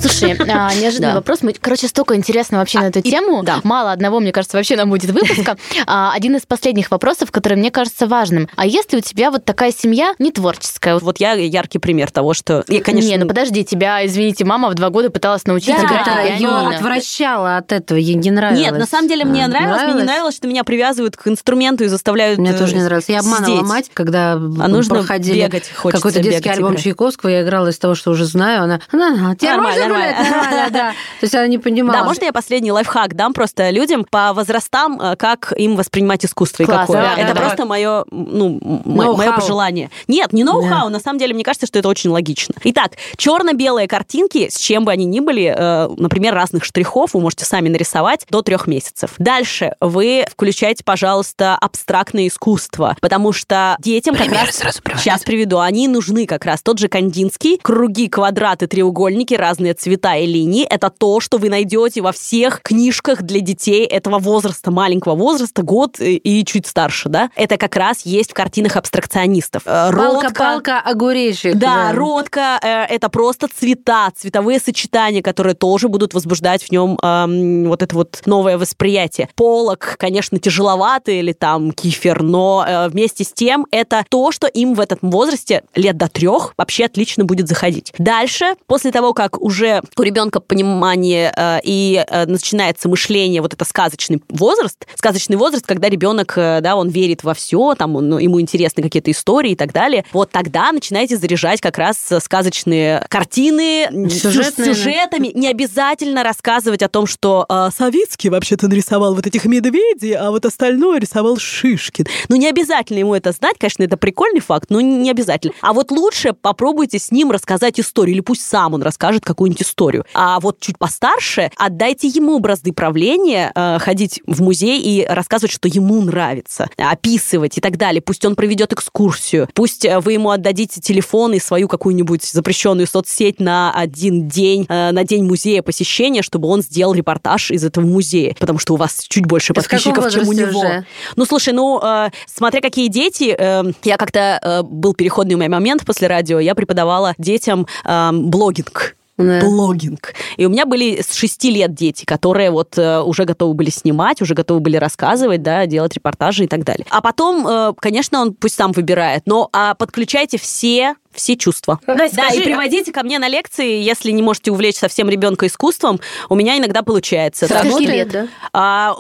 Слушай, 0.01 0.37
а, 0.49 0.73
неожиданный 0.81 1.09
Да. 1.11 1.15
вопрос. 1.17 1.43
Мы, 1.43 1.53
короче, 1.61 1.89
столько 1.89 2.15
интересного 2.15 2.63
вообще 2.63 2.79
на 2.81 2.85
эту 2.89 3.01
и- 3.01 3.11
тему. 3.11 3.43
да. 3.43 3.61
Мало 3.65 3.93
одного, 3.93 4.21
мне 4.21 4.33
кажется, 4.33 4.57
вообще 4.57 4.77
нам 4.77 4.91
будет 4.91 5.11
выпуска. 5.11 5.57
А, 5.87 6.13
Один 6.15 6.37
из 6.37 6.43
последних 6.47 6.91
вопросов, 6.91 7.31
который 7.33 7.57
мне 7.57 7.71
кажется 7.71 8.07
важным. 8.07 8.49
А 8.57 8.67
если 8.67 8.97
у 8.99 9.01
тебя 9.01 9.31
вот 9.31 9.45
такая 9.45 9.73
семья 9.73 10.15
не 10.19 10.31
творческая? 10.31 10.99
Вот 10.99 11.19
я 11.19 11.33
яркий 11.33 11.79
пример 11.79 12.11
того, 12.11 12.35
что... 12.35 12.65
Я, 12.69 12.81
конечно, 12.81 13.09
Не, 13.09 13.17
ну 13.17 13.27
подожди, 13.27 13.65
тебя, 13.65 14.05
извините, 14.07 14.45
мама 14.45 14.69
в 14.71 14.75
два 14.75 14.91
года 14.91 15.11
пыталась 15.11 15.47
научить 15.47 15.75
Да, 15.77 15.85
играть 15.85 16.07
на 16.07 16.23
пианино. 16.25 16.77
отвращало 16.77 17.57
от 17.57 17.73
этого, 17.73 17.99
ей 17.99 18.15
не 18.15 18.31
нравилось. 18.31 18.61
Нет, 18.65 18.79
на 18.79 18.87
самом 18.87 19.09
деле 19.09 19.25
мне 19.25 19.45
А, 19.45 19.49
нравилось. 19.49 19.83
Мне 19.83 19.95
не 19.95 20.03
нравилось, 20.05 20.37
что 20.37 20.47
меня 20.49 20.65
привязывают 20.65 21.17
к 21.17 21.27
инструменту 21.29 21.85
и 21.85 21.89
заставляют 21.89 22.39
Мне 22.39 22.51
э, 22.53 22.59
тоже 22.59 22.75
не 22.75 22.83
нравилось. 22.83 23.09
Я 23.09 23.21
обманывала 23.21 23.57
сидеть. 23.59 23.69
мать, 23.69 23.91
когда 23.93 24.33
А 24.33 24.37
нужно 24.37 24.97
проходили 24.97 25.49
какой-то 25.49 26.21
детский 26.21 26.43
бегать, 26.43 26.47
альбом 26.57 26.71
играть. 26.73 26.85
Чайковского, 26.85 27.31
я 27.31 27.43
играла 27.43 27.69
из 27.69 27.79
того, 27.79 27.95
что 27.95 28.11
уже 28.11 28.25
знаю. 28.25 28.63
Она, 28.65 28.81
она, 28.93 29.35
тебе 29.37 29.51
Нормально, 29.88 30.31
нормально. 30.31 30.70
Да. 30.70 30.90
То 30.90 31.24
есть 31.24 31.35
она 31.35 31.46
не 31.46 31.59
понимала. 31.59 32.01
Да, 32.01 32.05
можно 32.05 32.24
я 32.24 32.33
последний 32.33 32.72
лайфхак 32.72 33.14
дам 33.14 33.33
просто 33.33 33.70
людям 33.70 34.05
по 34.05 34.33
возрастам, 34.33 35.01
э, 35.01 35.16
как 35.16 35.53
им 35.57 35.77
воспринимать 35.77 36.24
искусство 36.24 36.62
и 36.62 36.66
какое. 36.66 37.01
да, 37.01 37.14
это 37.16 37.35
да, 37.35 37.40
просто 37.40 37.64
мое, 37.64 38.05
ну, 38.11 38.59
мое 38.85 39.33
пожелание. 39.33 39.90
Нет, 40.07 40.33
не 40.33 40.44
ноу-хау, 40.44 40.88
на 40.88 41.01
самом 41.01 41.18
деле, 41.18 41.35
мне 41.35 41.44
кажется, 41.44 41.66
что 41.66 41.79
это 41.79 41.88
очень 41.88 42.11
логично. 42.11 42.55
Итак, 42.64 42.92
черно-белые 43.16 43.88
картинки, 43.88 44.48
с 44.51 44.57
чем 44.57 44.85
бы 44.85 44.92
они 44.92 45.05
ни 45.05 45.20
были, 45.20 45.55
э, 45.57 45.88
например, 45.96 46.35
разных 46.35 46.64
штрихов, 46.64 47.14
вы 47.14 47.20
можете 47.20 47.44
сами 47.44 47.68
нарисовать 47.68 48.24
до 48.31 48.42
трех 48.42 48.66
месяцев. 48.66 49.12
Дальше 49.18 49.74
вы 49.81 50.27
включаете, 50.31 50.85
пожалуйста, 50.85 51.57
абстрактное 51.61 52.29
искусство, 52.29 52.96
потому 53.01 53.33
что 53.33 53.77
детям 53.81 54.14
как 54.14 54.27
Примеры 54.27 54.46
раз... 54.46 54.57
сразу. 54.57 54.81
Сейчас 54.96 55.22
приведу. 55.22 55.59
Они 55.59 55.88
нужны 55.88 56.27
как 56.27 56.44
раз. 56.44 56.62
Тот 56.62 56.79
же 56.79 56.88
Кандинский. 56.88 57.59
Круги, 57.62 58.09
квадраты, 58.09 58.66
треугольники, 58.66 59.35
разные 59.35 59.72
цвета, 59.79 60.09
золотая 60.09 60.25
линия, 60.25 60.67
это 60.69 60.91
то, 60.91 61.21
что 61.21 61.38
вы 61.38 61.51
найдете 61.51 62.01
во 62.01 62.12
всех 62.12 62.62
книжках 62.62 63.23
для 63.23 63.41
детей 63.41 63.85
этого 63.85 64.19
возраста, 64.19 64.71
маленького 64.71 65.14
возраста, 65.14 65.62
год 65.62 65.97
и 66.01 66.45
чуть 66.45 66.67
старше, 66.67 67.09
да. 67.09 67.31
Это 67.37 67.57
как 67.57 67.77
раз 67.77 68.03
есть 68.05 68.31
в 68.31 68.35
картинах 68.35 68.77
абстракционистов. 68.77 69.64
Палка-палка 69.64 70.81
огуречек. 70.81 71.57
Да, 71.57 71.91
да, 71.91 71.93
ротка 71.93 72.59
э, 72.62 72.95
это 72.95 73.09
просто 73.09 73.49
цвета, 73.49 74.11
цветовые 74.17 74.61
сочетания, 74.61 75.23
которые 75.23 75.55
тоже 75.55 75.88
будут 75.88 76.14
возбуждать 76.14 76.62
в 76.62 76.73
нем 76.73 76.99
э, 77.03 77.67
вот 77.69 77.83
это 77.83 77.95
вот 77.95 78.23
новое 78.25 78.57
восприятие. 78.57 79.29
Полок, 79.35 79.97
конечно, 79.99 80.38
тяжеловатый 80.38 81.19
или 81.19 81.33
там 81.33 81.73
кифер, 81.73 82.23
но 82.23 82.64
э, 82.67 82.88
вместе 82.88 83.25
с 83.25 83.33
тем 83.33 83.67
это 83.71 84.05
то, 84.09 84.33
что 84.33 84.47
им 84.47 84.75
в 84.75 84.81
этом 84.81 84.99
возрасте 85.03 85.64
лет 85.75 85.97
до 85.97 86.09
трех 86.09 86.55
вообще 86.57 86.87
отлично 86.87 87.25
будет 87.25 87.49
заходить. 87.49 87.93
Дальше, 87.99 88.55
после 88.67 88.91
того, 88.91 89.12
как 89.12 89.41
уже 89.41 89.68
у 89.97 90.03
ребенка 90.03 90.41
понимание 90.41 91.33
э, 91.37 91.61
и 91.63 92.05
э, 92.07 92.27
начинается 92.27 92.89
мышление, 92.89 93.43
вот 93.43 93.55
это 93.55 93.65
сказочный 93.65 94.23
возраст, 94.29 94.87
сказочный 94.95 95.37
возраст, 95.37 95.67
когда 95.67 95.89
ребенок, 95.89 96.35
э, 96.37 96.61
да, 96.61 96.77
он 96.77 96.89
верит 96.89 97.25
во 97.25 97.35
все, 97.35 97.75
там 97.75 97.97
он, 97.97 98.09
ну, 98.09 98.19
ему 98.19 98.41
интересны 98.41 98.83
какие-то 98.83 99.11
истории 99.11 99.53
и 99.53 99.57
так 99.57 99.73
далее, 99.73 100.05
вот 100.13 100.31
тогда 100.31 100.73
начинаете 100.73 101.17
заряжать 101.17 101.61
как 101.61 101.79
раз 101.79 101.97
сказочные 102.21 103.05
картины 103.09 103.89
Сюжетные, 104.11 104.75
сюжетами. 104.75 105.31
Не 105.35 105.49
обязательно 105.49 106.23
рассказывать 106.23 106.83
о 106.83 106.89
том, 106.89 107.07
что 107.07 107.47
э, 107.49 107.69
Савицкий 107.77 108.31
вообще-то 108.31 108.69
нарисовал 108.69 109.15
вот 109.15 109.27
этих 109.27 109.45
медведей, 109.45 110.15
а 110.15 110.31
вот 110.31 110.45
остальное 110.45 111.01
рисовал 111.01 111.37
Шишкин. 111.37 112.07
Ну, 112.29 112.37
не 112.37 112.49
обязательно 112.49 112.99
ему 112.99 113.15
это 113.15 113.33
знать, 113.33 113.57
конечно, 113.59 113.83
это 113.83 113.97
прикольный 113.97 114.41
факт, 114.41 114.67
но 114.71 114.81
не 114.81 115.11
обязательно. 115.11 115.55
А 115.61 115.73
вот 115.73 115.91
лучше 115.91 116.33
попробуйте 116.33 116.99
с 116.99 117.11
ним 117.11 117.31
рассказать 117.31 117.79
историю, 117.81 118.15
или 118.15 118.21
пусть 118.21 118.43
сам 118.43 118.75
он 118.75 118.83
расскажет 118.83 119.25
какую-нибудь 119.25 119.58
историю. 119.62 120.05
А 120.14 120.40
вот 120.40 120.61
чуть 120.61 120.79
постарше 120.79 121.51
отдайте 121.57 122.09
ему 122.09 122.38
бразды 122.38 122.73
правления, 122.73 123.53
э, 123.55 123.79
ходить 123.81 124.21
в 124.27 124.42
музей 124.42 124.81
и 124.81 125.07
рассказывать, 125.07 125.53
что 125.53 125.68
ему 125.68 126.03
нравится, 126.03 126.71
описывать 126.77 127.59
и 127.59 127.61
так 127.61 127.77
далее. 127.77 128.01
Пусть 128.01 128.25
он 128.25 128.37
проведет 128.37 128.73
экскурсию, 128.73 129.49
пусть 129.55 129.85
э, 129.85 130.01
вы 130.01 130.14
ему 130.14 130.31
отдадите 130.31 130.81
телефон 130.81 131.35
и 131.35 131.40
свою 131.40 131.68
какую-нибудь 131.68 132.25
запрещенную 132.25 132.87
соцсеть 132.87 133.40
на 133.40 133.73
один 133.73 134.29
день, 134.29 134.66
э, 134.68 134.92
на 134.92 135.05
день 135.05 135.25
музея 135.25 135.62
посещения, 135.62 136.23
чтобы 136.23 136.49
он 136.49 136.62
сделал 136.62 136.94
репортаж 136.94 137.51
из 137.51 137.64
этого 137.64 137.85
музея, 137.85 138.35
потому 138.38 138.59
что 138.59 138.75
у 138.75 138.77
вас 138.77 139.05
чуть 139.09 139.27
больше 139.27 139.55
подписчиков, 139.55 140.12
чем 140.12 140.29
у 140.29 140.33
него. 140.33 140.61
Уже? 140.61 140.87
Ну, 141.16 141.25
слушай, 141.25 141.53
ну, 141.53 141.81
э, 141.83 142.11
смотря 142.27 142.61
какие 142.61 142.88
дети, 142.88 143.35
э, 143.37 143.73
я 143.85 143.97
как-то 143.97 144.40
э, 144.42 144.62
был 144.62 144.94
переходный 144.94 145.35
у 145.35 145.38
меня 145.38 145.51
момент 145.51 145.85
после 145.85 146.09
радио, 146.09 146.38
я 146.40 146.55
преподавала 146.55 147.14
детям 147.18 147.66
э, 147.85 148.11
блогинг 148.12 148.97
да. 149.19 149.41
блогинг. 149.41 150.15
И 150.37 150.47
у 150.47 150.49
меня 150.49 150.65
были 150.65 151.03
с 151.03 151.15
6 151.15 151.45
лет 151.45 151.75
дети, 151.75 152.05
которые 152.05 152.51
вот 152.51 152.79
э, 152.79 153.01
уже 153.01 153.25
готовы 153.25 153.55
были 153.55 153.71
снимать, 153.71 154.23
уже 154.23 154.35
готовы 154.35 154.61
были 154.61 154.77
рассказывать, 154.77 155.43
да, 155.43 155.67
делать 155.67 155.95
репортажи 155.95 156.45
и 156.45 156.47
так 156.47 156.65
далее. 156.65 156.87
А 156.91 157.01
потом, 157.01 157.47
э, 157.47 157.73
конечно, 157.79 158.21
он 158.21 158.35
пусть 158.35 158.55
сам 158.55 158.73
выбирает, 158.73 159.25
но 159.27 159.49
а 159.53 159.75
подключайте 159.75 160.39
все 160.39 160.95
все 161.19 161.37
чувства. 161.37 161.81
Настя, 161.87 162.17
да, 162.17 162.23
скажи, 162.29 162.41
и 162.41 162.45
приводите 162.45 162.93
ко 162.93 163.03
мне 163.03 163.19
на 163.19 163.29
лекции, 163.29 163.81
если 163.83 164.11
не 164.11 164.23
можете 164.23 164.51
увлечь 164.51 164.77
совсем 164.77 165.09
ребенка 165.11 165.47
искусством, 165.47 166.01
у 166.29 166.35
меня 166.35 166.57
иногда 166.57 166.83
получается. 166.83 167.47
С 167.47 167.81
лет, 167.81 168.09
да? 168.11 168.29
А, 168.53 168.95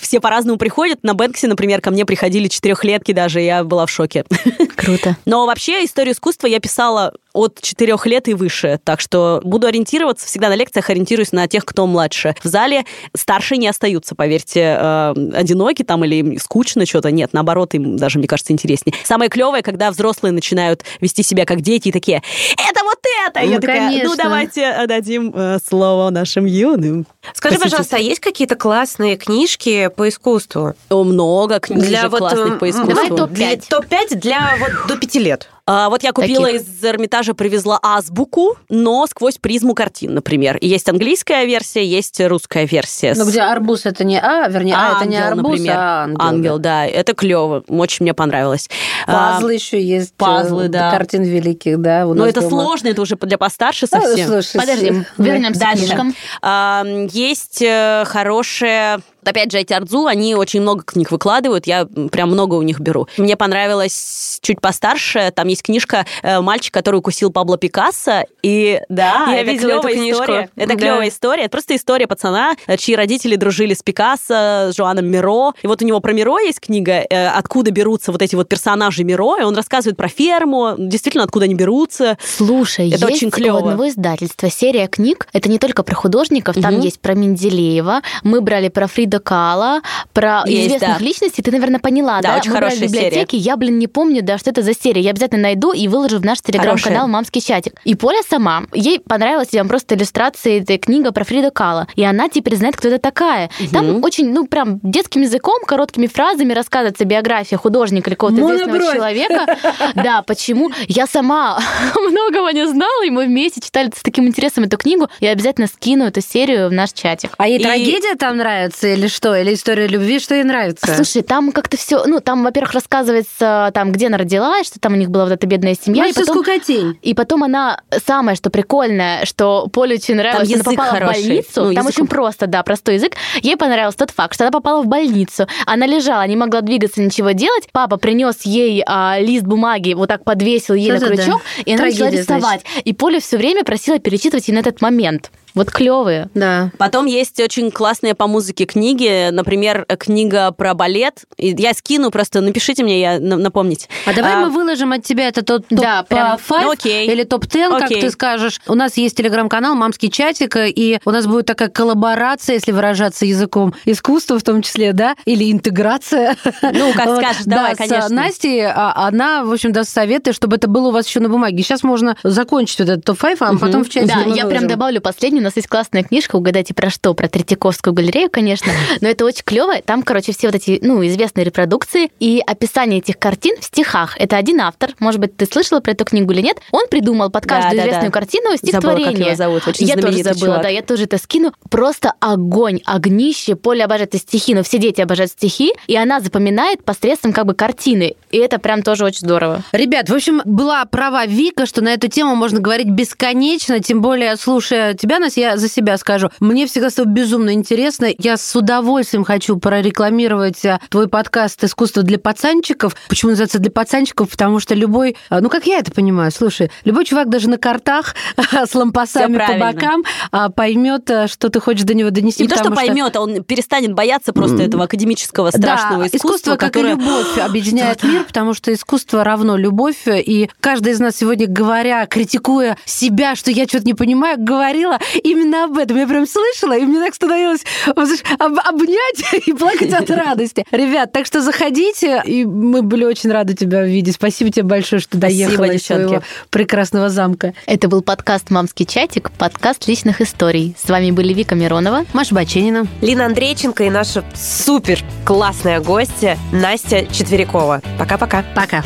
все 0.00 0.20
по-разному 0.20 0.58
приходят. 0.58 1.02
На 1.02 1.14
Бэнксе, 1.14 1.48
например, 1.48 1.80
ко 1.80 1.90
мне 1.90 2.04
приходили 2.06 2.48
четырехлетки 2.48 3.12
даже, 3.12 3.40
я 3.40 3.64
была 3.64 3.86
в 3.86 3.90
шоке. 3.90 4.24
Круто. 4.76 5.16
Но 5.24 5.46
вообще 5.46 5.84
историю 5.84 6.14
искусства 6.14 6.46
я 6.46 6.60
писала 6.60 7.12
от 7.36 7.60
четырех 7.60 8.06
лет 8.06 8.28
и 8.28 8.34
выше, 8.34 8.80
так 8.82 9.00
что 9.00 9.40
буду 9.44 9.66
ориентироваться, 9.66 10.26
всегда 10.26 10.48
на 10.48 10.54
лекциях 10.54 10.88
ориентируюсь 10.88 11.32
на 11.32 11.46
тех, 11.46 11.66
кто 11.66 11.86
младше. 11.86 12.34
В 12.42 12.48
зале 12.48 12.84
старшие 13.14 13.58
не 13.58 13.68
остаются, 13.68 14.14
поверьте, 14.14 14.76
э, 14.78 15.14
одиноки 15.34 15.82
там 15.82 16.04
или 16.04 16.16
им 16.16 16.38
скучно 16.38 16.86
что-то, 16.86 17.10
нет, 17.10 17.34
наоборот, 17.34 17.74
им 17.74 17.96
даже, 17.98 18.18
мне 18.18 18.26
кажется, 18.26 18.54
интереснее. 18.54 18.94
Самое 19.04 19.28
клевое, 19.28 19.62
когда 19.62 19.90
взрослые 19.90 20.32
начинают 20.32 20.84
вести 21.00 21.22
себя 21.22 21.44
как 21.44 21.55
дети 21.60 21.88
и 21.88 21.92
такие, 21.92 22.22
это 22.56 22.80
вот 22.84 22.98
это! 23.26 23.40
Ну, 23.40 23.52
я 23.52 23.60
такая, 23.60 23.88
конечно. 23.88 24.08
ну 24.08 24.16
давайте 24.16 24.86
дадим 24.86 25.32
э, 25.34 25.58
слово 25.66 26.10
нашим 26.10 26.44
юным. 26.46 27.06
Скажи, 27.34 27.56
посетителям». 27.56 27.62
пожалуйста, 27.62 27.96
а 27.96 27.98
есть 28.00 28.20
какие-то 28.20 28.56
классные 28.56 29.16
книжки 29.16 29.90
по 29.96 30.08
искусству? 30.08 30.74
О, 30.88 31.04
много 31.04 31.60
книжек 31.60 32.10
вот, 32.10 32.18
классных 32.18 32.54
э, 32.54 32.58
по 32.58 32.70
искусству. 32.70 32.94
давай 32.94 33.08
топ- 33.08 33.30
Для, 33.30 33.56
Топ-пять. 33.56 33.68
топ-5 33.68 34.14
для 34.20 34.56
вот 34.60 34.86
до 34.88 34.96
пяти 34.96 35.18
лет. 35.18 35.48
А, 35.68 35.88
вот 35.90 36.04
я 36.04 36.12
купила 36.12 36.46
Таких. 36.46 36.60
из 36.60 36.84
Эрмитажа, 36.84 37.34
привезла 37.34 37.80
азбуку, 37.82 38.56
но 38.68 39.04
сквозь 39.08 39.38
призму 39.38 39.74
картин, 39.74 40.14
например. 40.14 40.56
И 40.58 40.68
есть 40.68 40.88
английская 40.88 41.44
версия, 41.44 41.84
есть 41.84 42.20
русская 42.20 42.66
версия. 42.66 43.14
Ну, 43.16 43.24
с- 43.24 43.28
где 43.30 43.40
арбуз 43.40 43.84
это 43.84 44.04
не 44.04 44.20
А, 44.20 44.46
вернее, 44.48 44.76
А, 44.78 44.96
это 45.00 45.08
не 45.08 45.16
арбуз, 45.16 45.50
например. 45.58 45.74
а 45.76 46.02
ангел. 46.04 46.20
Ангел, 46.20 46.58
да. 46.58 46.82
да. 46.82 46.86
Это 46.86 47.14
клево. 47.14 47.64
Очень 47.66 48.04
мне 48.04 48.14
понравилось. 48.14 48.70
А, 49.08 49.32
Пазлы 49.34 49.54
еще 49.54 49.82
есть. 49.82 50.14
пазлы, 50.14 50.66
э, 50.66 50.68
да. 50.68 50.90
Картин 50.92 51.24
великих, 51.24 51.80
да. 51.80 52.04
Но 52.06 52.14
нас 52.14 52.28
это 52.28 52.42
дома. 52.42 52.50
сложно, 52.62 52.88
это 52.88 53.02
уже 53.02 53.16
для 53.16 53.36
постарше 53.36 53.86
А, 53.90 54.00
совсем. 54.00 54.28
слушай, 54.28 54.60
Подожди, 54.60 54.92
вернемся 55.18 55.58
к 55.60 55.62
Дальше. 55.64 55.84
книжкам. 55.86 56.14
А, 56.42 56.84
Есть 57.10 57.60
э, 57.62 58.04
хорошие... 58.06 59.00
Опять 59.26 59.50
же, 59.50 59.58
эти 59.58 59.72
Ардзу, 59.72 60.06
они 60.06 60.34
очень 60.34 60.60
много 60.60 60.84
книг 60.84 61.10
выкладывают, 61.10 61.66
я 61.66 61.86
прям 62.12 62.30
много 62.30 62.54
у 62.54 62.62
них 62.62 62.78
беру. 62.80 63.08
Мне 63.16 63.36
понравилось 63.36 64.38
чуть 64.40 64.60
постарше, 64.60 65.32
там 65.34 65.48
есть 65.48 65.62
книжка 65.62 66.06
э, 66.22 66.40
«Мальчик, 66.40 66.72
который 66.72 66.96
укусил 66.96 67.30
Пабло 67.32 67.58
Пикассо», 67.58 68.24
и 68.42 68.80
да, 68.88 69.26
Я 69.28 69.40
это 69.40 69.50
видела 69.50 69.70
эту 69.78 69.88
книжку. 69.88 70.22
история. 70.22 70.50
Это 70.56 70.68
Да. 70.70 70.76
клевая 70.76 71.08
история, 71.08 71.42
это 71.42 71.50
просто 71.50 71.74
история 71.76 72.06
пацана, 72.06 72.54
э, 72.66 72.76
чьи 72.76 72.94
родители 72.94 73.36
дружили 73.36 73.74
с 73.74 73.82
Пикассо, 73.82 74.70
с 74.72 74.76
Жуаном 74.76 75.06
Миро, 75.06 75.52
и 75.62 75.66
вот 75.66 75.82
у 75.82 75.84
него 75.84 76.00
про 76.00 76.12
Миро 76.12 76.38
есть 76.38 76.60
книга, 76.60 77.04
э, 77.08 77.28
откуда 77.28 77.70
берутся 77.72 78.12
вот 78.12 78.22
эти 78.22 78.36
вот 78.36 78.48
персонажи 78.48 79.02
Миро, 79.04 79.38
и 79.40 79.42
он 79.42 79.56
рассказывает 79.56 79.96
про 79.96 80.08
ферму, 80.08 80.74
действительно, 80.78 81.24
откуда 81.24 81.46
они 81.46 81.54
берутся. 81.54 82.16
Слушай, 82.24 82.90
Это 82.90 83.06
есть 83.08 83.16
очень 83.16 83.28
у 83.28 83.30
клёво. 83.32 83.58
одного 83.58 83.88
издательства 83.88 84.50
серия 84.50 84.86
книг. 84.86 85.26
Это 85.32 85.48
не 85.48 85.58
только 85.58 85.82
про 85.82 85.94
художников, 85.96 86.54
там 86.60 86.74
Мгм. 86.74 86.82
есть 86.82 87.00
про 87.00 87.14
Менделеева. 87.14 88.02
Мы 88.22 88.40
брали 88.40 88.68
про 88.68 88.86
Фрида 88.86 89.15
Кала, 89.20 89.80
про 90.12 90.42
Есть, 90.46 90.66
известных 90.68 90.98
да. 90.98 91.04
личностей. 91.04 91.42
Ты, 91.42 91.50
наверное, 91.52 91.80
поняла, 91.80 92.20
Да, 92.20 92.32
да? 92.32 92.36
очень 92.38 92.50
Мы 92.50 92.56
хорошая 92.56 92.88
серия. 92.88 92.92
библиотеке. 93.10 93.36
Я, 93.36 93.56
блин, 93.56 93.78
не 93.78 93.86
помню, 93.86 94.22
да, 94.22 94.38
что 94.38 94.50
это 94.50 94.62
за 94.62 94.74
серия. 94.74 95.00
Я 95.00 95.10
обязательно 95.10 95.42
найду 95.42 95.72
и 95.72 95.88
выложу 95.88 96.18
в 96.18 96.24
наш 96.24 96.40
телеграм-канал. 96.40 97.08
«Мамский 97.08 97.40
чатик». 97.40 97.74
И 97.84 97.94
Поля 97.94 98.20
сама, 98.28 98.64
ей 98.72 99.00
понравилась 99.00 99.48
я 99.52 99.64
просто 99.64 99.94
иллюстрация 99.94 100.60
этой 100.60 100.78
книга 100.78 101.12
про 101.12 101.24
Фрида 101.24 101.50
Кала. 101.50 101.86
И 101.96 102.04
она 102.04 102.28
теперь 102.28 102.56
знает, 102.56 102.76
кто 102.76 102.88
это 102.88 102.98
такая. 102.98 103.50
Там 103.72 104.02
очень, 104.04 104.32
ну, 104.32 104.46
прям 104.46 104.80
детским 104.82 105.22
языком, 105.22 105.60
короткими 105.66 106.06
фразами 106.06 106.52
рассказывается 106.52 107.04
биография 107.04 107.58
художника 107.58 108.10
или 108.10 108.14
какого-то 108.14 108.40
известного 108.40 108.68
Монобровь. 108.72 108.94
человека. 108.94 109.46
Да, 109.94 110.22
почему? 110.22 110.70
Я 110.88 111.06
сама 111.06 111.58
многого 111.94 112.52
не 112.52 112.66
знала, 112.66 113.04
и 113.04 113.10
мы 113.10 113.26
вместе 113.26 113.60
читали 113.60 113.90
с 113.96 114.02
таким 114.02 114.26
интересом 114.26 114.64
эту 114.64 114.76
книгу. 114.76 115.08
Я 115.20 115.30
обязательно 115.30 115.66
скину 115.66 116.04
эту 116.04 116.20
серию 116.20 116.68
в 116.68 116.72
наш 116.72 116.92
чатик. 116.92 117.30
А 117.38 117.48
ей 117.48 117.58
трагедия 117.62 118.14
там 118.16 118.36
нравится 118.36 118.88
или 118.88 119.05
что? 119.08 119.34
Или 119.36 119.54
история 119.54 119.86
любви, 119.86 120.18
что 120.18 120.34
ей 120.34 120.44
нравится? 120.44 120.86
Слушай, 120.94 121.22
там 121.22 121.52
как-то 121.52 121.76
все, 121.76 122.04
ну, 122.06 122.20
там, 122.20 122.42
во-первых, 122.44 122.72
рассказывается, 122.72 123.70
там, 123.74 123.92
где 123.92 124.08
она 124.08 124.18
родилась, 124.18 124.66
что 124.66 124.78
там 124.80 124.94
у 124.94 124.96
них 124.96 125.10
была 125.10 125.24
вот 125.24 125.32
эта 125.32 125.46
бедная 125.46 125.74
семья. 125.80 126.04
ну, 126.04 126.10
и 126.10 126.12
потом- 126.12 126.34
скукотень. 126.34 126.98
И 127.02 127.14
потом 127.14 127.44
она, 127.44 127.80
самое 128.06 128.36
что 128.36 128.50
прикольное, 128.50 129.24
что 129.24 129.68
Поле 129.68 129.96
очень 129.96 130.16
нравилось, 130.16 130.48
Там 130.50 130.60
она 130.60 130.64
попала 130.64 130.90
хороший. 130.90 131.22
в 131.22 131.26
больницу. 131.26 131.64
Ну, 131.64 131.74
там 131.74 131.84
язык- 131.86 131.88
очень 131.88 132.06
просто, 132.06 132.46
да, 132.46 132.62
простой 132.62 132.94
язык. 132.94 133.12
Ей 133.42 133.56
понравился 133.56 133.98
тот 133.98 134.10
факт, 134.10 134.34
что 134.34 134.44
она 134.44 134.50
попала 134.50 134.82
в 134.82 134.86
больницу. 134.86 135.46
Она 135.66 135.86
лежала, 135.86 136.26
не 136.26 136.36
могла 136.36 136.60
двигаться, 136.60 137.00
ничего 137.00 137.30
делать. 137.32 137.68
Папа 137.72 137.96
принес 137.96 138.42
ей 138.42 138.82
а, 138.86 139.18
лист 139.20 139.44
бумаги, 139.44 139.94
вот 139.94 140.08
так 140.08 140.24
подвесил 140.24 140.74
ей 140.74 140.92
на 140.92 140.98
Да-да-да. 140.98 141.22
крючок, 141.22 141.42
и 141.64 141.72
она 141.74 141.84
начала 141.84 142.10
рисовать. 142.10 142.64
И 142.84 142.92
Поля 142.92 143.20
все 143.20 143.36
время 143.36 143.64
просила 143.64 143.98
перечитывать 143.98 144.48
ей 144.48 144.54
на 144.54 144.60
этот 144.60 144.80
момент. 144.80 145.30
Вот 145.56 145.70
клевые. 145.70 146.28
Да. 146.34 146.70
Потом 146.78 147.06
есть 147.06 147.40
очень 147.40 147.70
классные 147.70 148.14
по 148.14 148.26
музыке 148.26 148.66
книги, 148.66 149.30
например, 149.30 149.86
книга 149.98 150.52
про 150.52 150.74
балет. 150.74 151.24
Я 151.38 151.72
скину, 151.72 152.10
просто 152.10 152.42
напишите 152.42 152.84
мне, 152.84 153.00
я 153.00 153.18
на- 153.18 153.36
напомнить. 153.38 153.88
А 154.04 154.12
давай 154.12 154.34
А, 154.34 154.36
мы 154.36 154.50
выложим 154.50 154.92
от 154.92 155.02
тебя 155.02 155.26
это 155.28 155.42
тот 155.42 155.66
топ 155.66 155.80
Да, 155.80 156.02
прям- 156.02 156.36
5 156.38 156.62
ну, 156.62 156.70
окей. 156.72 157.08
или 157.10 157.24
топ-10, 157.24 157.78
как 157.80 157.88
ты 157.88 158.10
скажешь. 158.10 158.60
У 158.68 158.74
нас 158.74 158.98
есть 158.98 159.16
телеграм-канал 159.16 159.74
«Мамский 159.74 160.10
чатик», 160.10 160.56
и 160.58 161.00
у 161.06 161.10
нас 161.10 161.26
будет 161.26 161.46
такая 161.46 161.70
коллаборация, 161.70 162.54
если 162.54 162.72
выражаться 162.72 163.24
языком 163.24 163.74
искусства 163.86 164.38
в 164.38 164.42
том 164.42 164.60
числе, 164.60 164.92
да, 164.92 165.16
или 165.24 165.50
интеграция. 165.50 166.36
Ну, 166.60 166.92
как 166.92 167.06
Вот, 167.06 167.16
скажешь, 167.22 167.44
да, 167.46 167.56
давай, 167.56 167.74
с 167.74 167.78
конечно. 167.78 168.14
Настей, 168.14 168.66
а, 168.66 168.92
она, 169.08 169.42
в 169.44 169.50
общем, 169.52 169.72
даст 169.72 169.90
советы, 169.90 170.34
чтобы 170.34 170.56
это 170.56 170.68
было 170.68 170.88
у 170.88 170.90
вас 170.90 171.06
еще 171.06 171.20
на 171.20 171.30
бумаге. 171.30 171.62
Сейчас 171.62 171.82
можно 171.82 172.14
закончить 172.22 172.78
вот 172.80 172.90
этот 172.90 173.04
топ-5, 173.06 173.36
а 173.40 173.56
потом 173.56 173.84
в 173.84 173.88
чате 173.88 174.06
Да, 174.06 174.20
я 174.26 174.44
прям 174.46 174.68
добавлю 174.68 175.00
последнюю 175.00 175.45
нас 175.46 175.56
есть 175.56 175.68
классная 175.68 176.02
книжка, 176.02 176.36
угадайте 176.36 176.74
про 176.74 176.90
что, 176.90 177.14
про 177.14 177.28
Третьяковскую 177.28 177.92
галерею, 177.94 178.28
конечно, 178.30 178.72
но 179.00 179.08
это 179.08 179.24
очень 179.24 179.42
клево. 179.44 179.74
Там, 179.84 180.02
короче, 180.02 180.32
все 180.32 180.48
вот 180.48 180.54
эти, 180.56 180.78
ну, 180.82 181.04
известные 181.06 181.44
репродукции 181.44 182.10
и 182.20 182.42
описание 182.46 182.98
этих 182.98 183.18
картин 183.18 183.56
в 183.60 183.64
стихах. 183.64 184.16
Это 184.18 184.36
один 184.36 184.60
автор, 184.60 184.90
может 184.98 185.20
быть, 185.20 185.36
ты 185.36 185.46
слышала 185.46 185.80
про 185.80 185.92
эту 185.92 186.04
книгу 186.04 186.32
или 186.32 186.42
нет, 186.42 186.58
он 186.72 186.86
придумал 186.88 187.30
под 187.30 187.46
каждую 187.46 187.76
Да, 187.76 187.76
да, 187.76 187.82
известную 187.82 188.10
да. 188.12 188.18
картину 188.18 188.42
Забыла, 188.44 188.58
стихотворение. 188.58 189.12
как 189.12 189.26
его 189.26 189.34
зовут, 189.36 189.68
очень 189.68 189.86
я 189.86 189.94
тоже 189.96 190.22
забыла, 190.22 190.38
чувак. 190.40 190.62
да, 190.62 190.68
я 190.68 190.82
тоже 190.82 191.04
это 191.04 191.18
скину. 191.18 191.52
Просто 191.70 192.12
огонь, 192.20 192.80
огнище. 192.84 193.56
Поля 193.56 193.84
обожает 193.84 194.14
эти 194.14 194.22
стихи, 194.22 194.54
но 194.54 194.62
все 194.62 194.78
дети 194.78 195.00
обожают 195.00 195.32
стихи, 195.32 195.72
и 195.86 195.96
она 195.96 196.20
запоминает 196.20 196.84
посредством 196.84 197.32
как 197.32 197.46
бы 197.46 197.54
картины. 197.54 198.14
И 198.30 198.38
это 198.38 198.58
прям 198.58 198.82
тоже 198.82 199.04
очень 199.04 199.20
здорово. 199.20 199.62
Ребят, 199.72 200.08
в 200.08 200.14
общем, 200.14 200.42
была 200.44 200.84
права 200.84 201.26
Вика, 201.26 201.66
что 201.66 201.80
на 201.82 201.94
эту 201.94 202.08
тему 202.08 202.34
можно 202.34 202.60
говорить 202.60 202.88
бесконечно, 202.88 203.80
тем 203.80 204.00
более, 204.02 204.36
слушая 204.36 204.94
тебя, 204.94 205.18
Настя, 205.18 205.35
я 205.36 205.56
за 205.56 205.68
себя 205.68 205.98
скажу. 205.98 206.30
Мне 206.40 206.66
всегда 206.66 206.90
стало 206.90 207.06
безумно 207.06 207.52
интересно. 207.52 208.08
Я 208.18 208.36
с 208.36 208.56
удовольствием 208.56 209.24
хочу 209.24 209.58
прорекламировать 209.58 210.64
а, 210.64 210.80
твой 210.88 211.08
подкаст 211.08 211.62
«Искусство 211.64 212.02
для 212.02 212.18
пацанчиков». 212.18 212.96
Почему 213.08 213.30
называется 213.30 213.58
«для 213.58 213.70
пацанчиков»? 213.70 214.30
Потому 214.30 214.60
что 214.60 214.74
любой, 214.74 215.16
а, 215.28 215.40
ну, 215.40 215.48
как 215.48 215.66
я 215.66 215.78
это 215.78 215.92
понимаю, 215.92 216.30
слушай, 216.30 216.70
любой 216.84 217.04
чувак 217.04 217.28
даже 217.28 217.48
на 217.48 217.58
картах 217.58 218.14
с 218.52 218.74
лампасами 218.74 219.38
по 219.38 219.54
бокам 219.58 220.04
а, 220.32 220.50
поймет, 220.50 221.10
а, 221.10 221.28
что 221.28 221.48
ты 221.48 221.60
хочешь 221.60 221.84
до 221.84 221.94
него 221.94 222.10
донести. 222.10 222.42
Не 222.42 222.48
то, 222.48 222.56
что 222.56 222.70
поймет, 222.70 223.16
а 223.16 223.20
он 223.20 223.42
перестанет 223.44 223.92
бояться 223.92 224.32
просто 224.32 224.62
этого 224.62 224.84
академического 224.84 225.50
страшного 225.50 226.08
да, 226.08 226.16
искусства, 226.16 226.56
как 226.56 226.72
которое... 226.72 226.94
и 226.94 226.96
любовь, 226.96 227.38
объединяет 227.42 228.02
мир, 228.02 228.24
потому 228.24 228.54
что 228.54 228.72
искусство 228.72 229.24
равно 229.24 229.56
любовь. 229.56 230.06
И 230.06 230.50
каждый 230.60 230.92
из 230.92 231.00
нас 231.00 231.16
сегодня, 231.16 231.46
говоря, 231.46 232.06
критикуя 232.06 232.76
себя, 232.84 233.34
что 233.36 233.50
я 233.50 233.66
что-то 233.66 233.84
не 233.84 233.94
понимаю, 233.94 234.36
говорила 234.38 234.98
именно 235.30 235.64
об 235.64 235.76
этом. 235.78 235.96
Я 235.96 236.06
прям 236.06 236.26
слышала, 236.26 236.76
и 236.76 236.82
мне 236.84 237.00
так 237.00 237.14
становилось 237.14 237.62
вот, 237.86 238.06
знаешь, 238.06 238.22
об- 238.38 238.58
обнять 238.58 239.24
и 239.46 239.52
плакать 239.52 239.92
от 239.92 240.10
радости. 240.10 240.64
Ребят, 240.70 241.12
так 241.12 241.26
что 241.26 241.40
заходите, 241.40 242.22
и 242.24 242.44
мы 242.44 242.82
были 242.82 243.04
очень 243.04 243.30
рады 243.30 243.54
тебя 243.54 243.82
видеть. 243.84 244.14
Спасибо 244.14 244.50
тебе 244.50 244.62
большое, 244.64 245.00
что 245.00 245.16
Спасибо, 245.18 245.48
доехала 245.48 245.64
из 245.66 245.80
девчонки. 245.82 246.06
своего 246.08 246.22
прекрасного 246.50 247.08
замка. 247.08 247.54
Это 247.66 247.88
был 247.88 248.02
подкаст 248.02 248.50
«Мамский 248.50 248.86
чатик», 248.86 249.30
подкаст 249.30 249.86
личных 249.88 250.20
историй. 250.20 250.74
С 250.82 250.88
вами 250.88 251.10
были 251.10 251.32
Вика 251.32 251.54
Миронова. 251.54 252.04
Маша 252.12 252.34
Баченина. 252.34 252.86
Лина 253.00 253.26
Андрейченко 253.26 253.84
и 253.84 253.90
наша 253.90 254.24
супер 254.34 255.00
классная 255.24 255.80
гостья 255.80 256.38
Настя 256.52 257.06
Четверякова. 257.06 257.82
Пока-пока. 257.98 258.44
Пока. 258.54 258.84